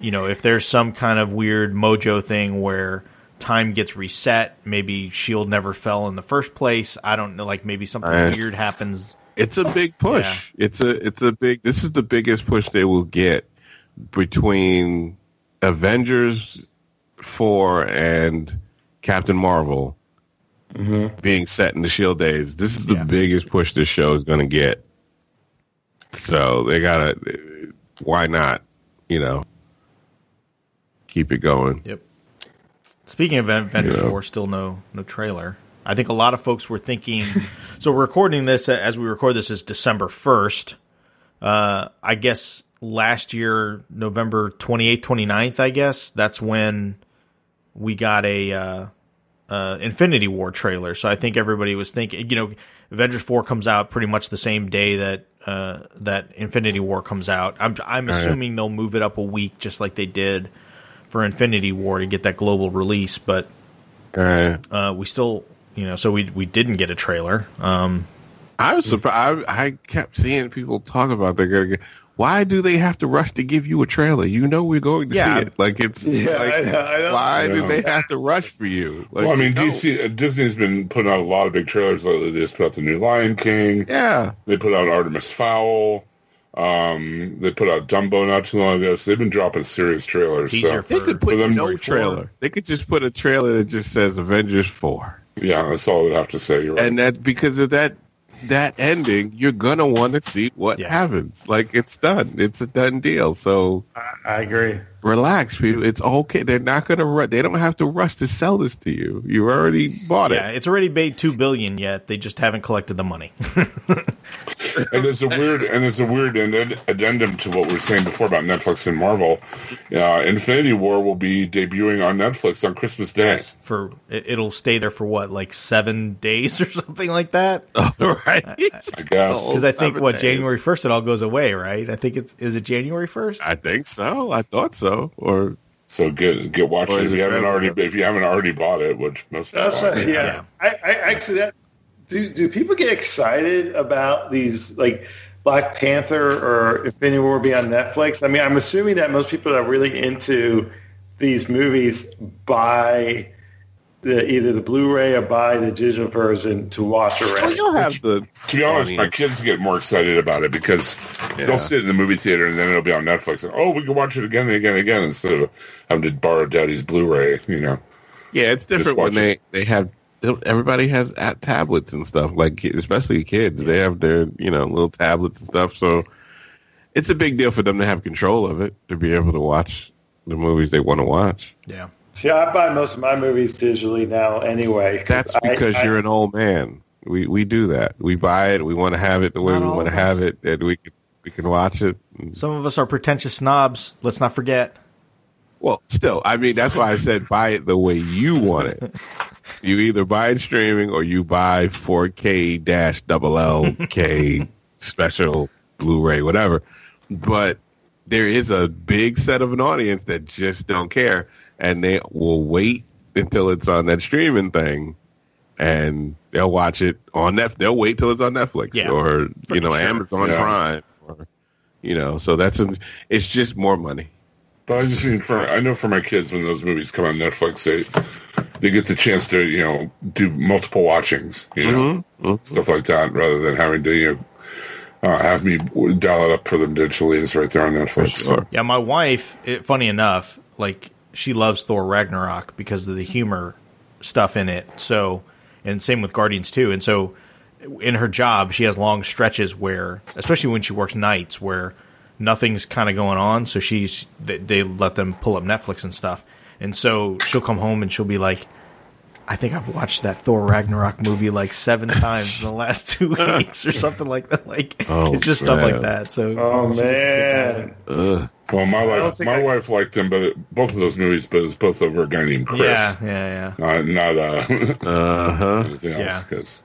[0.00, 3.04] you know, if there's some kind of weird mojo thing where
[3.38, 6.98] time gets reset, maybe Shield never fell in the first place.
[7.04, 9.14] I don't know, like maybe something weird happens.
[9.36, 10.50] It's a big push.
[10.58, 11.62] It's a it's a big.
[11.62, 13.48] This is the biggest push they will get
[14.10, 15.16] between
[15.68, 16.64] Avengers
[17.16, 18.56] four and
[19.02, 19.96] Captain Marvel
[21.22, 22.56] being set in the Shield days.
[22.56, 23.04] This is the Yeah.
[23.04, 24.84] biggest push this show is going to get.
[26.12, 27.16] So they gotta.
[28.02, 28.62] Why not?
[29.08, 29.44] You know,
[31.08, 31.82] keep it going.
[31.84, 32.00] Yep.
[33.06, 34.08] Speaking of Avengers Yeah.
[34.08, 35.56] 4, still no no trailer.
[35.86, 37.22] I think a lot of folks were thinking.
[37.78, 40.76] so we're recording this as we record this is December first.
[41.42, 46.96] Uh, I guess last year, November 28th, 29th, I guess that's when
[47.74, 48.86] we got a uh,
[49.48, 50.94] uh, Infinity War trailer.
[50.94, 52.52] So I think everybody was thinking, you know,
[52.90, 57.28] Avengers 4 comes out pretty much the same day that uh, that Infinity War comes
[57.28, 57.56] out.
[57.60, 60.48] I'm I'm assuming they'll move it up a week, just like they did
[61.08, 63.18] for Infinity War to get that global release.
[63.18, 63.46] But
[64.14, 64.58] right.
[64.70, 65.44] uh, we still,
[65.74, 67.46] you know, so we we didn't get a trailer.
[67.58, 68.06] Um,
[68.58, 69.44] I was surprised.
[69.46, 71.78] I, I kept seeing people talk about that.
[72.16, 74.24] Why do they have to rush to give you a trailer?
[74.24, 75.34] You know we're going to Yeah.
[75.34, 75.52] see it.
[75.58, 77.12] Like it's Yeah, like, I know, I know.
[77.14, 77.66] why do Yeah.
[77.68, 79.06] they have to rush for you?
[79.10, 79.62] Like, well, I mean, no.
[79.66, 82.30] DC, uh, Disney's been putting out a lot of big trailers lately.
[82.30, 83.86] They just put out the new Lion King.
[83.88, 86.04] Yeah, They put out Artemis Fowl.
[86.56, 90.52] Um, they put out Dumbo not too long ago, so they've been dropping serious trailers.
[90.52, 92.30] Teaser So They could put no for- trailer.
[92.38, 96.02] They could just put a trailer that just says Avengers Four, yeah, that's all I
[96.04, 96.62] would have to say.
[96.64, 96.84] You're right.
[96.86, 97.96] and that because of that
[98.48, 100.88] that ending, you're gonna want to see what Yeah.
[100.90, 101.48] happens.
[101.48, 102.34] Like it's done.
[102.38, 103.34] It's a done deal.
[103.34, 104.80] So I, I agree.
[105.02, 105.84] relax, people.
[105.84, 106.42] It's okay.
[106.42, 107.04] They're not gonna.
[107.04, 109.22] Ru- they don't have to rush to sell this to you.
[109.26, 110.52] You already bought Yeah, it.
[110.52, 112.06] Yeah, it's already made two billion yet.
[112.06, 113.32] They just haven't collected the money.
[114.92, 118.04] and there's a weird and there's a weird addend- addendum to what we were saying
[118.04, 119.40] before about Netflix and Marvel.
[119.92, 123.40] Uh, Infinity War will be debuting on Netflix on Christmas Day.
[123.60, 127.64] for it- it'll stay there for what, like seven days or something like that?
[127.98, 128.44] right.
[128.46, 128.90] I guess.
[128.90, 130.22] Because I think what days.
[130.22, 131.88] January first it all goes away, right?
[131.88, 133.40] I think it's is it January first?
[133.44, 134.32] I think so.
[134.32, 135.10] I thought so.
[135.16, 135.56] Or
[135.88, 138.98] So get get watching Or if you haven't already if you haven't already bought it,
[138.98, 139.94] which most people That's have.
[139.96, 140.08] right.
[140.08, 140.24] Yeah.
[140.24, 140.42] Yeah.
[140.60, 141.54] I, I actually that
[142.08, 145.06] do do people get excited about these like
[145.42, 148.22] Black Panther or Infinity War be on Netflix?
[148.22, 150.70] I mean, I'm assuming that most people that are really into
[151.18, 152.12] these movies
[152.46, 153.30] buy
[154.02, 157.56] the either the Blu-ray or buy the digital version to watch well, already.
[157.56, 158.26] you'll have the.
[158.48, 158.96] To be honest, Funny.
[158.98, 160.98] my kids get more excited about it because
[161.38, 161.46] Yeah.
[161.46, 163.44] they'll sit in the movie theater and then it'll be on Netflix.
[163.44, 165.50] And, oh, we can watch it again and again and again instead of
[165.88, 167.40] having to borrow Daddy's Blu-ray.
[167.48, 167.78] You know,
[168.32, 169.90] Yeah, it's different when watch they they have.
[170.44, 172.32] Everybody has at tablets and stuff.
[172.34, 175.76] Like especially kids, they have their you know little tablets and stuff.
[175.76, 176.04] So
[176.94, 179.40] it's a big deal for them to have control of it to be able to
[179.40, 179.92] watch
[180.26, 181.54] the movies they want to watch.
[181.66, 181.88] Yeah.
[182.12, 184.98] See, I buy most of my movies digitally now anyway.
[184.98, 186.80] 'cause That's because I- you're an old man.
[187.04, 187.96] We we do that.
[187.98, 188.64] We buy it.
[188.64, 190.92] We want to have it the way we want to have it, and we can
[191.24, 191.96] we can watch it.
[192.32, 193.92] Some of us are pretentious snobs.
[194.02, 194.76] Let's not forget.
[195.60, 198.94] Well, still, I mean, that's why I said buy it the way you want it.
[199.64, 204.46] You either buy it streaming or you buy 4K dash double LK
[204.78, 206.62] special Blu-ray, whatever.
[207.10, 207.58] But
[208.06, 211.28] there is a big set of an audience that just don't care,
[211.58, 212.84] and they will wait
[213.16, 214.96] until it's on that streaming thing,
[215.58, 217.56] and they'll watch it on Netflix.
[217.56, 219.80] They'll wait till it's on Netflix Yeah, or you know sure.
[219.88, 220.36] Amazon Yeah.
[220.42, 221.26] Prime, or
[221.82, 222.18] you know.
[222.18, 222.76] So that's an,
[223.08, 224.08] it's just more money.
[224.66, 227.16] But I just mean for I know for my kids when those movies come on
[227.16, 227.82] Netflix, they
[228.60, 232.44] they get the chance to you know do multiple watchings, you know, Mm-hmm.
[232.44, 234.24] stuff like that, rather than having to you know.
[235.02, 235.58] Uh, have me
[235.98, 237.22] dial it up for them digitally.
[237.22, 238.26] It's right there on Netflix.
[238.26, 238.46] Sure.
[238.50, 243.54] Yeah, my wife, it, funny enough, like she loves Thor Ragnarok because of the humor
[244.00, 244.80] stuff in it.
[244.80, 245.22] So,
[245.62, 246.72] and same with Guardians too.
[246.72, 247.14] And so,
[247.82, 251.74] in her job, she has long stretches where, especially when she works nights, where
[252.18, 253.46] nothing's kind of going on.
[253.46, 256.24] So she's they, they let them pull up Netflix and stuff.
[256.60, 258.46] And so she'll come home and she'll be like,
[259.26, 263.08] I think I've watched that Thor Ragnarok movie like seven times in the last two
[263.36, 264.46] weeks or something like that.
[264.46, 266.10] Like Oh, it's just stuff like that.
[266.12, 268.18] So Oh she gets a kick out of it.
[268.20, 271.26] man, Well, my wife, my I- wife liked them, but it, both of those movies,
[271.26, 273.82] but it's both over a guy named Chris, Yeah, yeah, yeah.
[273.82, 274.46] not not uh,
[274.86, 275.62] Uh-huh.
[275.66, 276.00] anything else.
[276.00, 276.22] Yeah.
[276.28, 276.62] 'cause-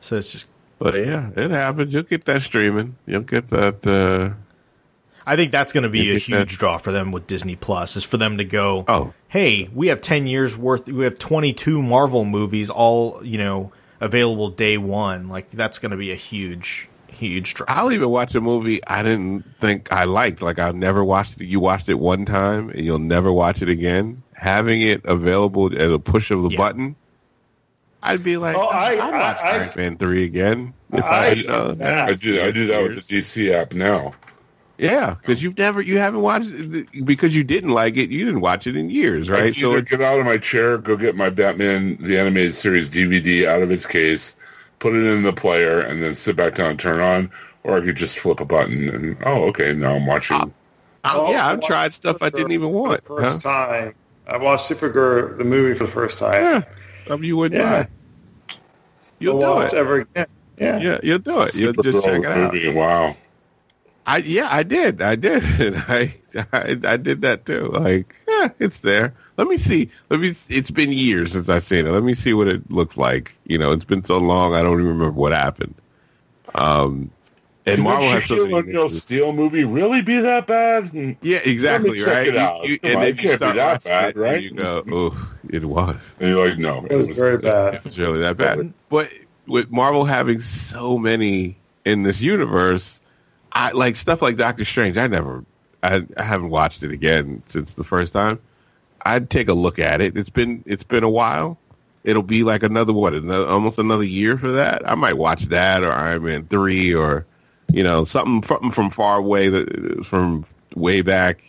[0.00, 0.48] So it's just.
[0.78, 1.92] But yeah, it happens.
[1.92, 2.96] You'll get that streaming.
[3.04, 3.84] You'll get that.
[3.86, 4.34] Uh,
[5.28, 7.96] I think that's going to be a huge draw for them with Disney Plus.
[7.96, 8.84] Is for them to go.
[8.88, 9.12] Oh.
[9.28, 10.86] hey, we have ten years worth.
[10.88, 15.28] We have twenty two Marvel movies, all you know, available day one.
[15.28, 17.66] Like that's going to be a huge, huge draw.
[17.68, 20.40] I'll even watch a movie I didn't think I liked.
[20.40, 21.44] Like I've never watched it.
[21.46, 24.22] You watched it one time and you'll never watch it again.
[24.32, 26.56] Having it available as a push of the Yeah.
[26.58, 26.96] button,
[28.02, 30.72] I'd be like, Oh, I- I, would watch I- I- Man three again.
[30.92, 32.06] If I- I, uh, Yeah.
[32.08, 34.14] I do I do that with the DC app now.
[34.78, 38.10] Yeah, because you've never you haven't watched it because you didn't like it.
[38.10, 39.52] You didn't watch it in years, right?
[39.54, 42.88] can either it's get out of my chair, go get my Batman the animated series
[42.88, 44.36] DVD out of its case,
[44.78, 47.30] put it in the player, and then sit back down and turn on,
[47.64, 50.54] or I could just flip a button and oh, okay, now I'm watching.
[51.04, 53.04] oh, yeah, I've tried stuff I didn't even want.
[53.04, 53.66] For the first huh?
[53.66, 53.94] time,
[54.28, 56.42] I watched Supergirl the movie for the first time.
[56.42, 56.62] Yeah,
[57.10, 57.70] I mean, you wouldn't Yeah.
[57.72, 57.88] mind.
[59.18, 59.78] You'll I'll do watch it.
[59.78, 60.26] ever again.
[60.58, 60.78] Yeah.
[60.78, 61.54] Yeah, you'll do it.
[61.56, 62.52] You'll just check it out.
[62.52, 63.16] movie, Wow.
[64.08, 65.02] I yeah, I did.
[65.02, 65.42] I did.
[65.76, 67.68] I, I I did that too.
[67.68, 69.12] Like, yeah, it's there.
[69.36, 69.90] Let me see.
[70.08, 70.34] Let me.
[70.48, 71.90] It's been years since I've seen it.
[71.90, 73.32] Let me see what it looks like.
[73.44, 74.54] You know, it's been so long.
[74.54, 75.74] I don't even remember what happened.
[76.54, 77.10] Um,
[77.66, 78.88] and Can Marvel the has so Shaquille many.
[78.88, 80.88] Steel movie really be that bad?
[80.88, 81.12] Hmm.
[81.20, 81.98] Yeah, exactly.
[81.98, 82.26] check right.
[82.28, 82.64] it out.
[82.64, 84.42] You, you, and on, then it you can't be that bad, it, and right?
[84.42, 86.16] you go, oh, it was.
[86.18, 87.74] And you're like, no, It was very bad.
[87.74, 88.72] It was really that bad.
[88.88, 89.12] But
[89.46, 93.02] with Marvel having so many in this universe,
[93.52, 94.96] I like stuff like Doctor Strange.
[94.96, 95.44] I never,
[95.82, 98.38] I, I haven't watched it again since the first time.
[99.04, 100.16] I'd take a look at it.
[100.16, 101.58] It's been it's been a while.
[102.04, 104.88] It'll be like another what, another, almost another year for that.
[104.88, 107.26] I might watch that or Iron Man three or
[107.72, 110.44] you know, something from from far away that from
[110.74, 111.42] way back,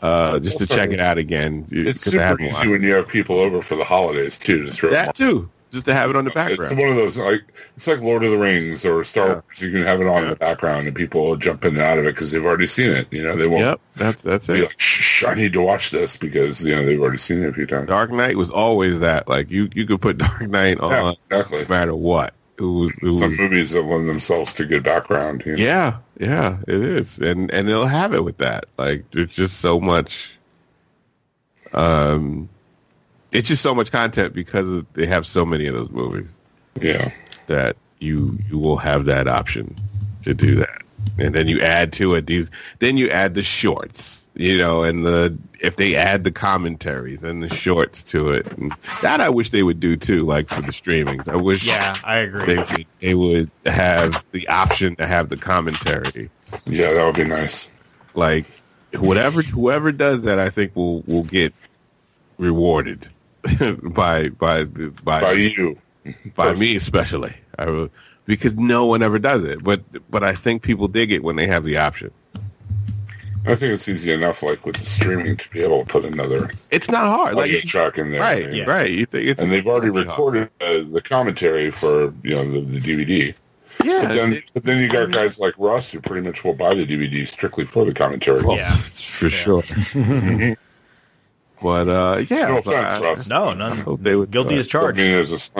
[0.00, 1.66] uh, just to check it out again.
[1.70, 5.14] It's super easy when you have people over for the holidays too to throw that
[5.14, 6.72] too, just to have it on the background.
[6.72, 7.42] It's one of those like
[7.76, 9.32] it's like Lord of the Rings or Star Yeah.
[9.34, 9.60] Wars.
[9.60, 11.98] You can have it on in the background, and people will jump in and out
[11.98, 13.08] of it because they've already seen it.
[13.10, 14.62] You know, they won't Yep, that's that's be it.
[14.62, 17.52] like, "Shh, I need to watch this" because you know they've already seen it a
[17.52, 17.88] few times.
[17.88, 19.28] Dark Knight was always that.
[19.28, 21.62] Like you, you could put Dark Knight on Yeah, exactly.
[21.62, 22.34] no matter what.
[22.58, 25.44] It was, it was, Some movies that lend themselves to good background.
[25.46, 25.62] You know?
[25.62, 28.64] yeah, yeah, it is, and and they'll have it with that.
[28.76, 30.34] Like there's just so much.
[31.72, 32.48] Um,
[33.32, 36.36] it's just so much content because they have so many of those movies
[36.80, 37.12] yeah.
[37.46, 39.74] that you you will have that option
[40.22, 40.82] to do that,
[41.18, 42.50] and then you add to it these.
[42.78, 47.42] Then you add the shorts, you know, and the if they add the commentaries and
[47.42, 48.72] the shorts to it, and
[49.02, 50.24] that I wish they would do too.
[50.24, 51.66] Like for the streamings, I wish.
[51.66, 52.46] Yeah, I agree.
[52.46, 56.30] They, would- they would have the option to have the commentary.
[56.66, 57.68] Yeah, that would be nice.
[58.14, 58.46] Like
[58.94, 61.52] whatever whoever does that, I think will will get
[62.38, 63.08] rewarded
[63.82, 65.78] by by by By you,
[66.34, 67.34] by me especially.
[67.58, 67.88] I
[68.26, 69.62] because no one ever does it.
[69.64, 72.10] But but I think people dig it when they have the option.
[73.46, 76.50] I think it's easy enough, like with the streaming, to be able to put another
[76.70, 77.34] It's not hard.
[77.34, 78.20] Like audio track in there.
[78.20, 78.68] right, you know?
[78.72, 78.90] right.
[78.90, 82.80] You think it's And they've already recorded uh, the commentary for you know the, the
[82.80, 83.34] DVD.
[83.84, 86.52] Yeah, But then, it- but then you got guys like Russ who pretty much will
[86.52, 88.42] buy the DVD strictly for the commentary.
[88.42, 88.68] well, Yeah.
[88.74, 89.62] for sure.
[91.62, 93.28] but uh, yeah, No so offense, I- Russ.
[93.28, 94.98] No, I hope they would Guilty uh, as I charged.
[94.98, 95.50] mean, there's.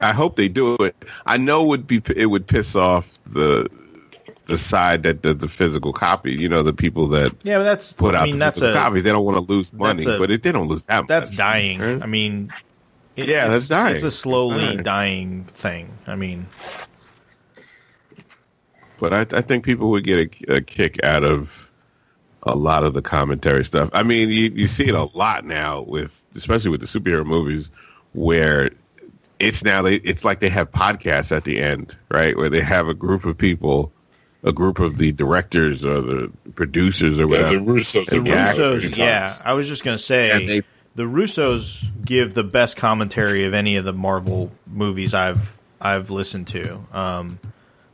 [0.00, 0.96] I hope they do it.
[1.26, 3.68] I know it would be it would piss off the
[4.46, 6.32] the side that does the physical copy.
[6.32, 7.92] You know, the people that Yeah, but that's.
[7.92, 9.02] put out I mean, the that's physical a copies.
[9.04, 11.36] They don't want to lose money, a- but it, they don't lose that that's much.
[11.36, 11.78] dying.
[11.78, 12.02] Right?
[12.02, 12.52] I mean,
[13.14, 13.94] it- Yeah, that's it's, dying.
[13.94, 14.82] It's a slowly Dying.
[14.82, 15.96] dying thing.
[16.08, 16.46] I mean,
[18.98, 21.61] but I, I think people would get a, a kick out of
[22.44, 23.88] a lot of the commentary stuff.
[23.92, 27.70] I mean, you, you see it a lot now with, especially with the superhero movies,
[28.12, 28.70] where
[29.38, 32.36] it's now they it's like they have podcasts at the end, right?
[32.36, 33.92] Where they have a group of people,
[34.44, 37.50] a group of the directors or the producers or Yeah, whatever.
[37.52, 38.06] the Russos.
[38.06, 38.80] the And yeah, Russos.
[38.80, 38.96] Russos.
[38.96, 40.62] Yeah, I was just gonna say they-
[40.94, 46.48] the Russos give the best commentary of any of the Marvel movies I've I've listened
[46.48, 46.74] to.
[46.92, 47.38] Um,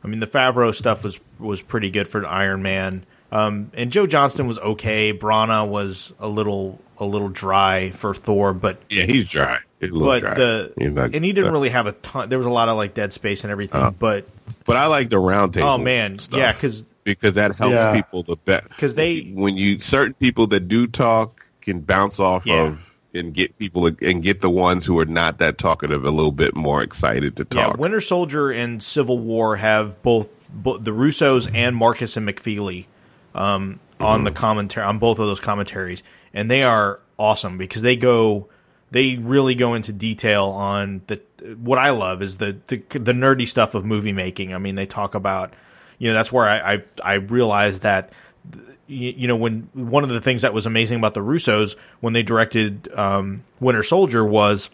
[0.03, 4.07] I mean, the Favreau stuff was was pretty good for Iron Man, um, and Joe
[4.07, 5.13] Johnston was okay.
[5.13, 9.57] Branagh was a little a little dry for Thor, but yeah, he's dry.
[9.79, 10.33] He's a little but dry.
[10.33, 12.27] the not- and he didn't uh, really have a ton.
[12.29, 14.27] There was a lot of like dead space and everything, but
[14.65, 15.69] But I like the round table.
[15.69, 17.93] oh man, stuff yeah, because because that helps Yeah.
[17.93, 22.45] people the best because they- when you certain people that do talk can bounce off
[22.45, 22.63] Yeah.
[22.67, 26.31] of and get people and get the ones who are not that talkative a little
[26.31, 27.57] bit more excited to talk.
[27.59, 27.77] Yeah, talk.
[27.79, 32.85] Winter Soldier and Civil War have both, both the Russos and Markus and McFeely
[33.35, 36.03] um, on the commentary on both of those commentaries,
[36.33, 38.47] and they are awesome because they go
[38.91, 41.21] they really go into detail on the
[41.61, 44.53] what I love is the the, the nerdy stuff of movie making.
[44.53, 45.53] I mean, they talk about
[45.97, 48.11] you know that's where I I, I realized that
[48.87, 52.23] you, know when one of the things that was amazing about the Russos when they
[52.23, 54.69] directed um, Winter Soldier was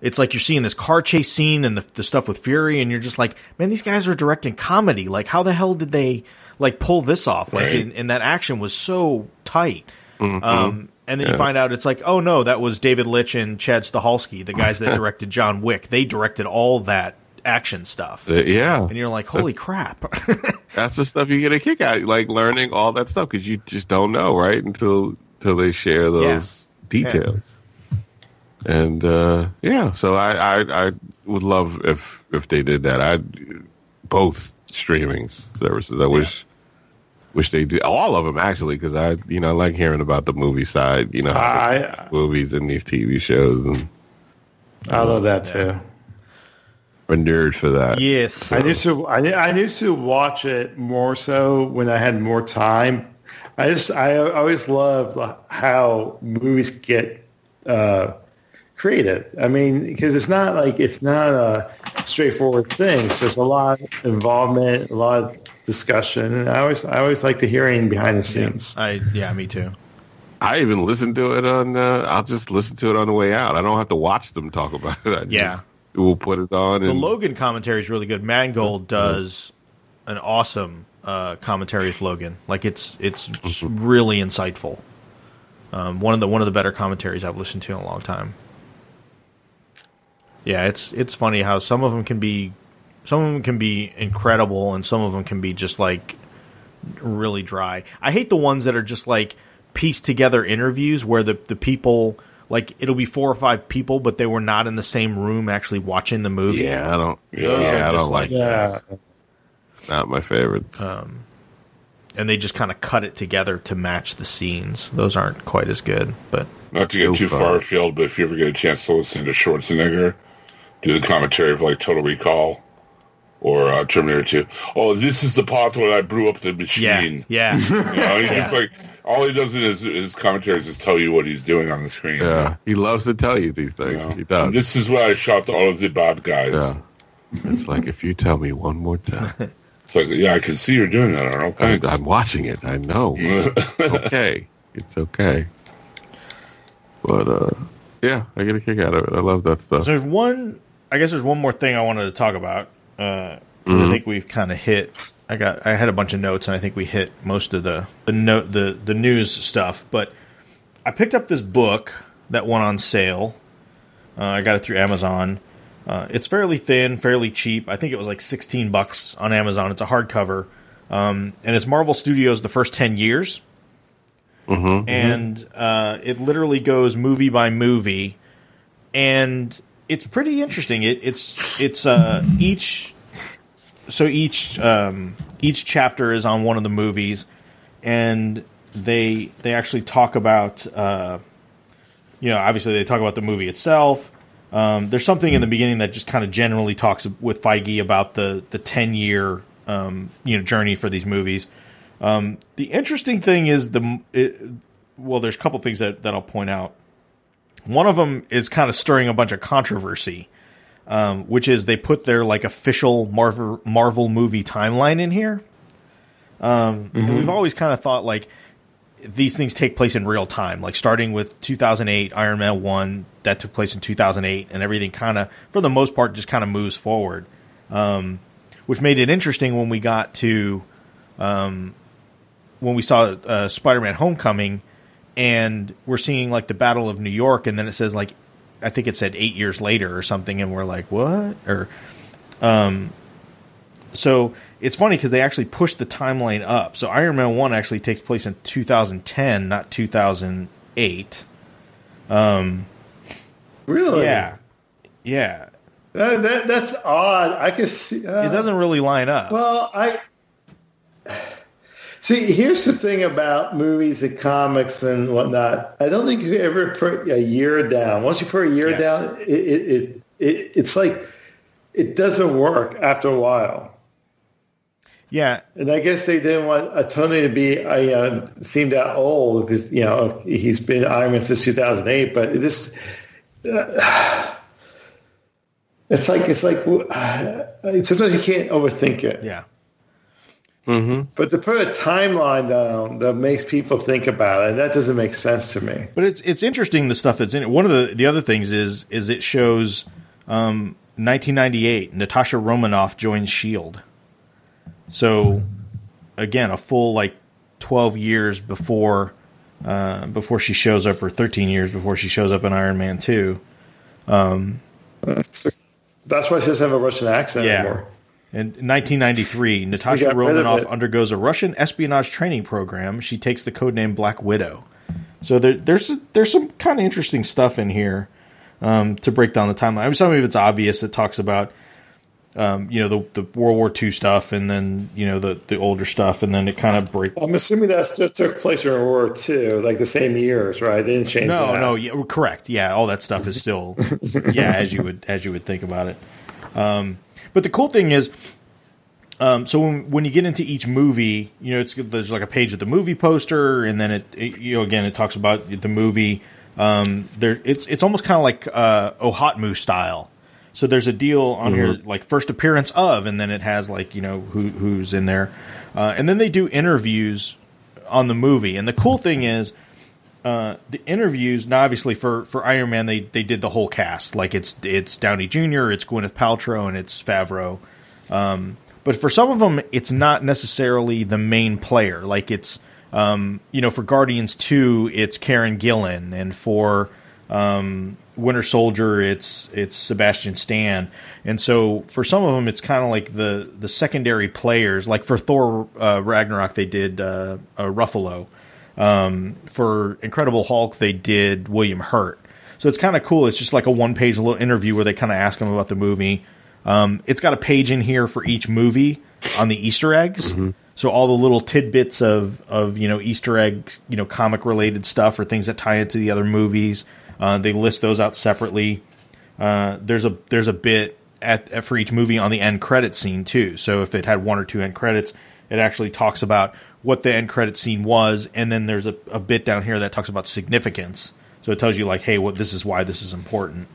[0.00, 2.90] it's like you're seeing this car chase scene and the, the stuff with Fury, and
[2.90, 5.08] you're just like, man, these guys are directing comedy.
[5.08, 6.24] Like, how the hell did they
[6.58, 7.52] like pull this off?
[7.52, 7.76] Like, Right.
[7.80, 9.84] and, and that action was so tight.
[10.20, 13.60] Um, and then you find out it's like, oh no, that was David Leitch and
[13.60, 15.88] Chad Stahelski, the guys that directed John Wick.
[15.88, 20.00] They directed all that action stuff, Uh, yeah, and you're like, holy crap!
[20.74, 23.58] that's the stuff you get a kick out, like learning all that stuff because you
[23.66, 24.64] just don't know, right?
[24.64, 27.58] Until until they share those details.
[28.64, 30.92] And uh, yeah, so I, I I
[31.26, 33.00] would love if if they did that.
[33.00, 33.18] I
[34.08, 36.00] both streaming services.
[36.00, 36.45] I wish
[37.36, 40.24] wish they do all of them actually because I you know I like hearing about
[40.24, 41.14] the movie side.
[41.14, 43.88] You know, how I movies and these TV shows and
[44.90, 45.78] I love that too.
[47.06, 48.00] we're nerds for that.
[48.00, 52.20] yes, I used to I, I used to watch it more so when I had
[52.20, 53.14] more time.
[53.58, 55.18] I just I always loved
[55.48, 57.22] how movies get
[57.66, 58.12] uh,
[58.76, 59.26] created.
[59.40, 61.70] I mean, because it's not like it's not a
[62.06, 63.08] straightforward thing.
[63.08, 67.22] So there's a lot of involvement, a lot of discussion, and I always I always
[67.22, 68.76] like the hearing behind the scenes.
[68.76, 69.72] I yeah, me too.
[70.40, 71.76] I even listen to it on.
[71.76, 73.56] Uh, I'll just listen to it on the way out.
[73.56, 75.18] I don't have to watch them talk about it.
[75.18, 75.52] I Yeah.
[75.54, 75.64] just,
[75.94, 76.82] we'll put it on.
[76.82, 78.22] The And Logan commentary is really good.
[78.22, 79.52] Mangold does
[80.06, 82.36] an awesome uh, commentary with Logan.
[82.48, 83.30] Like it's it's
[83.62, 84.78] really insightful.
[85.72, 88.00] Um, one of the one of the better commentaries I've listened to in a long
[88.00, 88.34] time.
[90.44, 92.52] Yeah, it's it's funny how some of them can be
[93.06, 96.16] some of them can be incredible, and some of them can be just like
[97.00, 97.84] really dry.
[98.02, 99.36] I hate the ones that are just like
[99.74, 102.18] pieced together interviews where the the people
[102.48, 105.48] like it'll be four or five people, but they were not in the same room
[105.48, 106.64] actually watching the movie.
[106.64, 107.18] Yeah, I don't.
[107.32, 108.30] Yeah, Yeah, I don't like.
[108.30, 108.78] like- Yeah.
[109.88, 110.64] Not my favorite.
[110.80, 111.20] Um,
[112.16, 114.88] and they just kind of cut it together to match the scenes.
[114.90, 117.40] Those aren't quite as good, but Not to get too far.
[117.40, 120.14] far afield, but if you ever get a chance to listen to Schwarzenegger
[120.82, 122.62] do the commentary of like Total Recall
[123.40, 124.46] or uh, Terminator 2,
[124.76, 127.24] oh, this is the part where I blew up the machine.
[127.28, 128.34] yeah, You know, he's Yeah.
[128.40, 128.70] just like
[129.04, 131.88] all he does in his, his commentaries is tell you what he's doing on the
[131.88, 132.20] screen.
[132.22, 133.98] Yeah, he loves to tell you these You things.
[133.98, 134.10] know?
[134.10, 134.52] He does.
[134.52, 136.52] This is where I shot all of the bad guys.
[136.54, 136.76] yeah.
[137.44, 139.34] It's like if you tell me one more time,
[139.84, 141.54] It's like, yeah, I can see you're doing that, Arnold.
[141.60, 141.86] I'm, Thanks.
[141.86, 142.64] I'm watching it.
[142.64, 143.16] I know.
[143.80, 144.48] Okay.
[144.74, 145.46] It's okay.
[147.04, 147.50] But uh,
[148.02, 149.12] yeah, I get a kick out of it.
[149.12, 149.84] I love that stuff.
[149.84, 150.58] So there's one.
[150.90, 152.68] I guess there's one more thing I wanted to talk about.
[152.98, 154.94] Uh, 'cause I think we've kind of hit.
[155.28, 155.66] I got.
[155.66, 158.12] I had a bunch of notes, and I think we hit most of the the
[158.12, 159.84] note the the news stuff.
[159.90, 160.12] But
[160.84, 161.92] I picked up this book
[162.30, 163.34] that went on sale.
[164.18, 165.40] Uh, I got it through Amazon.
[165.86, 167.68] Uh, it's fairly thin, fairly cheap.
[167.68, 169.70] I think it was like 16 bucks on Amazon.
[169.70, 170.46] It's a hardcover,
[170.90, 173.40] um, and it's Marvel Studios the first 10 years.
[174.88, 178.16] And uh, it literally goes movie by movie,
[178.94, 179.56] and
[179.88, 180.82] it's pretty interesting.
[180.82, 182.94] It, it's it's uh, each
[183.88, 187.26] so each um, each chapter is on one of the movies,
[187.82, 191.18] and they they actually talk about uh,
[192.20, 194.12] you know obviously they talk about the movie itself.
[194.52, 198.14] Um, there's something in the beginning that just kind of generally talks with Feige about
[198.14, 201.46] the the ten year um, you know journey for these movies.
[202.00, 204.40] Um, the interesting thing is the it,
[204.98, 206.74] well, there's a couple things that, that I'll point out.
[207.66, 210.28] One of them is kind of stirring a bunch of controversy,
[210.86, 215.42] um, which is they put their like official Marvel Marvel movie timeline in here.
[216.40, 218.28] Um, and we've always kind of thought like
[219.02, 223.40] these things take place in real time, like starting with 2008 Iron Man one that
[223.40, 226.50] took place in 2008, and everything kind of for the most part just kind of
[226.50, 227.26] moves forward,
[227.70, 228.20] um,
[228.66, 230.62] which made it interesting when we got to
[231.18, 231.74] um,
[232.60, 234.62] when we saw uh, Spider-Man: Homecoming,
[235.16, 238.14] and we're seeing like the Battle of New York, and then it says like,
[238.62, 241.36] I think it said eight years later or something, and we're like, what?
[241.46, 241.68] Or,
[242.42, 242.90] um,
[243.92, 246.76] so it's funny because they actually pushed the timeline up.
[246.76, 251.24] So Iron Man One actually takes place in 2010, not 2008.
[252.08, 252.66] Um,
[253.66, 254.04] Really?
[254.04, 254.36] Yeah,
[255.02, 255.48] yeah.
[255.92, 257.32] That, that, that's odd.
[257.32, 258.06] I can see.
[258.06, 259.32] Uh, It doesn't really line up.
[259.32, 259.98] Well, I
[262.06, 262.32] see.
[262.32, 265.76] Here's the thing about movies and comics and whatnot.
[265.80, 268.02] I don't think you ever put a year down.
[268.02, 268.80] Once you put a year Yes.
[268.80, 270.94] down, it, it, it, it it's like
[271.74, 273.76] it doesn't work after a while.
[275.10, 277.70] yeah, And I guess they didn't want uh, Tony to be uh,
[278.00, 282.14] uh, seem that old because you know he's been Iron Man since 2008.
[282.14, 282.74] But it just
[283.50, 284.34] uh,
[285.90, 287.44] it's like it's like uh,
[287.82, 289.22] sometimes you can't overthink it.
[289.22, 289.44] yeah.
[290.66, 295.14] But to put a timeline down that makes people think about it, that doesn't make
[295.14, 295.86] sense to me.
[295.94, 297.48] But it's it's interesting the stuff that's in it.
[297.50, 299.84] One of the the other things is is it shows
[300.26, 303.80] um, 1998 Natasha Romanoff joins Shield.
[304.88, 305.42] So
[306.16, 307.14] again, a full like
[307.60, 309.14] 12 years before
[309.64, 312.98] uh, before she shows up, or 13 years before she shows up in Iron Man
[312.98, 313.38] 2.
[315.04, 317.60] That's why she doesn't have a Russian accent Yeah.
[317.60, 317.86] anymore.
[318.36, 323.00] In 1993, Natasha got rid of Romanoff undergoes a Russian espionage training program.
[323.00, 324.66] She takes the codename Black Widow.
[325.22, 328.10] So there, there's there's some kind of interesting stuff in here
[328.60, 329.78] um, to break down the timeline.
[329.78, 330.82] I mean, some of it's obvious.
[330.82, 331.50] It talks about
[332.34, 335.58] um, you know the the World War II stuff, and then you know the the
[335.58, 337.16] older stuff, and then it kind of breaks.
[337.18, 340.82] I'm assuming that still took place during World War II, like the same years, right?
[340.82, 342.50] They didn't change No, no, yeah, correct.
[342.50, 343.76] Yeah, all that stuff is still
[344.34, 345.96] yeah as you would as you would think about it.
[346.54, 346.98] Um,
[347.36, 348.10] but the cool thing is,
[349.20, 352.26] um, so when when you get into each movie, you know, it's there's like a
[352.26, 355.46] page of the movie poster, and then it, it you know again it talks about
[355.50, 356.22] the movie.
[356.56, 360.10] Um, there it's it's almost kind of like uh, OHOTMU style.
[360.54, 363.94] So there's a deal on here like first appearance of, and then it has like
[363.94, 365.30] you know who who's in there,
[365.74, 367.36] uh, and then they do interviews
[367.86, 368.56] on the movie.
[368.56, 369.52] And the cool thing is
[370.26, 371.46] uh, the interviews.
[371.46, 374.16] Now, obviously, for, for Iron Man, they, they did the whole cast.
[374.16, 377.60] Like it's it's Downey Jr., it's Gwyneth Paltrow, and it's Favreau.
[378.10, 382.02] Um, but for some of them, it's not necessarily the main player.
[382.04, 382.58] Like it's
[382.92, 386.88] um, you know for Guardians two, it's Karen Gillan, and for
[387.30, 390.90] um, Winter Soldier, it's it's Sebastian Stan,
[391.24, 394.88] and so for some of them, it's kind of like the the secondary players.
[394.88, 398.26] Like for Thor uh, Ragnarok, they did uh, uh, Ruffalo.
[398.76, 402.20] Um, for Incredible Hulk, they did William Hurt.
[402.58, 403.26] So it's kind of cool.
[403.26, 405.68] It's just like a one page little interview where they kind of ask him about
[405.68, 406.24] the movie.
[406.64, 409.02] Um, it's got a page in here for each movie
[409.38, 410.32] on the Easter eggs.
[410.74, 414.84] So all the little tidbits of of you know Easter eggs, you know comic related
[414.84, 416.84] stuff or things that tie into the other movies.
[417.18, 418.82] Uh, they list those out separately.
[419.38, 422.94] Uh, there's a there's a bit at, at for each movie on the end credit
[422.94, 423.56] scene too.
[423.56, 425.14] So if it had one or two end credits,
[425.48, 426.54] it actually talks about
[426.86, 429.90] what the end credit scene was, and then there's a, a bit down here that
[429.90, 431.12] talks about significance.
[431.42, 433.66] So it tells you like, hey, what this is why this is important.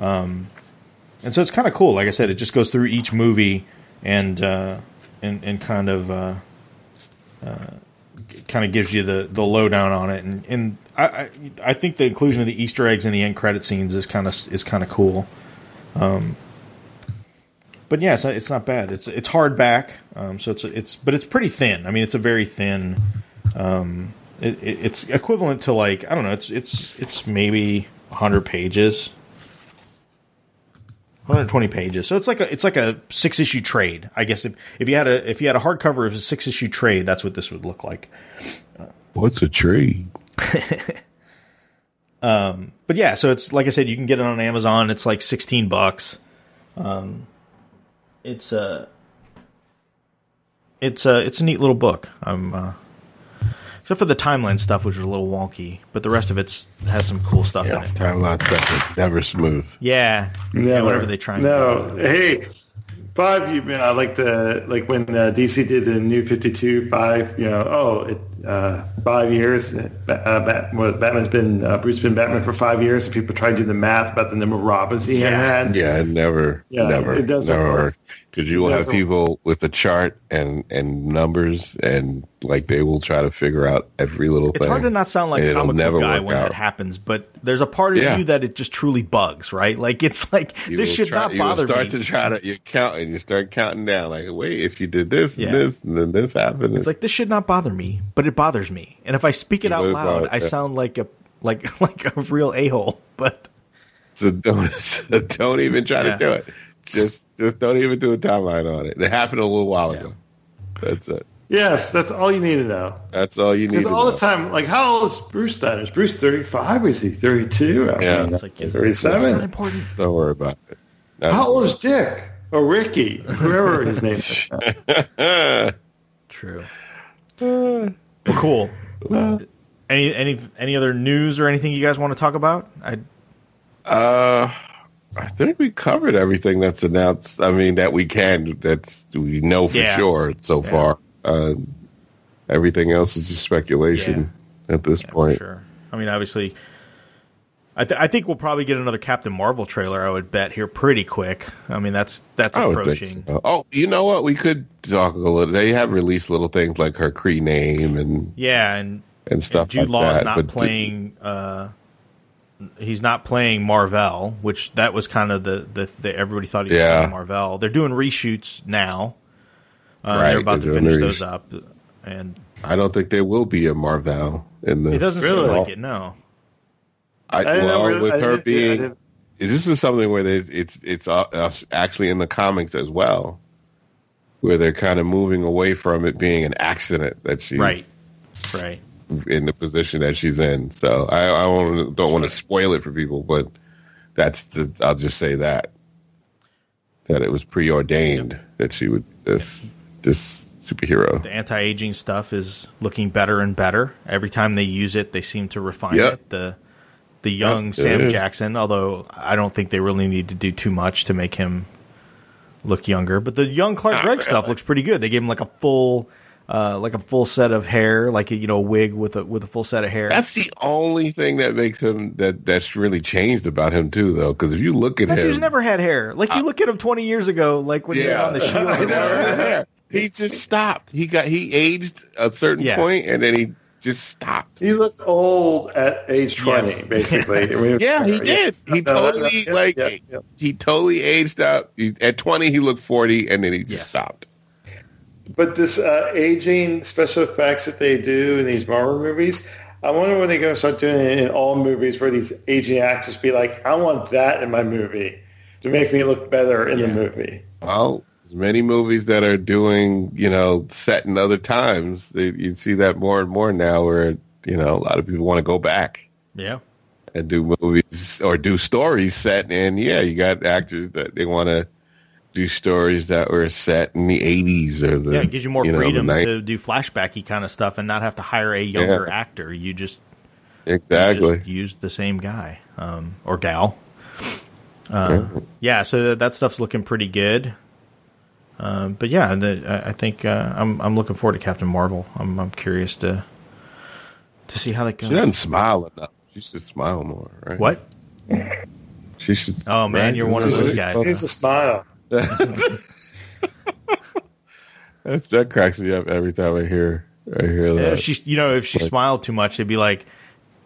[0.00, 0.46] Um,
[1.22, 1.92] and so it's kind of cool.
[1.92, 3.66] Like I said, it just goes through each movie
[4.02, 4.78] and uh,
[5.20, 6.36] and and kind of uh,
[7.44, 7.66] uh,
[8.48, 10.24] kind of gives you the the lowdown on it.
[10.24, 11.30] And and I, I
[11.62, 14.26] I think the inclusion of the Easter eggs in the end credit scenes is kind
[14.26, 15.26] of is kind of cool.
[15.96, 16.34] Um,
[17.88, 18.92] but yeah, it's not, it's not bad.
[18.92, 21.86] It's it's hardback, um, so it's it's but it's pretty thin.
[21.86, 22.96] I mean, it's a very thin.
[23.54, 26.32] Um, it, it, it's equivalent to like I don't know.
[26.32, 29.10] It's it's it's maybe 100 pages.
[31.26, 32.06] 120 pages.
[32.06, 34.10] So it's like a it's like a six issue trade.
[34.14, 36.46] I guess if, if you had a if you had a hardcover of a six
[36.46, 38.10] issue trade, that's what this would look like.
[39.14, 40.08] What's a trade?
[42.24, 44.88] Um, but yeah, so it's like I said, you can get it on Amazon.
[44.88, 46.16] It's like 16 bucks.
[46.74, 47.26] Um,
[48.24, 48.88] it's a
[50.80, 52.08] it's a it's a neat little book.
[52.22, 52.72] I'm uh,
[53.80, 56.66] except for the timeline stuff, which is a little wonky, but the rest of it
[56.86, 57.88] has some cool stuff in it.
[57.90, 59.70] timeline stuff is never smooth.
[59.78, 61.34] Yeah, yeah, whatever they try.
[61.36, 62.48] and No, hey,
[63.14, 63.54] five.
[63.54, 66.88] You know, I like the like when uh, DC did the New Fifty Two.
[66.88, 67.38] Five.
[67.38, 69.74] You know, oh, it, uh, five years.
[69.74, 73.50] Uh, Bat, was Batman's been uh, Bruce been Batman for five years, and people try
[73.50, 75.30] to do the math about the number of Robins he Yeah.
[75.30, 75.74] had.
[75.74, 77.80] Yeah, never, Yeah, never, it doesn't never work.
[77.82, 77.96] work.
[78.34, 83.00] Because you will have people with a chart and and numbers, and like they will
[83.00, 84.66] try to figure out every little It's thing.
[84.66, 86.48] It's hard to not sound like a it'll comic never book guy when out.
[86.48, 88.16] that happens, but there's a part of Yeah.
[88.16, 89.78] you that it just truly bugs, right?
[89.78, 91.90] Like it's like You this should try- not you will start me.
[91.90, 94.10] to try to you count and you start counting down.
[94.10, 95.46] Like, wait, if you did this Yeah.
[95.46, 98.34] and this and then this happened, It's like this should not bother me, but it
[98.34, 98.98] bothers me.
[99.04, 100.48] And if I speak it You out loud, bother- I yeah.
[100.48, 101.06] sound like a
[101.40, 103.00] like like a real a hole.
[103.16, 103.48] But
[104.14, 106.12] so don't so don't even try Yeah.
[106.12, 106.46] to do it.
[106.86, 109.00] Just just don't even do a timeline on it.
[109.00, 110.00] It happened a little while Yeah.
[110.00, 110.14] ago.
[110.82, 111.26] That's it.
[111.48, 112.98] Yes, that's all you need to know.
[113.10, 113.78] That's all you need.
[113.78, 114.10] Because all know.
[114.12, 115.78] the time, like, how old is Bruce then?
[115.78, 116.84] Is Bruce thirty-five?
[116.86, 117.84] Is he thirty-two?
[118.00, 118.24] Yeah.
[118.24, 119.40] mean, it's like it's, it's not thirty-seven.
[119.42, 119.84] important.
[119.96, 120.78] Don't worry about it.
[121.18, 124.48] That's- How old is Dick or Ricky, whoever his name is?
[126.28, 126.64] True.
[127.40, 127.88] well,
[128.26, 128.70] cool.
[129.90, 132.70] Any any any other news or anything you guys want to talk about?
[132.82, 132.98] I
[133.84, 134.50] Uh,
[135.16, 137.40] I think we covered everything that's announced.
[137.40, 139.96] I mean, that we can, that's we know for Yeah.
[139.96, 140.70] sure so Yeah.
[140.70, 140.98] far.
[141.24, 141.54] Uh,
[142.48, 144.32] everything else is just speculation
[144.68, 145.38] at this yeah, for point.
[145.38, 145.62] sure.
[145.92, 146.54] I mean, obviously,
[147.76, 150.06] I th- I think we'll probably get another Captain Marvel trailer.
[150.06, 151.46] I would bet here pretty quick.
[151.68, 153.24] I mean, that's that's approaching.
[153.26, 153.40] so.
[153.44, 154.22] Oh, you know what?
[154.22, 155.46] We could talk a little.
[155.46, 159.70] They have released little things like her Kree name and Yeah, and and stuff and
[159.70, 160.18] Jude like Law that.
[160.20, 161.16] is not but playing.
[161.20, 161.68] Uh,
[162.78, 166.72] he's not playing Marvel, which that was kind of the the, the everybody thought he
[166.72, 166.96] was Yeah.
[166.98, 167.58] playing Marvel.
[167.58, 169.14] They're doing reshoots now.
[170.04, 171.52] Uh, Right, they're about to they're doing finish the those resh- up,
[172.04, 174.92] and I don't think there will be a Marvel in the.
[174.92, 175.48] it doesn't Really?
[175.48, 175.78] seem like it.
[175.78, 176.14] No,
[177.30, 178.98] I, I well, where- with I her being, didn't-
[179.38, 183.40] this is something where they, it's it's uh, uh, actually in the comics as well,
[184.40, 187.84] where they're kind of moving away from it being an accident that she's right,
[188.54, 188.80] right.
[189.26, 190.70] In the position that she's in.
[190.70, 193.48] So I, I don't, don't want to spoil it for people, but
[194.14, 195.70] that's the, I'll just say that
[197.04, 199.64] that it was preordained that she would this
[200.02, 201.22] this superhero.
[201.22, 205.12] The anti aging stuff is looking better and better every time they use it.
[205.12, 206.12] They seem to refine Yep.
[206.14, 206.30] it.
[206.30, 206.56] The
[207.22, 208.08] the young Yep, Sam.
[208.10, 211.66] Jackson, although I don't think they really need to do too much to make him
[212.64, 213.20] look younger.
[213.20, 215.00] But the young Clark Gregg stuff looks pretty good.
[215.00, 216.08] They gave him like a full.
[216.46, 219.24] Uh, like a full set of hair, like a, you know, a wig with a
[219.24, 220.10] with a full set of hair.
[220.10, 224.34] That's the only thing that makes him that that's really changed about him too, though.
[224.34, 226.12] Because if you look at that him, dude's never had hair.
[226.14, 228.76] Like you look at him twenty years ago, like when he was on the Shield.
[228.78, 229.66] he never.
[229.90, 230.90] He just stopped.
[230.90, 232.76] He got he aged a certain Yeah.
[232.76, 234.58] point, and then he just stopped.
[234.58, 236.82] He looked old at age twenty, Yes.
[236.88, 237.40] basically.
[237.48, 237.56] Yes.
[237.58, 238.56] I mean, Yeah, he did.
[238.66, 240.18] He No, totally yeah, like yeah, yeah.
[240.36, 241.72] he totally aged up.
[241.78, 243.88] He, at twenty, he looked forty, and then he just Yes.
[243.88, 244.26] stopped.
[245.36, 249.48] But this uh, aging special effects that they do in these Marvel movies,
[249.82, 252.78] I wonder when they're going to start doing it in all movies where these aging
[252.78, 255.20] actors be like, I want that in my movie
[255.62, 257.42] to make me look better in the movie.
[257.62, 262.10] Well, there's many movies that are doing, you know, set in other times.
[262.10, 264.16] They, you see that more and more now where,
[264.46, 266.60] you know, a lot of people want to go back Yeah.
[267.14, 271.48] and do movies or do stories set in, yeah, you got actors that they want
[271.48, 271.66] to
[272.34, 275.64] do stories that were set in the 80s or the Yeah, it gives you more
[275.64, 276.24] know, the freedom 90s.
[276.24, 279.52] to do flashbacky kind of stuff and not have to hire a younger actor.
[279.52, 279.98] You just,
[280.66, 281.36] you exactly.
[281.38, 283.78] just use the same guy um, or gal.
[284.90, 285.26] Uh,
[285.60, 287.54] yeah, so that, that stuff's looking pretty good.
[288.58, 292.06] Uh, but yeah, the, I- I think uh, I'm I'm looking forward to Captain Marvel.
[292.14, 293.24] I'm I'm curious to
[294.48, 295.08] to see how that goes.
[295.08, 296.10] She doesn't smile enough.
[296.34, 297.58] She should smile more, right?
[297.58, 297.80] What?
[299.18, 299.56] She should.
[299.66, 300.14] Oh man, right?
[300.14, 300.94] you're one of those guys.
[300.94, 301.84] He needs to smile.
[305.04, 307.04] That's, that cracks me up every time I hear
[307.38, 307.92] I hear that.
[307.94, 310.06] if she, you know, if she smiled too much, they'd be like,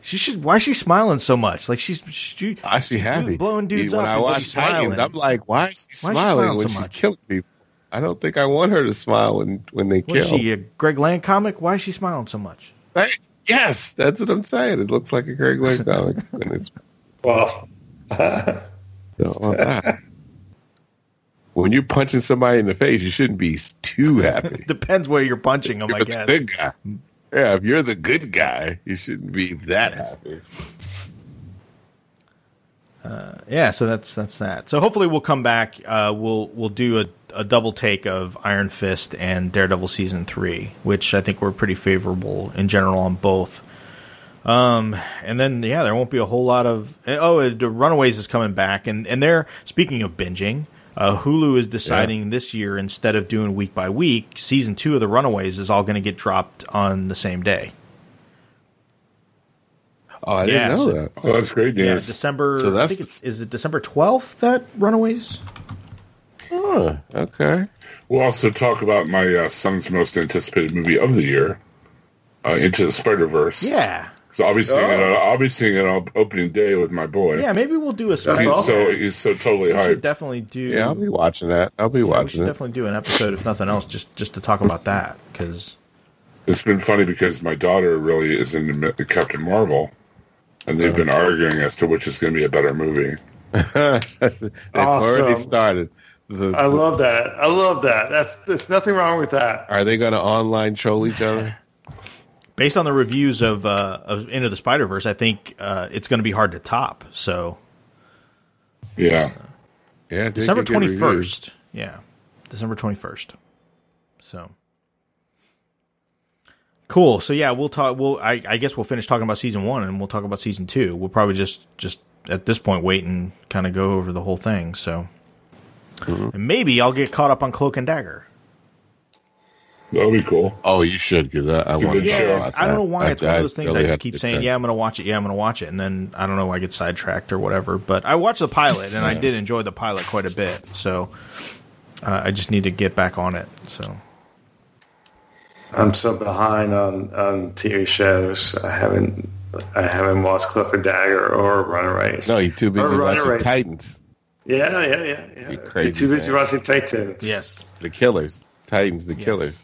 [0.01, 0.45] "She should.
[0.45, 1.69] Why is she smiling so much?
[1.69, 3.37] Like she's she, I see she's happy.
[3.37, 4.11] blowing dudes when up.
[4.11, 5.01] I and watch she's Titans, smiling.
[5.01, 6.93] I'm like, why is she Why is she smiling smiling when so she's much?
[6.93, 7.51] killing people?
[7.91, 10.35] I don't think I want her to smile when when they What kill.
[10.35, 10.53] is she?
[10.53, 11.61] A Greg Land comic?
[11.61, 12.73] Why is she smiling so much?
[12.95, 13.17] Right?
[13.47, 14.81] Yes, that's what I'm saying.
[14.81, 16.17] It looks like a Greg Land comic.
[16.33, 16.71] and it's
[17.25, 17.69] Well,
[18.11, 18.71] all that.
[21.69, 24.65] When you're punching somebody in the face, you shouldn't be too happy.
[24.67, 26.27] Depends where you're punching them, I the guess.
[26.27, 26.73] good guy.
[27.31, 30.41] Yeah, if you're the good guy, you shouldn't be that happy.
[33.51, 34.71] Yeah, so that's that's that.
[34.71, 35.77] So hopefully we'll come back.
[35.85, 40.73] Uh, we'll we'll do a, a double take of Iron Fist and Daredevil season three,
[40.85, 43.63] which I think we're pretty favorable in general on both.
[44.47, 48.27] Um, and then yeah, there won't be a whole lot of oh, the Runaways is
[48.27, 50.65] coming back, and and they're speaking of binging.
[50.99, 55.01] Uh, Hulu is deciding this year instead of doing week by week, season two of
[55.01, 57.71] the Runaways is all going to get dropped on the same day.
[60.25, 61.13] Oh, I didn't know so- that.
[61.23, 61.95] Oh, that's great Yeah.
[61.95, 62.59] December.
[62.59, 65.39] So I that's think it's is it December twelfth that Runaways.
[66.51, 67.69] Oh, okay.
[68.09, 71.61] We'll also talk about my uh, son's most anticipated movie of the year,
[72.45, 73.63] uh, Into the Spider Verse.
[73.63, 74.09] Yeah,
[74.39, 74.91] So I'll be seeing oh.
[74.91, 75.01] it.
[75.01, 77.41] On, I'll be seeing it on opening day with my boy.
[77.41, 77.53] yeah.
[77.53, 78.63] Maybe we'll do a He's special.
[78.63, 80.01] so he's so totally We should hyped.
[80.01, 80.61] definitely do.
[80.61, 81.73] Yeah, I'll be watching that.
[81.77, 82.47] I'll be yeah, we should watching it.
[82.47, 85.77] definitely do an episode, if nothing else, just just to talk about that because
[86.47, 89.91] It's been funny because my daughter really is into the Captain Marvel,
[90.69, 91.21] and they've been uh-huh.
[91.21, 93.17] arguing as to which is going to be a better movie.
[93.53, 95.91] They've already started.
[96.29, 97.27] The- I love that.
[97.41, 98.11] I love that.
[98.11, 99.67] That's there's nothing wrong with that.
[99.69, 101.59] are they going to online troll each other?
[102.59, 106.09] based on the reviews of uh, of Into the Spider Verse, I think uh, it's
[106.09, 107.05] going to be hard to top.
[107.13, 107.57] So
[108.97, 109.33] Yeah,
[110.11, 111.51] Yeah, December twenty first.
[111.73, 111.99] Yeah,
[112.51, 113.35] December twenty first.
[114.21, 114.51] So
[116.89, 117.21] cool.
[117.21, 117.99] So yeah, we'll talk.
[117.99, 120.67] We'll I, I guess we'll finish talking about season one, and we'll talk about season
[120.67, 120.95] two.
[120.97, 124.37] We'll probably just just at this point wait and kind of go over the whole
[124.37, 124.75] thing.
[124.75, 125.09] So
[126.03, 126.29] Mm-hmm.
[126.37, 128.25] and maybe I'll get caught up on Cloak and Dagger.
[129.93, 130.59] That'll be cool.
[130.65, 132.39] Oh, you should because I, I It's want good to show.
[132.39, 132.91] know I don't know that.
[132.91, 133.71] why it's one of those things.
[133.75, 134.45] I really just keep saying, check.
[134.45, 135.07] "Yeah, I'm going to watch it.
[135.07, 136.47] Yeah, I'm going to watch it," and then I don't know.
[136.47, 137.79] Why I get sidetracked or whatever.
[137.79, 140.65] But I watched the pilot, and I did enjoy the pilot quite a bit.
[140.67, 141.09] So
[142.03, 143.49] uh, I just need to get back on it.
[143.67, 143.97] So
[145.73, 148.55] I'm so behind on, on TV shows.
[148.57, 149.29] I haven't
[149.75, 152.29] I haven't watched Cloak and Dagger or Runaways.
[152.29, 153.99] No, you're too busy watching Titans.
[154.45, 155.51] Yeah, yeah, yeah, yeah.
[155.51, 156.41] You crazy You're too busy man.
[156.41, 157.23] watching Titans.
[157.23, 157.67] yes.
[157.81, 158.49] The Killers.
[158.67, 159.59] Titans, the Killers.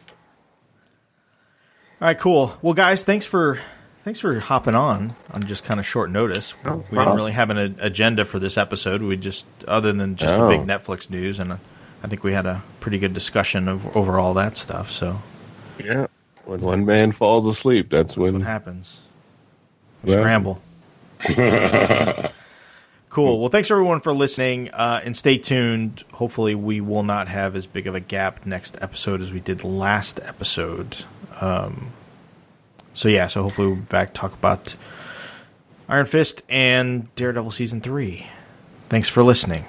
[2.01, 2.53] All right, cool.
[2.61, 3.61] Well, guys, thanks for
[4.03, 6.55] thanks for hopping on on just kind of short notice.
[6.65, 9.01] we didn't really have an a- agenda for this episode.
[9.03, 10.49] We just other than just Oh.
[10.49, 11.57] the big Netflix news, and uh,
[12.03, 14.91] I think we had a pretty good discussion of over all that stuff.
[14.91, 15.19] So
[15.83, 16.07] Yeah.
[16.45, 18.43] When one man falls asleep, that's what when.
[18.43, 19.01] happens.
[20.03, 20.61] Well, Scramble.
[23.09, 23.41] cool.
[23.41, 26.05] Well, thanks everyone for listening, uh, and stay tuned.
[26.12, 29.65] Hopefully, we will not have as big of a gap next episode as we did
[29.65, 31.05] last episode.
[31.45, 31.93] Um,
[32.95, 34.75] so yeah, so hopefully we'll be back talk about
[35.89, 38.27] Iron Fist and Daredevil season three.
[38.89, 39.65] Thanks for listening.